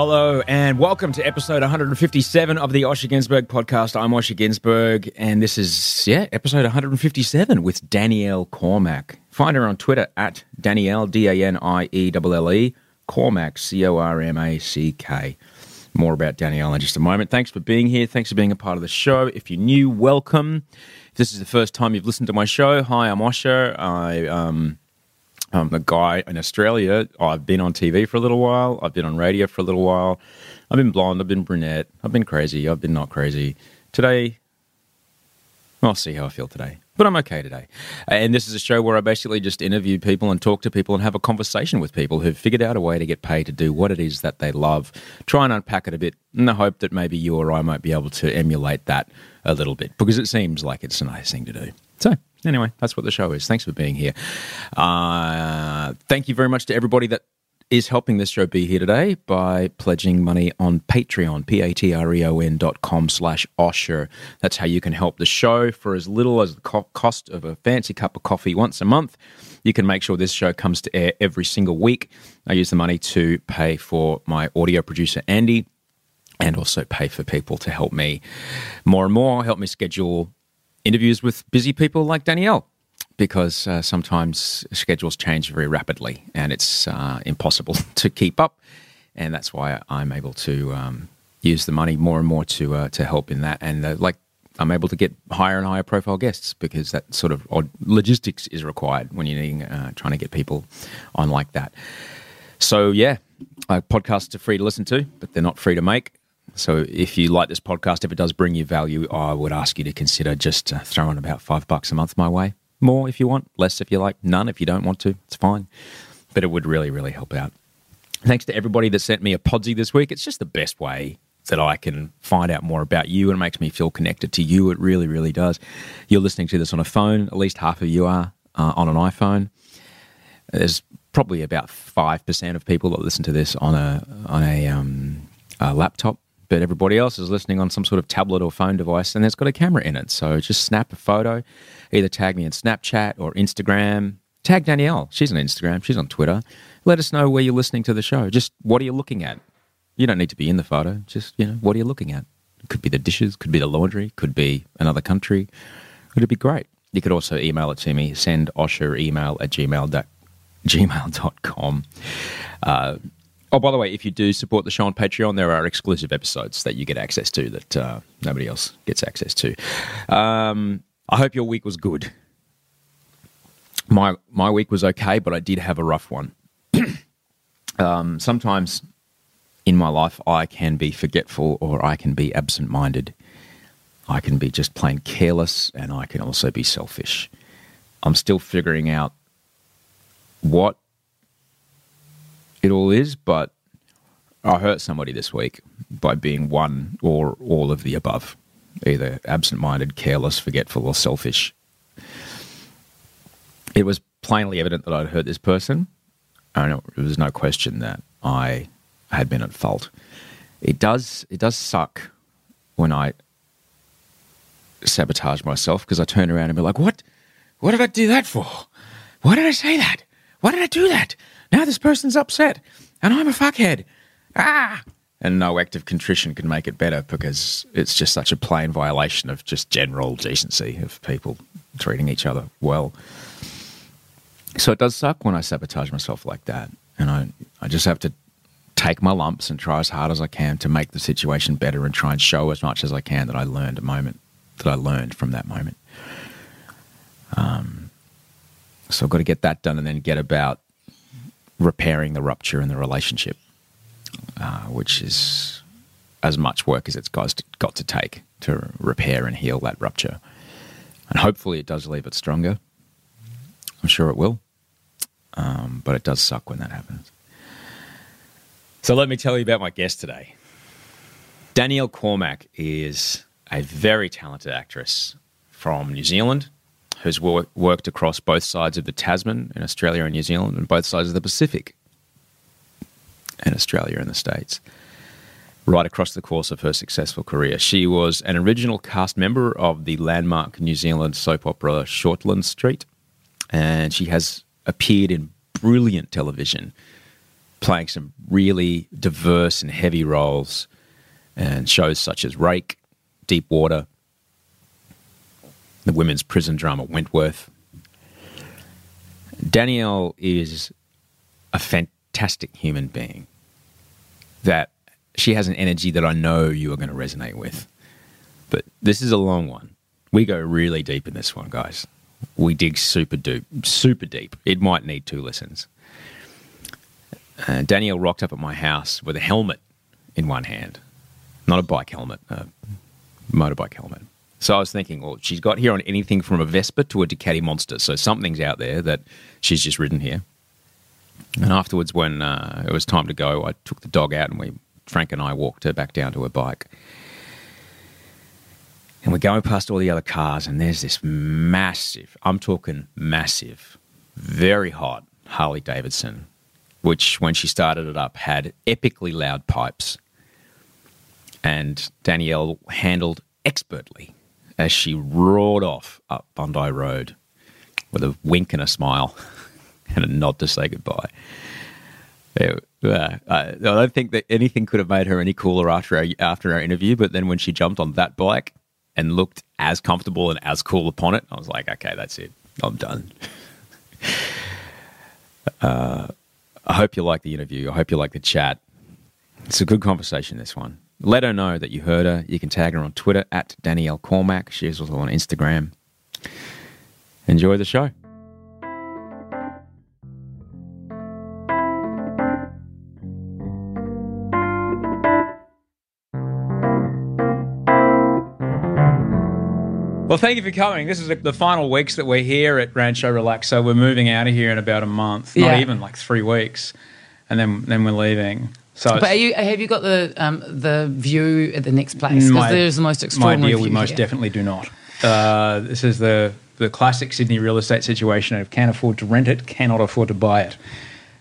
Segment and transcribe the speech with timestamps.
[0.00, 4.00] Hello and welcome to episode 157 of the Osher Günsberg podcast.
[4.00, 9.18] I'm Osher Günsberg and this is, yeah, episode 157 with Danielle Cormack.
[9.30, 12.74] Find her on Twitter at Danielle, D-A-N-I-E-L-L-E,
[13.08, 15.36] Cormack, C-O-R-M-A-C-K.
[15.94, 17.30] More about Danielle in just a moment.
[17.30, 18.06] Thanks for being here.
[18.06, 19.26] Thanks for being a part of the show.
[19.26, 20.62] If you're new, welcome.
[21.08, 23.76] If this is the first time you've listened to my show, hi, I'm Osher.
[23.76, 24.78] I, um,
[25.52, 27.08] Um, I'm a guy in Australia.
[27.18, 28.78] I've been on TV for a little while.
[28.82, 30.20] I've been on radio for a little while.
[30.70, 31.20] I've been blonde.
[31.20, 31.88] I've been brunette.
[32.02, 32.68] I've been crazy.
[32.68, 33.56] I've been not crazy.
[33.92, 34.38] Today,
[35.82, 36.78] I'll see how I feel today.
[36.96, 37.68] But I'm okay today.
[38.08, 40.96] And this is a show where I basically just interview people and talk to people
[40.96, 43.52] and have a conversation with people who've figured out a way to get paid to
[43.52, 44.90] do what it is that they love.
[45.26, 47.82] Try and unpack it a bit in the hope that maybe you or I might
[47.82, 49.08] be able to emulate that
[49.44, 51.70] a little bit because it seems like it's a nice thing to do.
[51.98, 53.46] So, anyway, that's what the show is.
[53.46, 54.12] Thanks for being here.
[54.76, 57.22] Uh, thank you very much to everybody that
[57.70, 63.10] is helping this show be here today by pledging money on Patreon, P-A-T-R-E-O-N dot com
[63.10, 64.08] slash Osher.
[64.40, 67.44] That's how you can help the show for as little as the co- cost of
[67.44, 69.18] a fancy cup of coffee once a month.
[69.64, 72.10] You can make sure this show comes to air every single week.
[72.46, 75.66] I use the money to pay for my audio producer, Andy,
[76.40, 78.22] and also pay for people to help me
[78.86, 80.32] more and more, help me schedule
[80.84, 82.66] interviews with busy people like Danielle
[83.16, 88.58] because uh, sometimes schedules change very rapidly and it's uh, impossible to keep up.
[89.14, 91.08] And that's why I'm able to um,
[91.42, 93.58] use the money more and more to uh, to help in that.
[93.60, 94.16] And uh, like
[94.58, 98.46] I'm able to get higher and higher profile guests because that sort of odd logistics
[98.48, 100.64] is required when you're needing, uh, trying to get people
[101.14, 101.72] on like that.
[102.58, 103.18] So yeah,
[103.68, 106.12] podcasts are free to listen to, but they're not free to make.
[106.54, 109.78] So if you like this podcast, if it does bring you value, I would ask
[109.78, 112.54] you to consider just uh, throwing about five bucks a month my way.
[112.80, 115.10] More if you want, less if you like, none if you don't want to.
[115.26, 115.68] It's fine.
[116.34, 117.52] But it would really, really help out.
[118.22, 120.10] Thanks to everybody that sent me a podsy this week.
[120.10, 123.40] It's just the best way that I can find out more about you and it
[123.40, 124.70] makes me feel connected to you.
[124.70, 125.58] It really, really does.
[126.08, 128.88] You're listening to this on a phone, at least half of you are uh, on
[128.88, 129.50] an iPhone.
[130.52, 130.82] There's
[131.12, 135.28] probably about 5% of people that listen to this on a, on a, um,
[135.60, 136.18] a laptop
[136.48, 139.34] but everybody else is listening on some sort of tablet or phone device and it's
[139.34, 140.10] got a camera in it.
[140.10, 141.42] So just snap a photo,
[141.92, 144.16] either tag me in Snapchat or Instagram.
[144.42, 145.08] Tag Danielle.
[145.10, 146.42] She's on Instagram, she's on Twitter.
[146.84, 148.30] Let us know where you're listening to the show.
[148.30, 149.40] Just what are you looking at?
[149.96, 151.02] You don't need to be in the photo.
[151.06, 152.24] Just, you know, what are you looking at?
[152.62, 155.48] It could be the dishes, could be the laundry, could be another country.
[156.16, 156.66] It'd be great.
[156.92, 160.04] You could also email it to me, send Osher email at gmail
[160.66, 161.84] gmail.com.
[162.62, 162.96] Uh,
[163.50, 166.12] Oh, by the way, if you do support the show on Patreon, there are exclusive
[166.12, 169.54] episodes that you get access to that uh, nobody else gets access to.
[170.08, 172.12] Um, I hope your week was good.
[173.88, 176.32] My my week was okay, but I did have a rough one.
[177.78, 178.82] um, sometimes
[179.64, 183.14] in my life, I can be forgetful or I can be absent minded.
[184.08, 187.30] I can be just plain careless and I can also be selfish.
[188.02, 189.12] I'm still figuring out
[190.40, 190.76] what
[192.68, 193.50] it all is, but
[194.44, 195.60] I hurt somebody this week
[195.90, 198.36] by being one or all of the above
[198.86, 201.54] either absent minded, careless, forgetful, or selfish.
[203.74, 205.86] It was plainly evident that I'd hurt this person.
[206.54, 208.68] There was no question that I
[209.10, 209.90] had been at fault.
[210.60, 212.10] It does it does suck
[212.76, 213.14] when I
[214.84, 217.02] sabotage myself because I turn around and be like, "What?
[217.60, 218.46] What did I do that for?
[219.22, 220.02] Why did I say that?
[220.40, 221.16] Why did I do that?
[221.52, 222.60] Now this person's upset,
[223.02, 223.84] and I'm a fuckhead.
[224.36, 224.82] Ah!"
[225.20, 228.70] And no act of contrition can make it better because it's just such a plain
[228.70, 231.36] violation of just general decency of people
[231.78, 232.92] treating each other well.
[234.56, 237.28] So it does suck when I sabotage myself like that, and I
[237.60, 238.12] I just have to
[238.76, 241.84] take my lumps and try as hard as I can to make the situation better
[241.84, 244.20] and try and show as much as I can that I learned a moment
[244.58, 245.76] that I learned from that moment.
[247.36, 247.90] Um,
[248.88, 250.60] so I've got to get that done and then get about
[251.58, 253.36] repairing the rupture in the relationship,
[254.40, 255.62] uh, which is
[256.22, 259.80] as much work as it's got to, got to take to repair and heal that
[259.80, 260.20] rupture.
[261.08, 262.58] And hopefully it does leave it stronger.
[263.82, 264.40] I'm sure it will.
[265.34, 267.10] Um, but it does suck when that happens.
[268.82, 270.34] So let me tell you about my guest today.
[271.54, 275.16] Danielle Cormack is a very talented actress
[275.50, 276.48] from New Zealand
[277.02, 280.66] who's wor- worked across both sides of the Tasman in Australia and New Zealand and
[280.66, 281.74] both sides of the Pacific
[283.44, 284.60] in Australia and the States.
[285.66, 289.84] Right across the course of her successful career, she was an original cast member of
[289.84, 292.86] the landmark New Zealand soap opera Shortland Street,
[293.50, 296.72] and she has appeared in brilliant television,
[297.60, 300.68] playing some really diverse and heavy roles
[301.36, 302.78] and shows such as Rake,
[303.26, 303.86] Deep Water,
[305.88, 307.50] the women's prison drama Wentworth.
[309.48, 310.70] Danielle is
[311.54, 313.26] a fantastic human being
[314.44, 314.68] that
[315.16, 317.66] she has an energy that I know you are going to resonate with.
[318.50, 319.76] But this is a long one.
[320.12, 321.86] We go really deep in this one, guys.
[322.36, 324.36] We dig super deep, super deep.
[324.44, 325.68] It might need two listens.
[327.46, 329.60] Uh, Danielle rocked up at my house with a helmet
[330.14, 330.80] in one hand,
[331.46, 332.44] not a bike helmet, a
[333.32, 334.02] motorbike helmet.
[334.40, 337.06] So I was thinking, well, she's got here on anything from a Vespa to a
[337.06, 337.78] Ducati Monster.
[337.78, 339.00] So something's out there that
[339.40, 340.22] she's just ridden here.
[341.40, 344.38] And afterwards, when uh, it was time to go, I took the dog out and
[344.38, 344.52] we,
[344.86, 346.66] Frank and I, walked her back down to her bike.
[349.02, 353.78] And we're going past all the other cars, and there's this massive, I'm talking massive,
[354.16, 356.26] very hot Harley Davidson,
[356.82, 359.98] which when she started it up had epically loud pipes.
[361.44, 364.14] And Danielle handled expertly
[364.58, 367.14] as she roared off up Bondi Road
[367.92, 369.16] with a wink and a smile
[369.94, 371.08] and a nod to say goodbye.
[372.40, 376.52] Uh, I don't think that anything could have made her any cooler after our, after
[376.52, 378.52] our interview, but then when she jumped on that bike
[378.96, 382.30] and looked as comfortable and as cool upon it, I was like, okay, that's it.
[382.62, 383.10] I'm done.
[385.62, 386.08] uh,
[386.66, 387.70] I hope you like the interview.
[387.70, 388.58] I hope you like the chat.
[389.46, 390.78] It's a good conversation, this one.
[391.00, 392.24] Let her know that you heard her.
[392.28, 394.50] You can tag her on Twitter at Danielle Cormack.
[394.50, 395.70] She's also on Instagram.
[397.28, 397.90] Enjoy the show.
[410.08, 410.86] Well, thank you for coming.
[410.86, 413.48] This is the final weeks that we're here at Rancho Relax.
[413.48, 415.60] So we're moving out of here in about a month, not Yeah.
[415.60, 416.72] even like three weeks,
[417.28, 418.48] and then then we're leaving.
[418.78, 422.28] So But are you, have you got the um, the view at the next place?
[422.28, 423.54] Because there's the most extraordinary.
[423.54, 423.96] my deal, we most here.
[423.96, 424.70] definitely do not.
[425.02, 429.26] Uh, this is the the classic Sydney real estate situation of can afford to rent
[429.26, 430.56] it, cannot afford to buy it.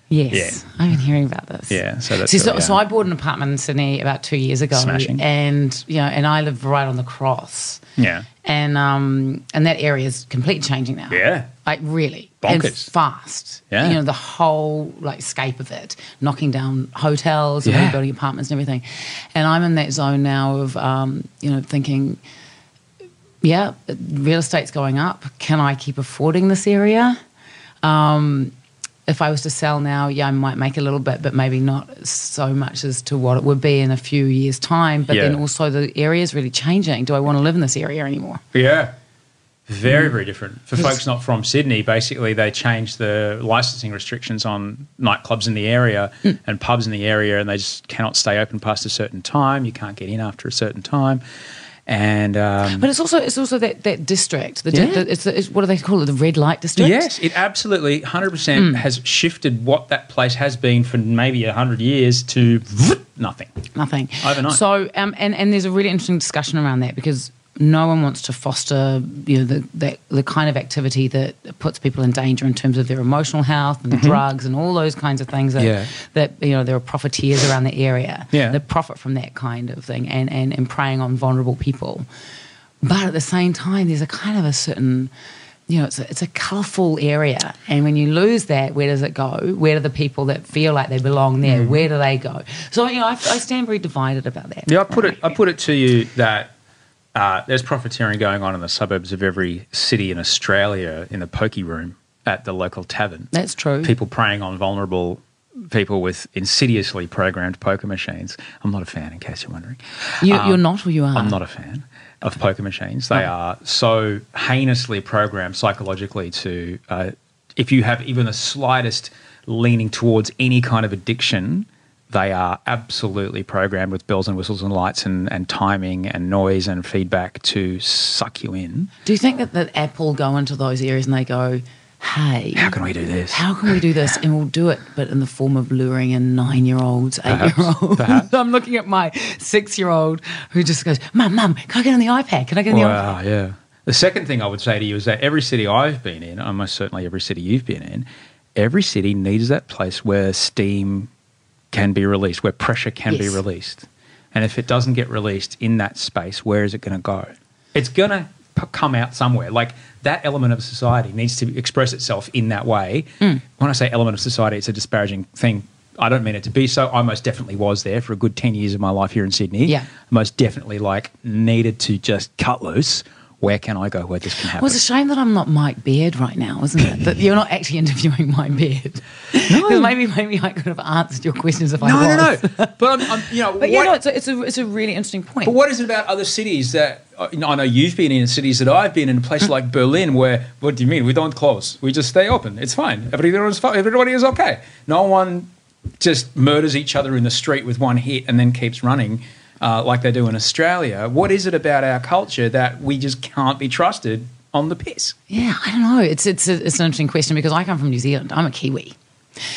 [0.09, 1.71] Yes, I've been hearing about this.
[1.71, 2.75] Yeah, so that's See, so, so.
[2.75, 5.19] I bought an apartment in Sydney about two years ago, Smashing.
[5.19, 7.81] and you know, and I live right on the cross.
[7.97, 8.23] Yeah.
[8.45, 11.09] and um, and that area is completely changing now.
[11.11, 11.47] Yeah.
[11.67, 13.61] Like really and fast.
[13.71, 13.89] Yeah.
[13.89, 17.85] you know the whole like scape of it, knocking down hotels and Yeah.
[17.85, 18.81] rebuilding apartments and everything.
[19.35, 22.17] And I'm in that zone now of um, you know thinking,
[23.41, 23.73] yeah,
[24.13, 25.25] real estate's going up.
[25.39, 27.17] Can I keep affording this area?
[27.83, 28.53] Um,
[29.07, 31.59] if I was to sell now, yeah, I might make a little bit, but maybe
[31.61, 35.03] not so much as to what it would be in a few years' time.
[35.03, 37.05] But then also the area is really changing.
[37.05, 38.39] Do I want to live in this area anymore?
[38.53, 38.93] Yeah.
[39.67, 40.61] Very, very different.
[40.61, 45.67] For folks not from Sydney, basically they changed the licensing restrictions on nightclubs in the
[45.67, 46.09] area
[46.45, 49.65] and pubs in the area, and they just cannot stay open past a certain time.
[49.65, 51.21] You can't get in after a certain time.
[51.85, 54.63] And um, But it's also it's also that, that district.
[54.65, 54.85] The, Yeah.
[54.87, 56.05] the, it's, it's what do they call it?
[56.05, 56.89] The red light district.
[56.89, 62.23] yes, it absolutely 100% has shifted what that place has been for maybe 100 years
[62.23, 62.61] to
[63.15, 63.47] nothing.
[63.75, 64.53] nothing Overnight.
[64.53, 68.21] So, um, and and there's a really interesting discussion around that because no one wants
[68.23, 72.45] to foster you know the the, the kind of activity that puts people in danger
[72.45, 75.63] in terms of their emotional health and drugs and all those kinds of things that
[75.63, 75.67] Mm-hmm.
[75.67, 75.85] Yeah.
[76.13, 78.51] that you know there are profiteers around the area Yeah.
[78.51, 82.05] that profit from that kind of thing and and and preying on vulnerable people.
[82.83, 85.09] But at the same time, there's a kind of a certain
[85.69, 87.53] you know, it's a, it's a colourful area.
[87.67, 89.53] And when you lose that, where does it go?
[89.57, 91.69] Where do the people that feel like they belong there, Mm-hmm.
[91.71, 92.43] where do they go?
[92.71, 94.63] So, you know, I, I stand very divided about that.
[94.67, 95.17] Yeah, I put it.
[95.23, 96.51] I put it to you that
[97.17, 101.27] uh, there's profiteering going on in the suburbs of every city in Australia in the
[101.27, 101.95] pokey room
[102.25, 103.27] at the local tavern.
[103.31, 103.83] That's true.
[103.83, 105.19] People preying on vulnerable
[105.71, 108.37] people with insidiously programmed poker machines.
[108.63, 109.77] I'm not a fan, in case you're wondering.
[110.21, 111.15] You, Um, you're not or you are?
[111.17, 111.83] I'm not a fan
[112.21, 113.07] of poker machines.
[113.07, 117.11] They are so heinously programmed psychologically to, uh,
[117.55, 119.09] if you have even the slightest
[119.47, 121.65] leaning towards any kind of addiction,
[122.11, 126.67] they are absolutely programmed with bells and whistles and lights and, and timing and noise
[126.67, 128.89] and feedback to suck you in.
[129.05, 131.61] Do you think that, that Apple go into those areas and they go,
[132.01, 133.33] hey, How can we do this?
[133.33, 134.17] how can we do this?
[134.17, 137.57] And we'll do it, but in the form of luring in nine year olds, eight
[137.57, 138.01] year olds.
[138.33, 140.21] I'm looking at my six year old
[140.51, 142.47] who just goes, Mum, Mum, can I get on the iPad?
[142.47, 143.25] Can I get on the iPad?
[143.25, 143.53] Yeah.
[143.85, 146.39] The second thing I would say to you is that every city I've been in,
[146.39, 148.05] almost certainly every city you've been in,
[148.55, 151.07] every city needs that place where steam
[151.77, 153.85] can be released, where pressure can be released.
[154.33, 157.27] And if it doesn't get released in that space, where is it going to go?
[157.73, 159.51] It's going to p- come out somewhere.
[159.51, 159.71] Like
[160.03, 163.05] that element of society needs to express itself in that way.
[163.19, 163.41] Mm.
[163.57, 165.63] When I say element of society, it's a disparaging thing.
[165.99, 166.89] I don't mean it to be so.
[166.89, 169.31] I most definitely was there for a good 10 years of my life here in
[169.31, 169.65] Sydney.
[169.65, 169.85] Yeah.
[170.11, 173.03] Most definitely like needed to just cut loose.
[173.39, 174.63] Where can I go where this can happen?
[174.63, 176.99] Well, it's a shame that I'm not Mike Baird right now, isn't it?
[177.05, 179.01] That you're not actually interviewing Mike Baird.
[179.31, 182.41] Because maybe, maybe I could have answered your questions if I no, was.
[182.41, 182.65] no, no.
[182.65, 182.73] no.
[182.77, 184.65] But I'm, I'm you know, But yeah, what- no, it's a, it's, a, it's a
[184.65, 185.45] really interesting point.
[185.45, 188.11] But what is it about other cities that uh, you know, I know you've been
[188.11, 191.05] in cities that I've been in, a place like Berlin, where what do you mean
[191.05, 191.77] we don't close?
[191.81, 192.57] We just stay open.
[192.59, 193.09] It's fine.
[193.11, 193.75] Everybody is fine.
[193.75, 194.61] Everybody is okay.
[194.87, 195.49] No one
[195.99, 199.21] just murders each other in the street with one hit and then keeps running
[199.61, 201.07] uh, like they do in Australia.
[201.09, 205.13] What is it about our culture that we just can't be trusted on the piss?
[205.27, 205.99] Yeah, I don't know.
[205.99, 208.31] It's it's a, it's an interesting question because I come from New Zealand.
[208.33, 208.93] I'm a Kiwi.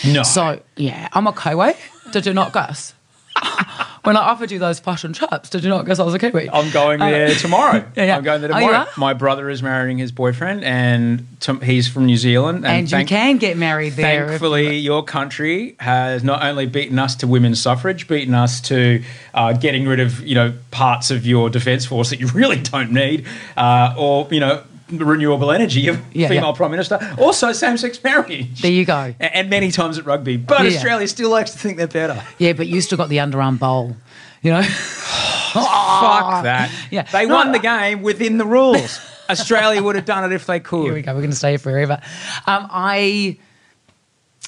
[0.06, 0.22] No.
[0.22, 1.72] So yeah, I'm a Kiwi.
[2.12, 2.94] Did you not guess?
[4.04, 6.48] when I offered you those fashion and did you not guess I was a Kiwi?
[6.50, 7.84] I'm going there tomorrow.
[7.96, 8.16] Yeah, yeah.
[8.16, 8.86] I'm going there Oh, you tomorrow.
[8.86, 8.88] are?
[8.96, 12.64] My brother is marrying his boyfriend, and to, he's from New Zealand.
[12.66, 14.24] and you thank- can get married there.
[14.24, 19.02] if- Thankfully, your country has not only beaten us to women's suffrage, beaten us to
[19.34, 22.92] uh, getting rid of you know parts of your defence force that you really don't
[22.92, 23.26] need,
[23.56, 24.62] uh, or you know
[24.98, 26.52] renewable energy, a Yeah, female yeah.
[26.52, 29.14] prime minister, also same-sex marriage, there you go.
[29.20, 30.36] And many times at rugby.
[30.36, 30.76] But Yeah.
[30.76, 32.22] Australia still likes to think they're better.
[32.38, 33.96] Yeah, but you still got the underarm bowl.
[34.42, 34.62] You know.
[35.52, 36.70] Fuck that.
[36.90, 37.02] Yeah.
[37.02, 39.00] they No, won the game within the rules.
[39.28, 40.84] Australia would have done it if they could.
[40.86, 41.12] Here we go.
[41.12, 42.00] We're going to stay here forever.
[42.46, 43.38] Um, I,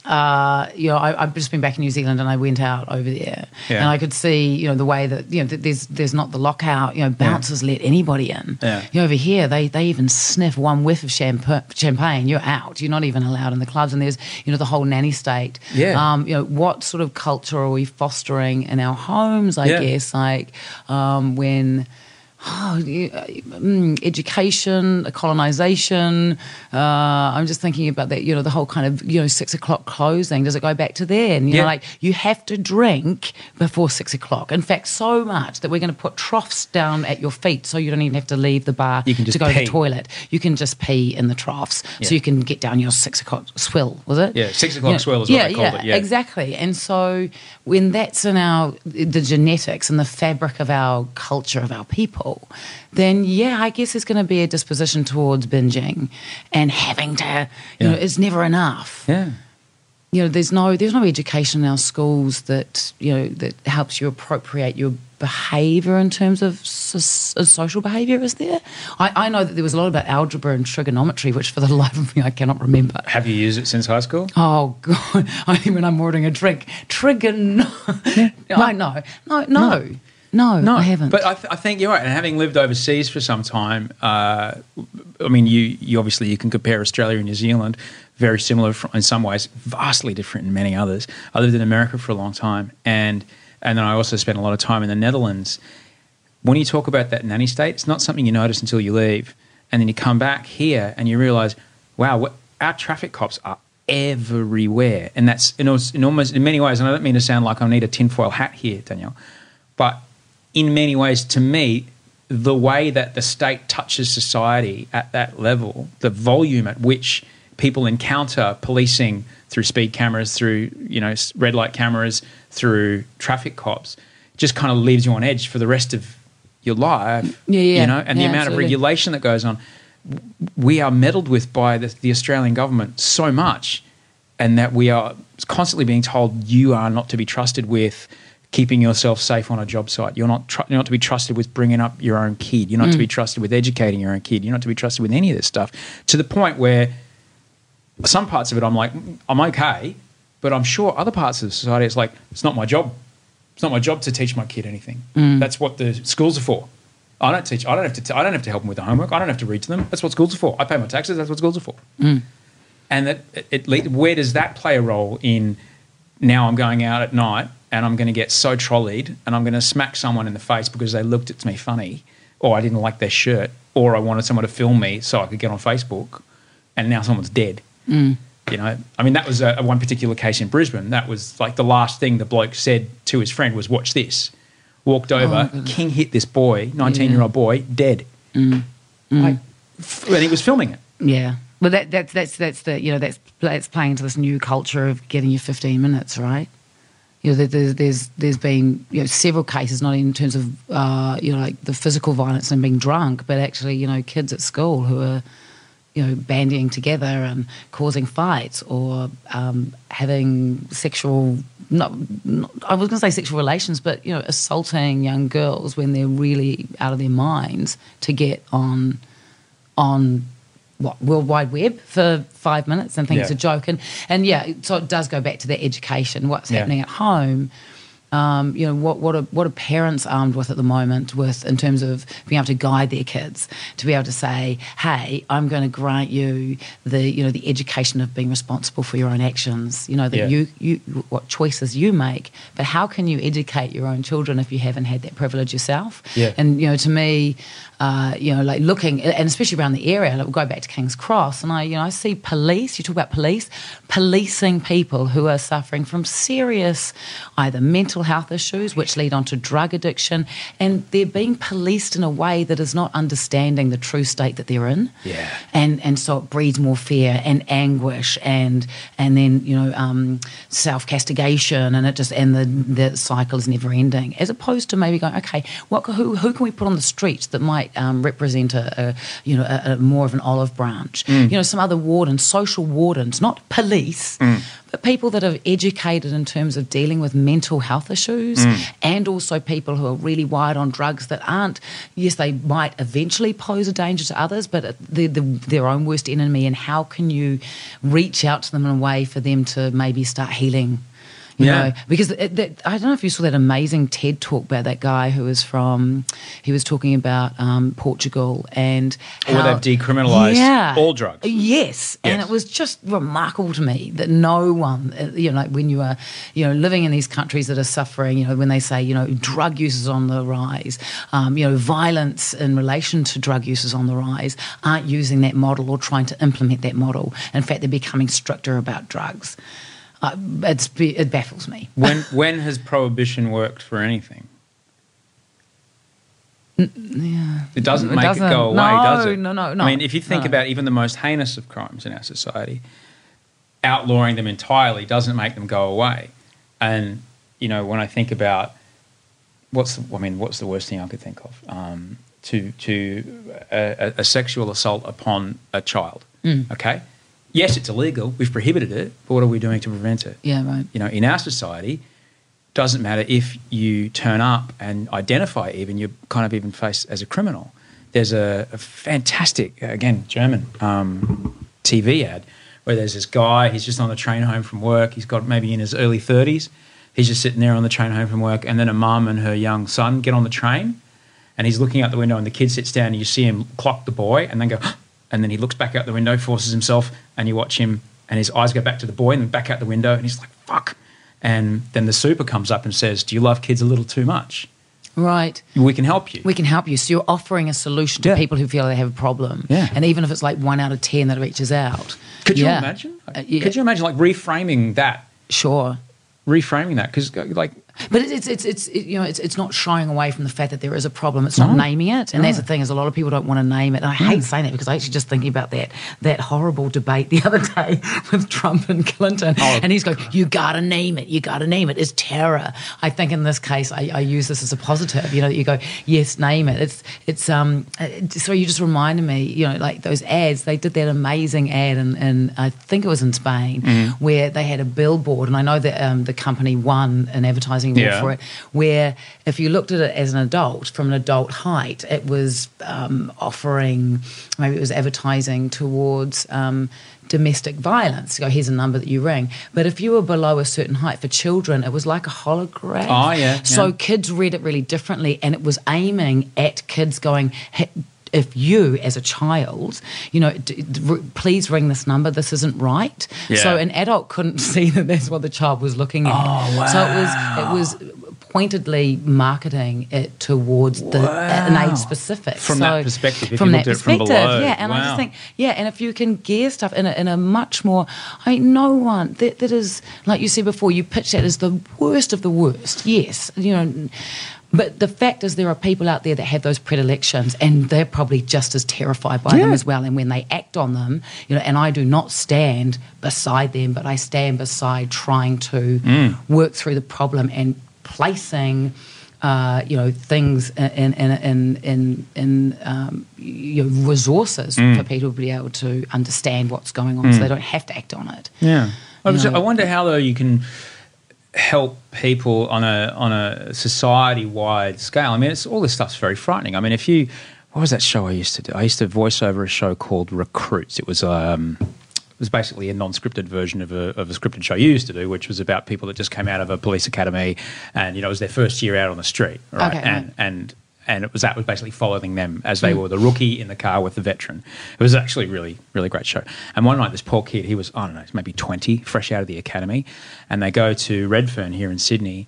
[0.05, 2.89] uh, you know, I, I've just been back in New Zealand and I went out
[2.89, 3.77] over there, Yeah.
[3.81, 6.33] and I could see, you know, the way that you know th- there's there's not
[6.33, 6.97] the lockout.
[6.97, 8.59] You know, bouncers let anybody in.
[8.61, 8.83] Yeah.
[8.93, 12.81] You know, over here they they even sniff one whiff of champa- champagne, you're out.
[12.81, 13.93] You're not even allowed in the clubs.
[13.93, 15.61] And there's you know the whole nanny state.
[15.73, 15.95] Yeah.
[16.13, 19.57] Um, you know, what sort of culture are we fostering in our homes?
[19.59, 19.81] I Yeah.
[19.81, 20.53] guess like
[20.89, 21.87] um, when
[22.47, 22.77] oh,
[24.03, 26.39] education, colonization.
[26.73, 28.25] Uh, I'm just thinking about that.
[28.25, 30.45] You know, the whole kind of you know six o'clock closing.
[30.45, 31.37] Does it go back to there?
[31.37, 31.63] And you Yeah.
[31.63, 34.53] know, like you have to drink before six o'clock.
[34.53, 37.79] In fact, so much that we're going to put troughs down at your feet, so
[37.79, 39.67] you don't even have to leave the bar You can just to go to the
[39.67, 40.09] toilet.
[40.31, 42.09] You can just pee in the troughs, Yeah.
[42.09, 44.01] so you can get down your six o'clock swill.
[44.07, 44.35] Was it?
[44.37, 45.97] Yeah, six o'clock You know, swill is what yeah, they called yeah, it, yeah.
[45.97, 46.55] exactly.
[46.55, 47.29] And so
[47.65, 52.32] when that's in our the genetics and the fabric of our culture of our people,
[52.93, 56.09] then yeah, I guess there's going to be a disposition towards binging
[56.53, 57.49] and having to.
[57.81, 59.05] You know, it's never enough.
[59.09, 59.31] Yeah.
[60.13, 63.99] You know, there's no there's no education in our schools that you know that helps
[63.99, 68.21] you appropriate your behaviour in terms of so- social behaviour.
[68.21, 68.61] Is there?
[68.99, 71.75] I, I know that there was a lot about algebra and trigonometry, which for the
[71.83, 73.01] life of me I cannot remember.
[73.07, 74.29] Have you used it since high school?
[74.37, 75.27] Oh God!
[75.49, 76.67] Only when I'm ordering a drink.
[76.89, 77.65] Trigon.
[78.51, 79.89] no, no, no, no.
[80.33, 81.11] No, No, I haven't.
[81.11, 82.01] But I, th- I think you're right.
[82.01, 84.55] And having lived overseas for some time, uh,
[85.21, 87.77] I mean, you, you obviously you can compare Australia and New Zealand,
[88.17, 91.07] very similar in some ways, vastly different in many others.
[91.35, 93.25] I lived in America for a long time, and
[93.61, 95.59] and then I also spent a lot of time in the Netherlands.
[96.43, 99.35] When you talk about that nanny state, it's not something you notice until you leave,
[99.71, 101.55] and then you come back here and you realize,
[101.97, 103.59] wow, what, our traffic cops are
[103.89, 106.81] everywhere, and that's in, almost- in almost in many ways.
[106.81, 109.15] And I don't mean to sound like I need a tinfoil hat here, Danielle,
[109.77, 109.99] but
[110.55, 111.87] in many ways, to me,
[112.29, 117.25] the way that the state touches society at that level, the volume at which
[117.59, 123.97] people encounter policing through speed cameras, through you know red light cameras, through traffic cops,
[124.37, 126.17] just kind of leaves you on edge for the rest of
[126.63, 127.43] your life.
[127.47, 127.81] Yeah, yeah.
[127.83, 128.65] You know, and the amount absolutely.
[128.65, 129.59] of regulation that goes on,
[130.57, 133.85] we are meddled with by the, the Australian government so much,
[134.39, 135.15] and that we are
[135.49, 138.09] constantly being told you are not to be trusted with
[138.53, 140.17] keeping yourself safe on a job site.
[140.17, 142.71] You're not tr- you're not to be trusted with bringing up your own kid.
[142.71, 143.11] You're not to be mm.
[143.11, 144.45] trusted with educating your own kid.
[144.45, 145.73] You're not to be trusted with any of this stuff.
[146.07, 146.95] To the point where
[148.05, 149.97] some parts of it, I'm like, "Mm, I'm okay,
[150.43, 152.93] but I'm sure other parts of society, it's like, it's not my job.
[153.55, 155.03] It's not my job to teach my kid anything.
[155.15, 155.39] Mm.
[155.39, 156.69] That's what the schools are for.
[157.21, 157.65] I don't teach.
[157.65, 158.03] I don't have to.
[158.03, 159.13] T- I don't have to help them with the homework.
[159.13, 159.87] I don't have to read to them.
[159.91, 160.57] That's what schools are for.
[160.59, 161.17] I pay my taxes.
[161.17, 161.77] That's what schools are for.
[162.01, 162.23] Mm.
[162.91, 165.57] And that it, it, where does that play a role in?
[166.23, 169.43] Now I'm going out at night and I'm going to get so trolleyed and I'm
[169.43, 172.05] going to smack someone in the face because they looked at me funny,
[172.39, 175.27] or I didn't like their shirt, or I wanted someone to film me so I
[175.27, 176.23] could get on Facebook,
[176.77, 177.61] and now someone's dead.
[177.89, 178.17] Mm.
[178.51, 180.91] You know, I mean, that was a, a one particular case in Brisbane.
[180.91, 184.31] That was like the last thing the bloke said to his friend was, "Watch this."
[184.85, 188.05] Walked oh, over, King hit this boy, nineteen-year-old boy, dead.
[188.35, 188.63] Mm.
[189.13, 189.23] Mm.
[189.23, 189.37] Like,
[189.79, 190.81] f- and he was filming it.
[190.99, 191.37] Yeah.
[191.63, 194.89] Well, that, that's that's that's the you know that's that's playing into this new culture
[194.89, 196.49] of getting your 15 minutes, right?
[197.23, 200.71] You know, there- there's there's there's been you know several cases, not in terms of
[200.71, 204.33] uh, you know like the physical violence and being drunk, but actually you know kids
[204.33, 205.23] at school who are
[205.95, 211.39] you know bandying together and causing fights or um, having sexual
[211.71, 211.93] not,
[212.25, 215.93] not I was going to say sexual relations, but you know assaulting young girls when
[215.93, 218.99] they're really out of their minds to get on
[219.79, 220.25] on
[220.83, 223.37] what World Wide Web for five minutes and think it's Yeah.
[223.37, 223.69] a joke.
[223.69, 226.59] And and yeah, so it does go back to the education, what's Yeah.
[226.59, 227.51] happening at home.
[228.13, 231.47] Um, you know what what are, what are parents armed with at the moment with
[231.47, 235.25] in terms of being able to guide their kids to be able to say hey
[235.31, 239.09] I'm going to grant you the you know the education of being responsible for your
[239.09, 240.27] own actions you know that Yeah.
[240.27, 240.77] you you
[241.09, 244.85] what choices you make but how can you educate your own children if you haven't
[244.85, 246.35] had that privilege yourself Yeah.
[246.37, 247.35] and you know to me
[247.87, 250.69] uh, you know like looking and especially around the area like we'll go back to
[250.69, 253.47] King's Cross and I you know I see police you talk about police
[253.89, 256.95] policing people who are suffering from serious
[257.37, 260.27] either mental health issues which lead on to drug addiction
[260.61, 264.47] and they're being policed in a way that is not understanding the true state that
[264.47, 265.29] they're in Yeah.
[265.53, 268.67] and and so it breeds more fear and anguish and
[268.97, 273.49] and then you know um, self castigation and it just and the the cycle is
[273.49, 276.77] never ending as opposed to maybe going okay what who who can we put on
[276.77, 280.21] the streets that might um, represent a, a you know a, a more of an
[280.21, 281.05] olive branch.
[281.07, 281.31] Mm.
[281.31, 284.41] You know some other wardens social wardens not police mm.
[284.71, 288.75] but people that are educated in terms of dealing with mental health issues mm.
[288.83, 291.61] and also people who are really wired on drugs that aren't
[291.95, 296.09] yes they might eventually pose a danger to others but they're the, their own worst
[296.09, 297.39] enemy and how can you
[297.83, 300.79] reach out to them in a way for them to maybe start healing
[301.39, 301.69] you Yeah.
[301.69, 304.65] know because it, that, I don't know if you saw that amazing TED talk about
[304.65, 306.05] that guy who was from
[306.43, 311.27] he was talking about um, Portugal and Where how- they've decriminalised all drugs.
[311.27, 311.99] Yes.
[312.05, 315.69] and it was just remarkable to me that no one, uh, you know, like when
[315.71, 315.97] you are,
[316.35, 318.95] you know, living in these countries that are suffering, you know, when they say, you
[318.95, 320.79] know, drug use is on the rise,
[321.13, 325.21] um, you know, violence in relation to drug use is on the rise, aren't using
[325.23, 327.13] that model or trying to implement that model.
[327.35, 329.37] In fact, they're becoming stricter about drugs.
[330.03, 331.69] Uh, it's, it baffles me.
[331.77, 334.27] When when has prohibition worked for anything?
[336.57, 337.41] Yeah.
[337.55, 338.27] It doesn't It make doesn't.
[338.27, 339.17] it go away, No, does it?
[339.19, 340.29] no, no, no, I mean, if you think no.
[340.29, 342.61] about even the most heinous of crimes in our society,
[343.65, 346.11] outlawing them entirely doesn't make them go away.
[346.61, 347.03] And
[347.39, 348.53] you know, when I think about
[349.51, 351.43] what's the, I mean, what's the worst thing I could think of?
[351.49, 356.05] Um, to to a, a- a sexual assault upon a child.
[356.23, 356.51] Mm.
[356.53, 356.83] Okay,
[357.33, 358.15] yes, it's illegal.
[358.19, 360.19] We've prohibited it, but what are we doing to prevent it?
[360.23, 360.67] Yeah, right.
[360.73, 361.81] you know, in our society,
[362.55, 367.01] doesn't matter if you turn up and identify even, you're kind of even faced as
[367.01, 367.53] a criminal.
[367.93, 372.25] There's a, a fantastic, again, German um, TV ad
[372.65, 375.53] where there's this guy, he's just on the train home from work, he's got maybe
[375.53, 376.49] in his early 30s,
[376.95, 379.19] he's just sitting there on the train home from work, and then a mum and
[379.19, 380.81] her young son get on the train,
[381.37, 383.47] and he's looking out the window, and the kid sits down, and you see him
[383.57, 384.59] clock the boy, and then go,
[385.13, 388.19] and then he looks back out the window, forces himself, and you watch him, and
[388.19, 390.19] his eyes go back to the boy, and then back out the window, and he's
[390.19, 390.77] like, fuck.
[391.23, 394.05] And then the super comes up and says, Do you love kids a little too
[394.05, 394.49] much?
[394.97, 395.41] Right.
[395.55, 396.21] We can help you.
[396.25, 396.77] We can help you.
[396.77, 398.17] So you're offering a solution to Yeah.
[398.17, 399.47] people who feel they have a problem.
[399.49, 399.69] Yeah.
[399.75, 401.97] And even if it's like one out of 10 that reaches out.
[402.25, 402.59] Could you Yeah.
[402.59, 402.95] imagine?
[403.15, 403.43] Uh, yeah.
[403.43, 405.07] Could you imagine like reframing that?
[405.31, 405.79] Sure.
[406.29, 407.53] Reframing that because like
[407.91, 410.51] But it's it's it's it, you know it's it's not shying away from the fact
[410.51, 411.27] that there is a problem.
[411.27, 413.39] It's not naming it, and that's the thing is a lot of people don't want
[413.39, 413.79] to name it.
[413.79, 415.71] And I hate saying that because I actually just thinking about that
[416.03, 417.81] that horrible debate the other day
[418.13, 421.09] with Trump and Clinton, and he's going, "You got to name it.
[421.09, 421.79] You got to name it.
[421.79, 425.13] It's terror." I think in this case, I, I use this as a positive.
[425.15, 427.67] You know, you go, "Yes, name it." It's it's um.
[427.81, 430.45] uh, So you just reminded me, you know, like those ads.
[430.45, 433.63] They did that amazing ad, and and I think it was in Spain
[433.99, 437.62] where they had a billboard, and I know that um, the company won an advertising
[437.71, 438.01] award Yeah.
[438.01, 438.21] for it
[438.53, 442.49] where if you looked at it as an adult from an adult height it was
[442.65, 444.01] um, offering
[444.39, 446.69] maybe it was advertising towards um,
[447.09, 450.45] domestic violence go here's a number that you ring but if you were below a
[450.45, 453.73] certain height for children it was like a hologram Oh, yeah, so yeah.
[453.79, 457.33] kids read it really differently and it was aiming at kids going
[458.13, 459.81] if you, as a child,
[460.13, 462.11] you know, d- d- r- please ring this number.
[462.11, 463.07] This isn't right.
[463.29, 463.39] Yeah.
[463.39, 466.13] So an adult couldn't see that that's what the child was looking at.
[466.13, 466.67] Oh, wow.
[466.67, 467.93] So it was it was
[468.33, 472.37] pointedly marketing it towards the an age specific.
[472.39, 474.41] From so, that perspective, from that looked at it from perspective, below.
[474.41, 474.57] yeah.
[474.59, 477.17] And I just think, yeah, and if you can gear stuff in a, in a
[477.19, 477.87] much more,
[478.25, 481.39] I mean, no one that, that is like you said before, you pitch that as
[481.39, 482.87] the worst of the worst.
[482.87, 483.89] Yes, you know.
[484.55, 487.87] But the fact is, there are people out there that have those predilections, and they're
[487.87, 489.83] probably just as terrified by them as well.
[489.85, 493.73] And when they act on them, you know, and I do not stand beside them,
[493.73, 496.17] but I stand beside trying to Mm.
[496.29, 498.73] work through the problem and placing.
[499.23, 504.77] Uh, you know things in in in in, in um, you know, resources Mm.
[504.77, 507.77] for people to be able to understand what's going on, so they don't have to
[507.77, 508.31] act on it.
[508.41, 508.71] Yeah.
[509.05, 510.43] I, was- I wonder how though you can
[511.35, 515.13] help people on a on a society wide scale.
[515.13, 516.57] I mean, it's all this stuff's very frightening.
[516.57, 517.09] I mean, if you
[517.53, 518.53] what was that show I used to do?
[518.55, 520.79] I used to voice over a show called Recruits.
[520.79, 524.55] It was um it was basically a non-scripted version of a, of a scripted show
[524.55, 526.87] you used to do, which was about people that just came out of a police
[526.87, 527.37] academy,
[527.75, 529.75] and you know it was their first year out on the street, right?
[529.75, 530.55] Okay, and and
[530.87, 533.57] and it was that was basically following them as they were the rookie in the
[533.57, 534.43] car with the veteran.
[534.79, 536.23] It was actually really really great show.
[536.57, 539.21] And one night this poor kid, he was I don't know, maybe twenty, fresh out
[539.23, 539.85] of the academy,
[540.29, 542.27] and they go to Redfern here in Sydney,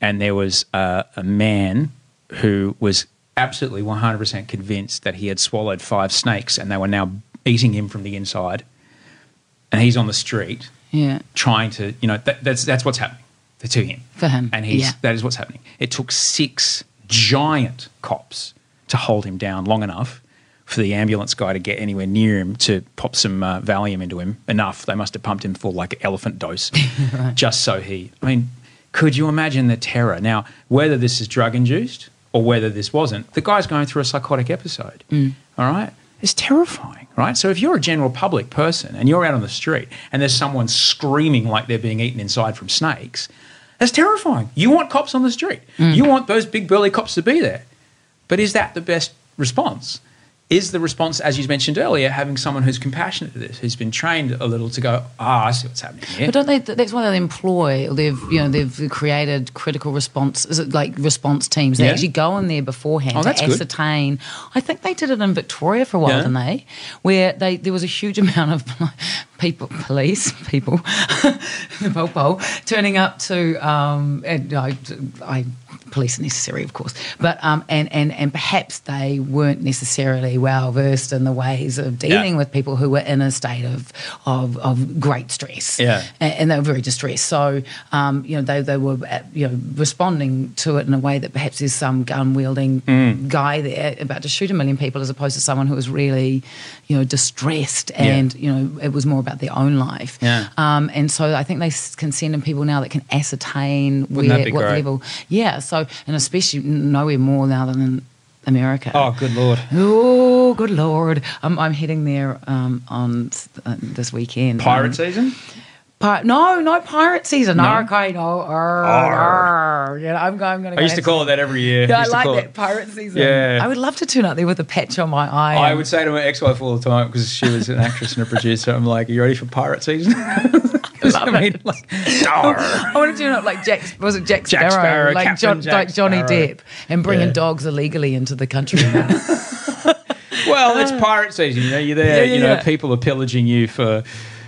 [0.00, 1.90] and there was uh, a man
[2.40, 6.76] who was absolutely one hundred percent convinced that he had swallowed five snakes, and they
[6.76, 7.10] were now
[7.44, 8.64] eating him from the inside,
[9.70, 11.20] and he's on the street Yeah.
[11.34, 13.24] trying to, you know, that, that's that's what's happening
[13.68, 14.00] to him.
[14.16, 14.92] For him, and he's yeah.
[15.02, 15.60] that is what's happening.
[15.78, 18.54] It took six giant cops
[18.88, 20.20] to hold him down long enough
[20.64, 24.18] for the ambulance guy to get anywhere near him to pop some uh, Valium into
[24.18, 24.38] him.
[24.48, 26.70] Enough, they must have pumped him full like an elephant dose,
[27.34, 28.10] just so he.
[28.22, 28.50] I mean,
[28.92, 30.20] could you imagine the terror?
[30.20, 34.04] Now, whether this is drug induced or whether this wasn't, the guy's going through a
[34.06, 35.04] psychotic episode.
[35.58, 35.92] All right.
[36.22, 37.36] It's terrifying, right?
[37.36, 40.34] So if you're a general public person and you're out on the street and there's
[40.34, 43.28] someone screaming like they're being eaten inside from snakes,
[43.82, 44.48] that's terrifying.
[44.54, 45.58] You want cops on the street.
[45.76, 45.96] Mm.
[45.96, 47.64] You want those big burly cops to be there.
[48.28, 50.00] But is that the best response?
[50.52, 53.90] Is the response, as you mentioned earlier, having someone who's compassionate to this, who's been
[53.90, 56.26] trained a little to go, ah, I see what's happening here.
[56.26, 56.58] But don't they?
[56.58, 57.88] That's why they employ.
[57.88, 60.44] Or they've you know they've created critical response.
[60.46, 61.78] Is it like response teams?
[61.78, 61.92] They Yeah.
[61.92, 63.50] actually go in there beforehand Oh, to that's good.
[63.52, 64.18] ascertain.
[64.54, 66.16] I think they did it in Victoria for a while, Yeah.
[66.18, 66.66] didn't they?
[67.02, 68.64] Where they there was a huge amount of
[69.38, 70.76] people, police people,
[71.80, 73.56] the popo turning up to.
[73.66, 74.76] Um, and I,
[75.24, 75.44] I
[75.92, 80.72] police are necessary, of course, but um, and and and perhaps they weren't necessarily well
[80.72, 82.38] versed in the ways of dealing Yeah.
[82.38, 83.92] with people who were in a state of
[84.26, 86.02] of, of great stress Yeah.
[86.20, 87.26] and, and they were very distressed.
[87.26, 90.98] So, um, you know, they, they were, uh, you know, responding to it in a
[90.98, 93.28] way that perhaps there's some gun wielding Mm.
[93.28, 96.42] guy there about to shoot a million people, as opposed to someone who was really,
[96.88, 100.18] you know, distressed and you know it was more about their own life.
[100.22, 100.48] Yeah.
[100.56, 104.28] Um, and so I think they can send in people now that can ascertain Wouldn't
[104.32, 104.76] where what great?
[104.76, 105.02] level.
[105.28, 105.58] Yeah.
[105.60, 108.02] So and especially nowhere more now than in
[108.46, 108.90] America.
[108.94, 109.58] oh, good lord.
[109.72, 111.22] Oh, good lord!
[111.42, 113.30] I'm, I'm heading there um, on
[113.64, 114.60] uh, this weekend.
[114.60, 115.34] Pirate Um, season?
[116.02, 117.58] Pi- no, no pirate season.
[117.58, 117.78] No?
[117.84, 118.40] Okay, no.
[118.40, 119.98] Arr, arr.
[119.98, 120.50] Yeah, I'm going.
[120.52, 120.80] I'm going to.
[120.80, 121.86] I used to call it that every year.
[121.88, 123.22] Yeah, I to like that it- pirate season.
[123.22, 123.60] Yeah.
[123.62, 125.54] I would love to turn up there with a patch on my eye.
[125.54, 128.14] I and- would say to my ex-wife all the time because she was an actress
[128.16, 128.72] and a producer.
[128.72, 130.12] I'm like, "Are you ready for pirate season?"
[131.04, 133.82] I mean, like, I want to do it like Jack.
[134.00, 134.70] Was it Jack Sparrow?
[134.70, 136.46] Jack Sparrow, like, Captain Jack like Johnny Sparrow.
[136.46, 137.32] Depp, and bringing Yeah.
[137.32, 138.80] dogs illegally into the country.
[140.46, 140.98] well, it's uh.
[141.00, 141.62] pirate season.
[141.62, 142.24] You know, you're there.
[142.24, 144.02] Yeah, yeah, you know, people are pillaging you for,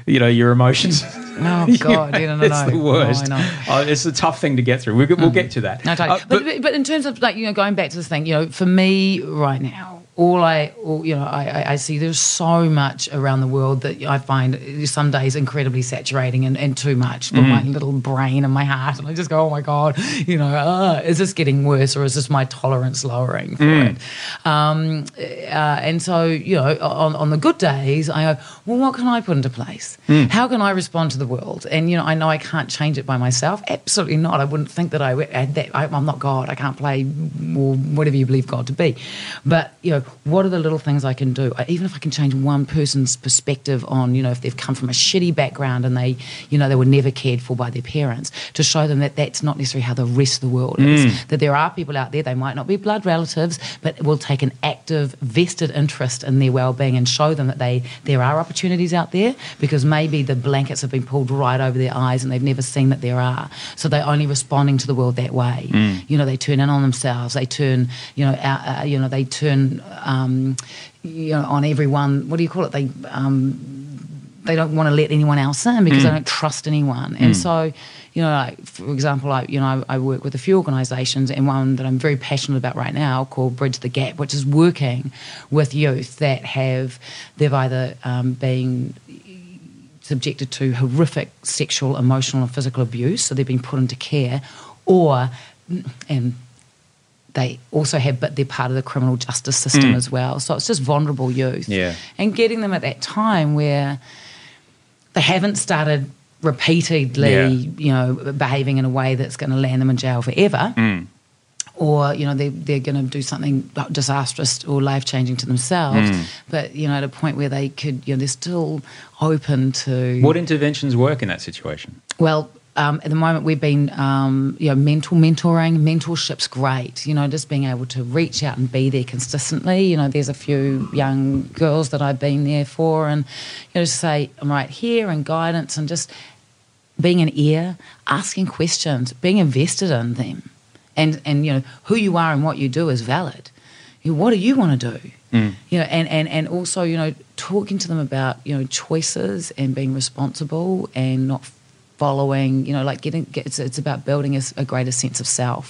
[0.06, 1.02] you know, your emotions.
[1.06, 2.66] Oh God, yeah, no, no, it's no.
[2.66, 3.24] the No, worst.
[3.32, 3.50] I know.
[3.68, 4.94] Oh, it's a tough thing to get through.
[4.96, 5.84] We'll, we'll get to that.
[5.84, 6.20] No, totally.
[6.20, 8.26] Uh, but, but but in terms of like you know going back to this thing,
[8.26, 12.20] you know, for me right now, all I all, you know I, I, see there's
[12.20, 16.94] so much around the world that I find some days incredibly saturating and, and too
[16.94, 19.98] much for my little brain and my heart, and I just go, oh my god,
[19.98, 23.96] you know, uh, is this getting worse or is this my tolerance lowering for it?
[24.44, 28.94] Um, uh, and so you know, on, on the good days, I go, well, what
[28.94, 29.98] can I put into place?
[30.06, 31.66] How can I respond to the world?
[31.68, 33.62] And you know, I know I can't change it by myself.
[33.68, 34.40] Absolutely not.
[34.40, 35.74] I wouldn't think that I that.
[35.74, 36.48] I, I'm not God.
[36.48, 38.96] I can't play or whatever you believe God to be.
[39.44, 41.52] But you know, what are the little things I can do?
[41.56, 44.74] I, even if I can change one person's perspective on, you know, if they've come
[44.74, 46.16] from a shitty background and they,
[46.50, 49.42] you know, they were never cared for by their parents, to show them that that's
[49.42, 51.24] not necessarily how the rest of the world is.
[51.28, 52.22] That there are people out there.
[52.22, 56.52] They might not be blood relatives, but will take an active, vested interest in their
[56.52, 60.80] well-being and show them that they there are opportunities out there because maybe the blankets
[60.82, 63.50] have been pulled right over their eyes and they've never seen that there are.
[63.76, 65.68] So they're only responding to the world that way.
[66.08, 67.34] You know, they turn in on themselves.
[67.34, 70.56] They turn, you know, out, uh, you know, they turn, um,
[71.02, 72.28] you know, on everyone.
[72.28, 72.72] What do you call it?
[72.72, 73.58] They um,
[74.44, 77.16] they don't want to let anyone else in because they don't trust anyone.
[77.16, 77.72] And so,
[78.12, 81.30] you know, like for example, I you know I, I work with a few organisations,
[81.30, 84.44] and one that I'm very passionate about right now called Bridge the Gap, which is
[84.44, 85.12] working
[85.50, 86.98] with youth that have
[87.36, 88.94] they've either um, been
[90.02, 94.42] subjected to horrific sexual, emotional, and physical abuse, so they've been put into care,
[94.84, 95.30] or
[96.08, 96.34] and
[97.34, 99.96] they also have, but they're part of the criminal justice system mm.
[99.96, 100.40] as well.
[100.40, 101.68] So it's just vulnerable youth.
[101.68, 101.94] Yeah.
[102.16, 104.00] And getting them at that time where
[105.14, 106.10] they haven't started
[106.42, 107.46] repeatedly, Yeah.
[107.48, 110.74] you know, behaving in a way that's going to land them in jail forever.
[110.76, 111.06] Mm.
[111.76, 116.08] Or, you know, they, they're going to do something disastrous or life changing to themselves.
[116.08, 116.24] Mm.
[116.48, 118.80] But, you know, at a point where they could, you know, they're still
[119.20, 120.20] open to.
[120.22, 122.00] what interventions work in that situation?
[122.20, 125.78] Well, um, at the moment, we've been, um, you know, mental mentoring.
[125.78, 127.06] Mentorship's great.
[127.06, 129.84] You know, just being able to reach out and be there consistently.
[129.84, 133.82] You know, there's a few young girls that I've been there for, and you know,
[133.82, 136.10] just say I'm right here and guidance and just
[137.00, 137.76] being an ear,
[138.08, 140.50] asking questions, being invested in them,
[140.96, 143.50] and and you know who you are and what you do is valid.
[144.02, 145.10] You know, what do you want to do?
[145.70, 149.52] You know, and, and and also you know talking to them about you know choices
[149.52, 151.44] and being responsible and not
[152.04, 152.66] following.
[152.66, 155.66] You know, like getting it's it's about building a greater sense of self.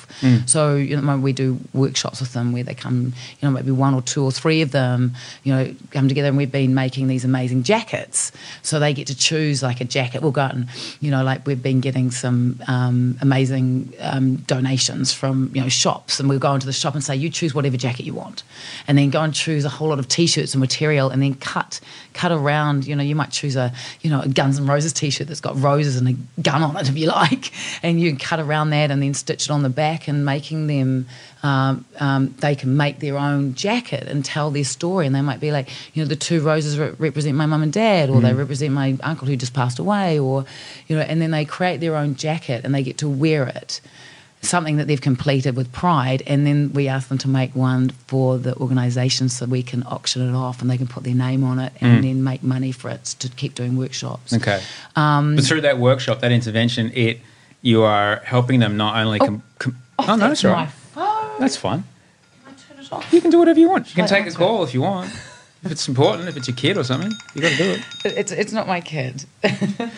[0.46, 3.12] So you know, we do workshops with them where they come.
[3.38, 5.12] You know, maybe one or two or three of them.
[5.44, 8.32] You know, come together and we've been making these amazing jackets.
[8.62, 10.22] So they get to choose like a jacket.
[10.22, 10.66] We'll go out and
[11.00, 16.18] you know, like we've been getting some um, amazing um, donations from you know shops,
[16.18, 18.42] and we'll go into the shop and say, you choose whatever jacket you want,
[18.88, 21.80] and then go and choose a whole lot of t-shirts and material, and then cut
[22.12, 22.86] cut around.
[22.88, 25.54] You know, you might choose a you know a Guns N' Roses t-shirt that's got
[25.60, 29.02] roses and a gun on it if you like, and you cut around that and
[29.02, 31.06] then stitch it on the back and making them.
[31.42, 35.40] Um, um, they can make their own jacket and tell their story, and they might
[35.40, 38.32] be like, you know, the two roses re- represent my mum and dad, or they
[38.32, 40.46] represent my uncle who just passed away, or
[40.86, 43.82] you know, and then they create their own jacket and they get to wear it
[44.44, 48.38] something that they've completed with pride, and then we ask them to make one for
[48.38, 51.58] the organisation so we can auction it off and they can put their name on
[51.58, 54.32] it and then make money for it to keep doing workshops.
[54.32, 54.62] Okay.
[54.96, 57.20] Um, but through that workshop, that intervention, it
[57.62, 59.18] you are helping them not only.
[59.18, 60.68] Com- com- oh, no, that's right.
[60.68, 61.40] phone.
[61.40, 61.84] That's fine.
[62.46, 63.12] I turn it off.
[63.12, 63.88] You can do whatever you want.
[63.88, 65.10] You can Right, take a call if you want.
[65.64, 67.80] If it's important, if it's your kid or something, you got to do it.
[68.04, 69.24] It's it's not my kid.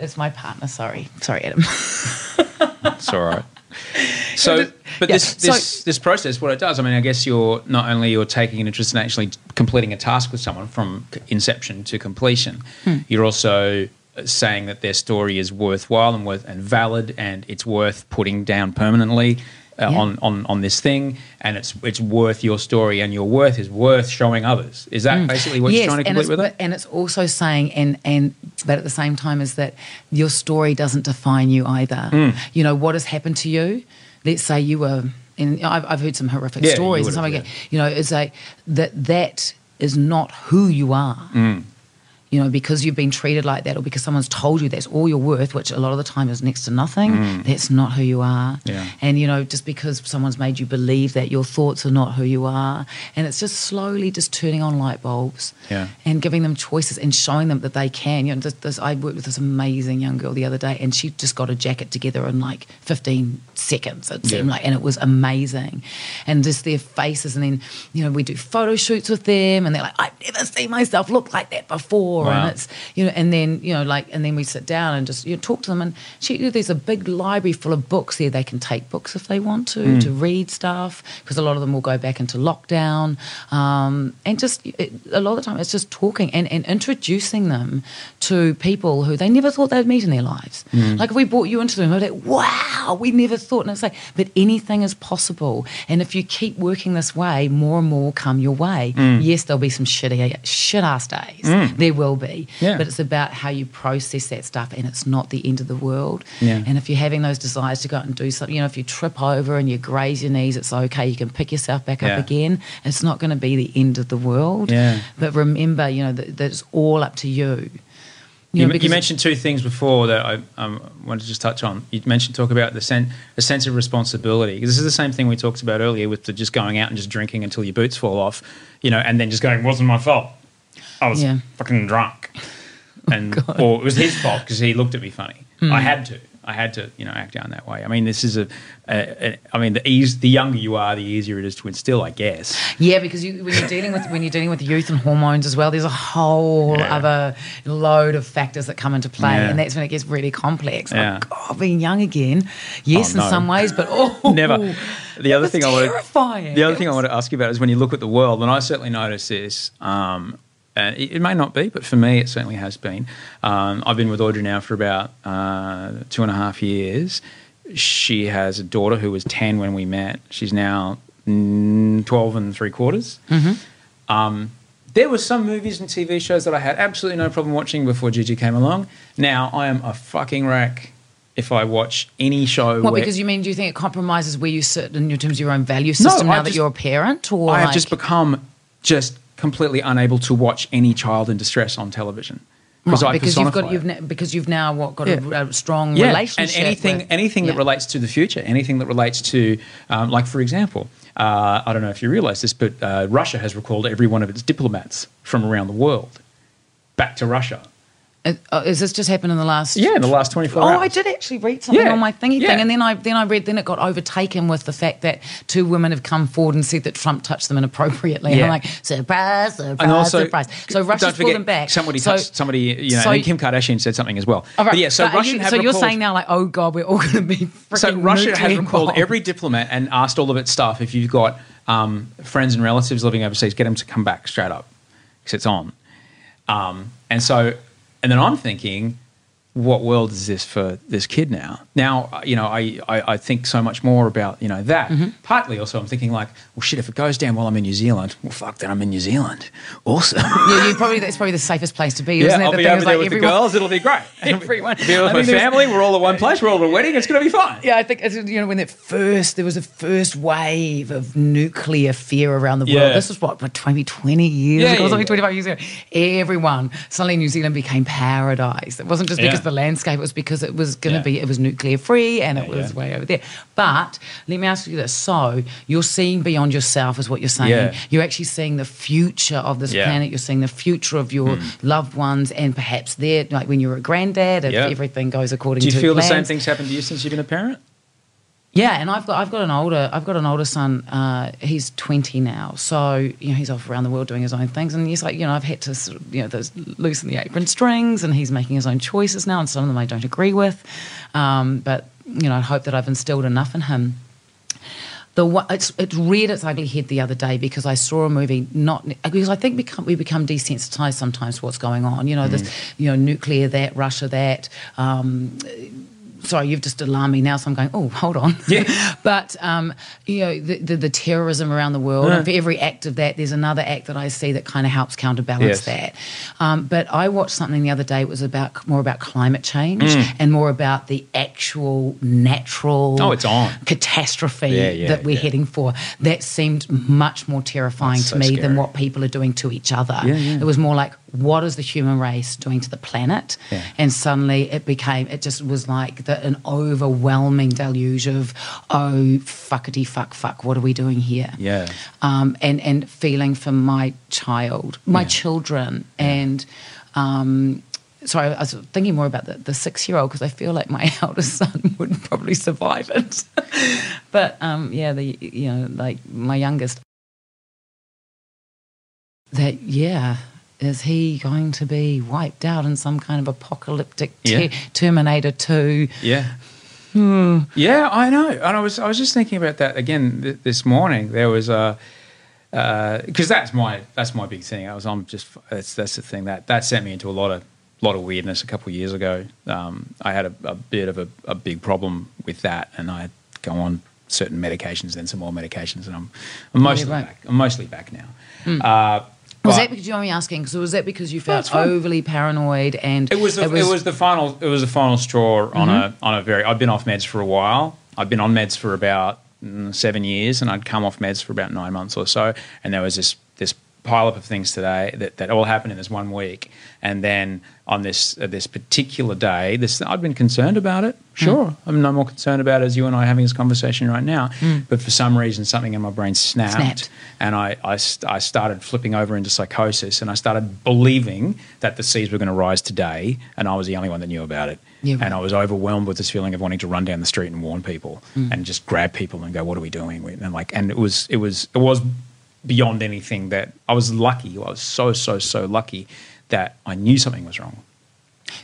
[0.00, 0.66] It's my partner.
[0.66, 1.60] Sorry, sorry, Adam.
[1.60, 3.44] It's all right.
[4.36, 4.66] So,
[5.00, 7.62] but yeah, this so- this this process, what it does, I mean, I guess you're
[7.66, 11.82] not only you're taking an interest in actually completing a task with someone from inception
[11.84, 12.98] to completion, Hmm.
[13.08, 13.88] you're also
[14.24, 18.72] saying that their story is worthwhile and worth and valid, and it's worth putting down
[18.74, 19.38] permanently.
[19.78, 20.00] Uh, Yeah.
[20.00, 23.68] on, on, on this thing, and it's it's worth your story, and your worth is
[23.68, 24.88] worth showing others.
[24.90, 26.54] Is that basically what you're trying to complete with it?
[26.58, 28.34] and it's also saying, and and
[28.64, 29.74] but at the same time, is that
[30.10, 32.08] your story doesn't define you either.
[32.10, 32.30] Hmm.
[32.54, 33.82] You know what has happened to you.
[34.24, 35.04] Let's say you were,
[35.36, 37.44] and I've, I've heard some horrific Yeah, stories, and something yeah.
[37.70, 38.32] you know, it's like
[38.66, 41.16] that that is not who you are.
[41.36, 41.58] Hmm.
[42.30, 45.08] You know, because you've been treated like that or because someone's told you that's all
[45.08, 48.02] you're worth, which a lot of the time is next to nothing, that's not who
[48.02, 48.56] you are.
[48.56, 48.60] Mm.
[48.64, 48.86] Yeah.
[49.00, 52.24] And, you know, just because someone's made you believe that your thoughts are not who
[52.24, 52.84] you are.
[53.14, 55.86] And it's just slowly just turning on light bulbs Yeah.
[56.04, 58.26] and giving them choices and showing them that they can.
[58.26, 60.92] You know, this, this, I worked with this amazing young girl the other day and
[60.92, 64.52] she just got a jacket together in like 15 seconds, it seemed Yeah.
[64.52, 65.82] like, and it was amazing.
[66.26, 67.36] And just their faces.
[67.36, 67.60] And then,
[67.92, 71.08] you know, we do photo shoots with them and they're like, I've never seen myself
[71.08, 72.15] look like that before.
[72.24, 72.42] Wow.
[72.42, 75.06] And it's, you know, and then, you know, like, and then we sit down and
[75.06, 75.82] just, you know, talk to them.
[75.82, 78.30] And she, there's a big library full of books there.
[78.30, 79.98] They can take books if they want to, Hmm.
[80.00, 83.16] to read stuff, because a lot of them will go back into lockdown.
[83.52, 87.48] Um, and just, it, a lot of the time, it's just talking and, and introducing
[87.48, 87.82] them
[88.20, 90.64] to people who they never thought they'd meet in their lives.
[90.70, 90.96] Hmm.
[90.96, 93.62] Like if we brought you into them, they're like, wow, we never thought.
[93.62, 95.66] And it's like, but anything is possible.
[95.88, 98.92] And if you keep working this way, more and more will come your way.
[98.96, 99.18] Hmm.
[99.20, 101.40] Yes, there'll be some shitty, shit ass days.
[101.76, 102.46] There will be.
[102.60, 102.76] Yeah.
[102.76, 105.74] But it's about how you process that stuff and it's not the end of the
[105.74, 106.24] world.
[106.40, 106.62] Yeah.
[106.64, 108.76] And if you're having those desires to go out and do something, you know, if
[108.76, 111.08] you trip over and you graze your knees, it's okay.
[111.08, 112.18] You can pick yourself back Yeah.
[112.18, 112.60] up again.
[112.84, 114.70] It's not going to be the end of the world.
[114.70, 115.00] Yeah.
[115.18, 117.70] But remember, you know, that, that it's all up to you.
[118.52, 121.84] You, know, you mentioned two things before that I um, wanted to just touch on.
[121.90, 124.60] You mentioned talk about the sen- a sense of responsibility.
[124.60, 126.96] This is the same thing we talked about earlier with the just going out and
[126.96, 128.42] just drinking until your boots fall off,
[128.80, 130.28] you know, and then just going, "Wasn't my fault.
[131.00, 131.38] I was Yeah.
[131.56, 132.30] fucking drunk,"
[133.12, 135.44] and or it was his fault because he looked at me funny.
[135.60, 135.72] Hmm.
[135.72, 136.20] I had to.
[136.48, 137.82] I had to, you know, act down that way.
[137.84, 138.46] I mean, this is a,
[138.88, 141.66] a, a I mean, the ease, the younger you are, the easier it is to
[141.66, 142.56] instill, I guess.
[142.78, 145.56] Yeah, because you, when you're dealing with when you're dealing with youth and hormones as
[145.56, 146.94] well, there's a whole Yeah.
[146.94, 147.34] other
[147.64, 149.50] load of factors that come into play, Yeah.
[149.50, 150.92] and that's when it gets really complex.
[150.92, 151.14] Yeah.
[151.14, 152.48] Like, oh, being young again,
[152.84, 153.24] yes, Oh, no.
[153.24, 154.72] in some ways, but oh, Never.
[155.18, 157.32] The other was thing I want to the other It thing I want to ask
[157.32, 159.72] you about is when you look at the world, and I certainly notice this.
[159.80, 160.38] Um,
[160.76, 163.06] and it, it may not be, but for me, it certainly has been.
[163.42, 167.22] Um, I've been with Audrey now for about uh, two and a half years.
[167.74, 170.20] She has a daughter who was ten when we met.
[170.30, 173.18] She's now mm, twelve and three quarters.
[174.08, 174.52] Um,
[174.94, 178.10] there were some movies and TV shows that I had absolutely no problem watching before
[178.10, 178.86] Gigi came along.
[179.18, 180.92] Now I am a fucking wreck
[181.34, 182.80] if I watch any show.
[182.80, 182.94] What?
[182.94, 185.50] Because you mean do you think it compromises where you sit in terms of your
[185.50, 188.46] own value system I now that you're a parent, or I have like- just become
[188.82, 192.40] just completely unable to watch any child in distress on television
[192.84, 195.42] because Right, I because you've got you've ne- because you've now what got Yeah.
[195.42, 198.78] a, a strong yeah, relationship and anything with- anything that relates to the future, anything
[198.78, 199.58] that relates to,
[199.90, 203.38] um, like for example, uh, I don't know if you realize this, but uh, Russia
[203.38, 206.20] has recalled every one of its diplomats from around the world
[206.96, 207.60] back to Russia.
[208.50, 209.76] Uh, is this just happened in the last?
[209.76, 210.76] Yeah, in the last twenty four Oh, hours.
[210.78, 212.48] Oh I did actually read something Yeah, on my thingy yeah.
[212.48, 215.20] thing, and then I then I read then it got overtaken with the fact that
[215.46, 218.32] two women have come forward and said that Trump touched them inappropriately.
[218.32, 220.46] And I'm like, surprise, surprise, And also, surprise.
[220.68, 221.70] So Russia's forget, pulled them back.
[221.70, 224.44] Somebody, so, touched, somebody, you know, so- Kim Kardashian said something as well.
[224.58, 226.74] All right, But yeah, so but Russian you, so you're saying now like, oh god,
[226.74, 228.98] we're all going to be freaking So Russia has recalled bombed.
[228.98, 233.04] every diplomat and asked all of its staff if you've got um, friends and relatives
[233.04, 234.66] living overseas, get them to come back straight up
[235.22, 235.72] because it's on.
[236.48, 237.54] Um, and so,
[238.02, 238.98] and then I'm thinking,
[239.56, 241.60] what world is this for this kid now?
[241.74, 244.90] Now, uh, you know, I, I, I think so much more about, you know, that.
[244.90, 245.08] Mm-hmm.
[245.22, 247.72] Partly also I'm thinking like, well, shit, if it goes down while I'm in New
[247.72, 249.50] Zealand, well, fuck, then I'm in New Zealand.
[249.86, 250.18] Awesome.
[250.48, 252.20] Yeah, you probably that's probably the safest place to be.
[252.20, 252.44] isn't it?
[252.44, 253.54] I'll the be thing over is, there like, with the everyone- girls.
[253.54, 254.02] It'll be great.
[254.22, 254.76] Everyone.
[254.76, 255.66] Be with I my mean, family.
[255.66, 256.42] We're all at one place.
[256.42, 256.94] We're all at a wedding.
[256.94, 257.58] It's going to be fine.
[257.62, 261.16] Yeah, I think it's, you know when that first there was a first wave of
[261.16, 262.76] nuclear fear around the world.
[262.76, 262.92] Yeah.
[262.92, 265.06] This was what, what 20, 20 years Yeah, ago, yeah, something yeah.
[265.06, 265.56] twenty five years ago.
[265.92, 268.78] Everyone suddenly New Zealand became paradise.
[268.80, 269.45] It wasn't just because Yeah.
[269.46, 271.16] The landscape; it was because it was going to Yeah.
[271.16, 272.78] be it was nuclear free and it Yeah, was yeah.
[272.80, 273.20] way over there.
[273.54, 277.72] But let me ask you this: so you're seeing beyond yourself, is what you're saying?
[277.90, 279.72] You're actually seeing the future of this.
[279.72, 279.82] Hmm.
[279.86, 280.10] planet.
[280.10, 283.80] You're seeing the future of your loved ones, and perhaps their like when you're a
[283.80, 286.74] granddad, if everything goes according to Do you to feel the same things happened to
[286.74, 287.58] you since you've been a parent?
[288.56, 290.80] Yeah, and I've got I've got an older I've got an older son.
[290.88, 294.48] Uh, he's twenty now, so you know he's off around the world doing his own
[294.48, 297.10] things, and he's like you know I've had to sort of, you know those loosen
[297.10, 299.84] the apron strings, and he's making his own choices now, and some of them I
[299.84, 300.64] don't agree with,
[301.14, 303.96] um, but you know I hope that I've instilled enough in him.
[305.16, 308.46] The it's it reared its ugly head the other day because I saw a movie
[308.52, 312.06] not because I think become, we become desensitized sometimes to what's going on.
[312.06, 314.48] You know this you know nuclear that Russia that.
[314.78, 315.38] Um,
[316.26, 318.36] sorry, you've just alarmed me now, so I'm going, oh, hold on.
[318.48, 318.94] Yeah.
[319.02, 319.72] but, um,
[320.06, 323.16] you know, the, the, the terrorism around the world, and for every act of that,
[323.16, 325.64] there's another act that I see that kind of helps counterbalance Yes.
[325.66, 325.94] that.
[326.40, 329.84] Um, but I watched something the other day, it was about more about climate change
[330.18, 333.52] and more about the actual natural Oh, it's on.
[333.64, 335.20] catastrophe Yeah, yeah, that we're yeah.
[335.20, 335.72] heading for.
[336.00, 338.42] That seemed much more terrifying That's to so me scary.
[338.42, 340.00] than what people are doing to each other.
[340.04, 340.34] Yeah, yeah.
[340.40, 343.36] It was more like, what is the human race doing to the planet?
[343.50, 343.62] Yeah.
[343.78, 348.34] And suddenly it became, it just was like the, an overwhelming deluge of,
[348.70, 351.32] oh, fuckity fuck fuck, what are we doing here?
[351.38, 351.68] Yeah.
[352.02, 356.44] Um, and, and feeling for my child, my children, and
[356.94, 357.62] um,
[358.04, 360.70] sorry, I was thinking more about the, the six year old because I feel like
[360.70, 363.24] my eldest son would probably survive it.
[364.12, 366.80] but um, yeah, the you know like my youngest.
[369.32, 370.16] That yeah,
[370.60, 374.52] is he going to be wiped out in some kind of apocalyptic te- Yeah.
[374.72, 375.88] Terminator two?
[376.02, 376.34] Yeah.
[376.94, 378.30] Yeah, I know.
[378.30, 381.12] And I was I was just thinking about that again th- this morning.
[381.12, 381.76] There was a
[382.50, 384.66] because that's my that's my big thing.
[384.66, 387.30] I was I'm just that's that's the thing that that sent me into a lot
[387.30, 387.44] of
[387.82, 389.26] lot of weirdness a couple of years ago.
[389.46, 393.10] Um, I had a, a bit of a, a big problem with that, and I
[393.42, 396.10] go on certain medications, then some more medications, and I'm
[396.54, 397.04] I'm mostly right.
[397.04, 397.18] back.
[397.28, 398.06] I'm mostly back now.
[398.64, 399.00] Uh,
[399.46, 400.42] Was that because you want me asking?
[400.42, 403.92] Because was that because you felt overly paranoid and It was the, it was, the
[403.92, 407.06] final it was the final straw on a on a very I've been off meds
[407.06, 407.78] for a while.
[407.96, 411.32] I've been on meds for about mm, seven years, and I'd come off meds for
[411.32, 412.34] about nine months or so.
[412.62, 413.54] And there was this this
[413.86, 416.50] pile up of things today that, that all happened in this one week.
[416.82, 420.96] And then on this uh, this particular day, this I'd been concerned about it.
[421.14, 423.88] Sure, I'm no more concerned about it as you and I are having this conversation
[423.90, 424.28] right now.
[424.68, 426.90] But for some reason, something in my brain snapped, Snapped.
[427.18, 431.78] and I, I, st- I started flipping over into psychosis and I started believing that
[431.78, 434.22] the seas were going to rise today and I was the only one that knew
[434.22, 434.58] about it.
[434.82, 435.04] Yeah, right.
[435.04, 437.42] And I was overwhelmed with this feeling of wanting to run down the street and
[437.42, 438.30] warn people Mm.
[438.32, 440.06] and just grab people and go, what are we doing?
[440.06, 441.80] And like, and it was, it was, it was
[442.46, 444.36] beyond anything that I was lucky.
[444.36, 445.86] I was so, so, so lucky
[446.28, 447.56] that I knew something was wrong.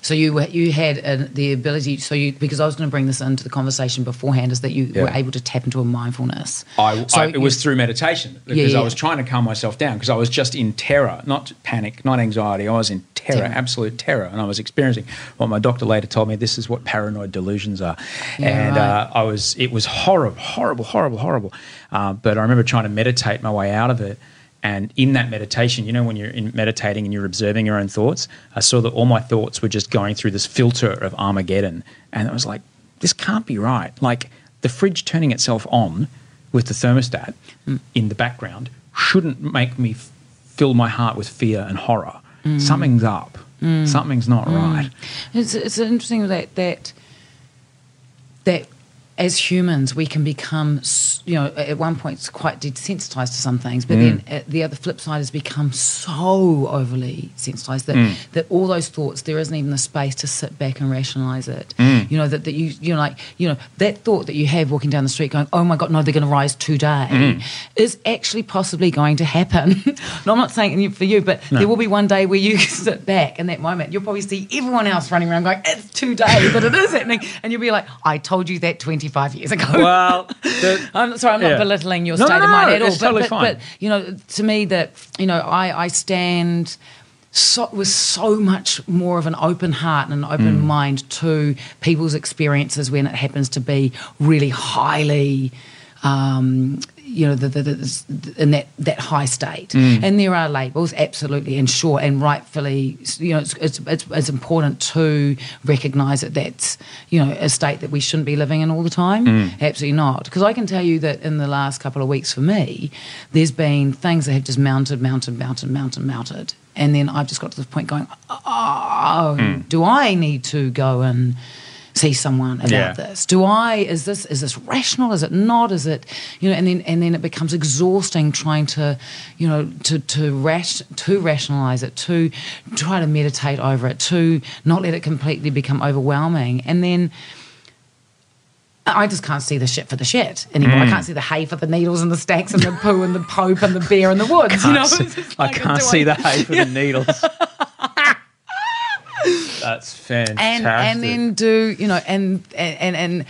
[0.01, 1.99] So you you had uh, the ability.
[1.99, 4.73] So you because I was going to bring this into the conversation beforehand is that
[4.73, 5.03] you Yeah.
[5.03, 6.65] were able to tap into a mindfulness.
[6.79, 8.81] I, So I, it you- was through meditation because yeah.
[8.81, 12.05] I was trying to calm myself down because I was just in terror, not panic,
[12.05, 12.67] not anxiety.
[12.69, 13.53] I was in terror, Terror.
[13.55, 15.05] absolute terror, and I was experiencing
[15.37, 16.37] what my doctor later told me.
[16.37, 17.97] This is what paranoid delusions are,
[18.39, 18.83] Yeah, and right.
[18.83, 19.55] uh, I was.
[19.59, 21.53] It was horrible, horrible, horrible, horrible.
[21.93, 24.19] Uh, but I remember trying to meditate my way out of it.
[24.63, 27.89] And in that meditation, you know, when you're in meditating and you're observing your own
[27.89, 31.83] thoughts, I saw that all my thoughts were just going through this filter of Armageddon.
[32.13, 32.63] And I was like,
[33.01, 33.93] this can't be right.
[34.01, 36.07] Like the fridge turning itself on
[36.53, 37.35] with the thermostat
[37.65, 37.77] hmm.
[37.95, 40.11] in the background shouldn't make me f-
[40.45, 42.21] fill my heart with fear and horror.
[42.45, 42.59] Hmm.
[42.59, 43.39] Something's up.
[43.61, 43.87] Hmm.
[43.87, 44.91] Something's not right.
[45.35, 46.93] It's it's interesting that that
[48.45, 48.67] that
[49.23, 50.81] as humans we can become
[51.25, 54.33] you know at one point it's quite desensitized to some things but then mm.
[54.33, 58.31] at the other flip side has become so overly sensitized that mm.
[58.33, 61.73] that all those thoughts there isn't even the space to sit back and rationalize it.
[61.79, 62.11] Mm.
[62.11, 64.73] You know that, that you you know like you know that thought that you have
[64.73, 67.41] walking down the street going oh my god no they're going to rise today mm-hmm.
[67.77, 69.77] is actually possibly going to happen.
[70.27, 73.07] No i'm not saying for you but there will be one day where you sit
[73.07, 73.93] back in that moment.
[73.93, 77.21] You'll probably see everyone else running around going it's today that it is happening.
[77.43, 78.79] And you'll be like i told you that
[79.13, 81.59] 25 years ago Well, the, I'm sorry, I'm not Yeah.
[81.59, 82.89] belittling your No, state no, of mind no, at all.
[82.91, 83.55] but, totally but, fine.
[83.55, 86.77] but you know, to me, that you know, I, I stand
[87.31, 90.65] so, with so much more of an open heart and an open Mm.
[90.65, 95.53] mind to people's experiences when it happens to be really highly.
[96.05, 96.81] Um,
[97.13, 99.71] you know, the, the, the, in that, that high state.
[99.71, 100.03] Mm.
[100.03, 104.29] And there are labels, absolutely, and sure, and rightfully, you know, it's, it's, it's, it's
[104.29, 106.79] important to recognise that that's,
[107.11, 109.27] you know, a state that we shouldn't be living in all the time.
[109.27, 109.61] Mm.
[109.61, 110.25] Absolutely not.
[110.25, 112.91] Because I can tell you that in the last couple of weeks for me,
[113.33, 116.55] there's been things that have just mounted, mounted, mounted, mounted, mounted.
[116.75, 119.69] And then I've just got to the point going, oh, Mm.
[119.69, 121.37] do I need to go and
[121.95, 122.93] see someone about Yeah.
[122.93, 123.27] this?
[123.27, 125.13] Do I is this is this rational?
[125.13, 125.71] Is it not?
[125.73, 126.07] Is it
[126.41, 126.57] you know?
[126.57, 128.99] And then and then it becomes exhausting trying to
[129.39, 132.31] you know to to rash to rationalize it, to
[132.77, 137.11] try to meditate over it, to not let it completely become overwhelming, and then.
[138.85, 140.79] I just can't see the shit for the shit anymore.
[140.79, 140.87] Mm.
[140.89, 143.15] I can't see the hay for the needles and the stacks and the poo and
[143.15, 144.65] the pope and the bear in the woods.
[144.65, 147.25] you know, Can't see- just I can't see the hay for the needles.
[149.61, 150.41] That's fantastic.
[150.41, 153.27] and and then do you know and and and, and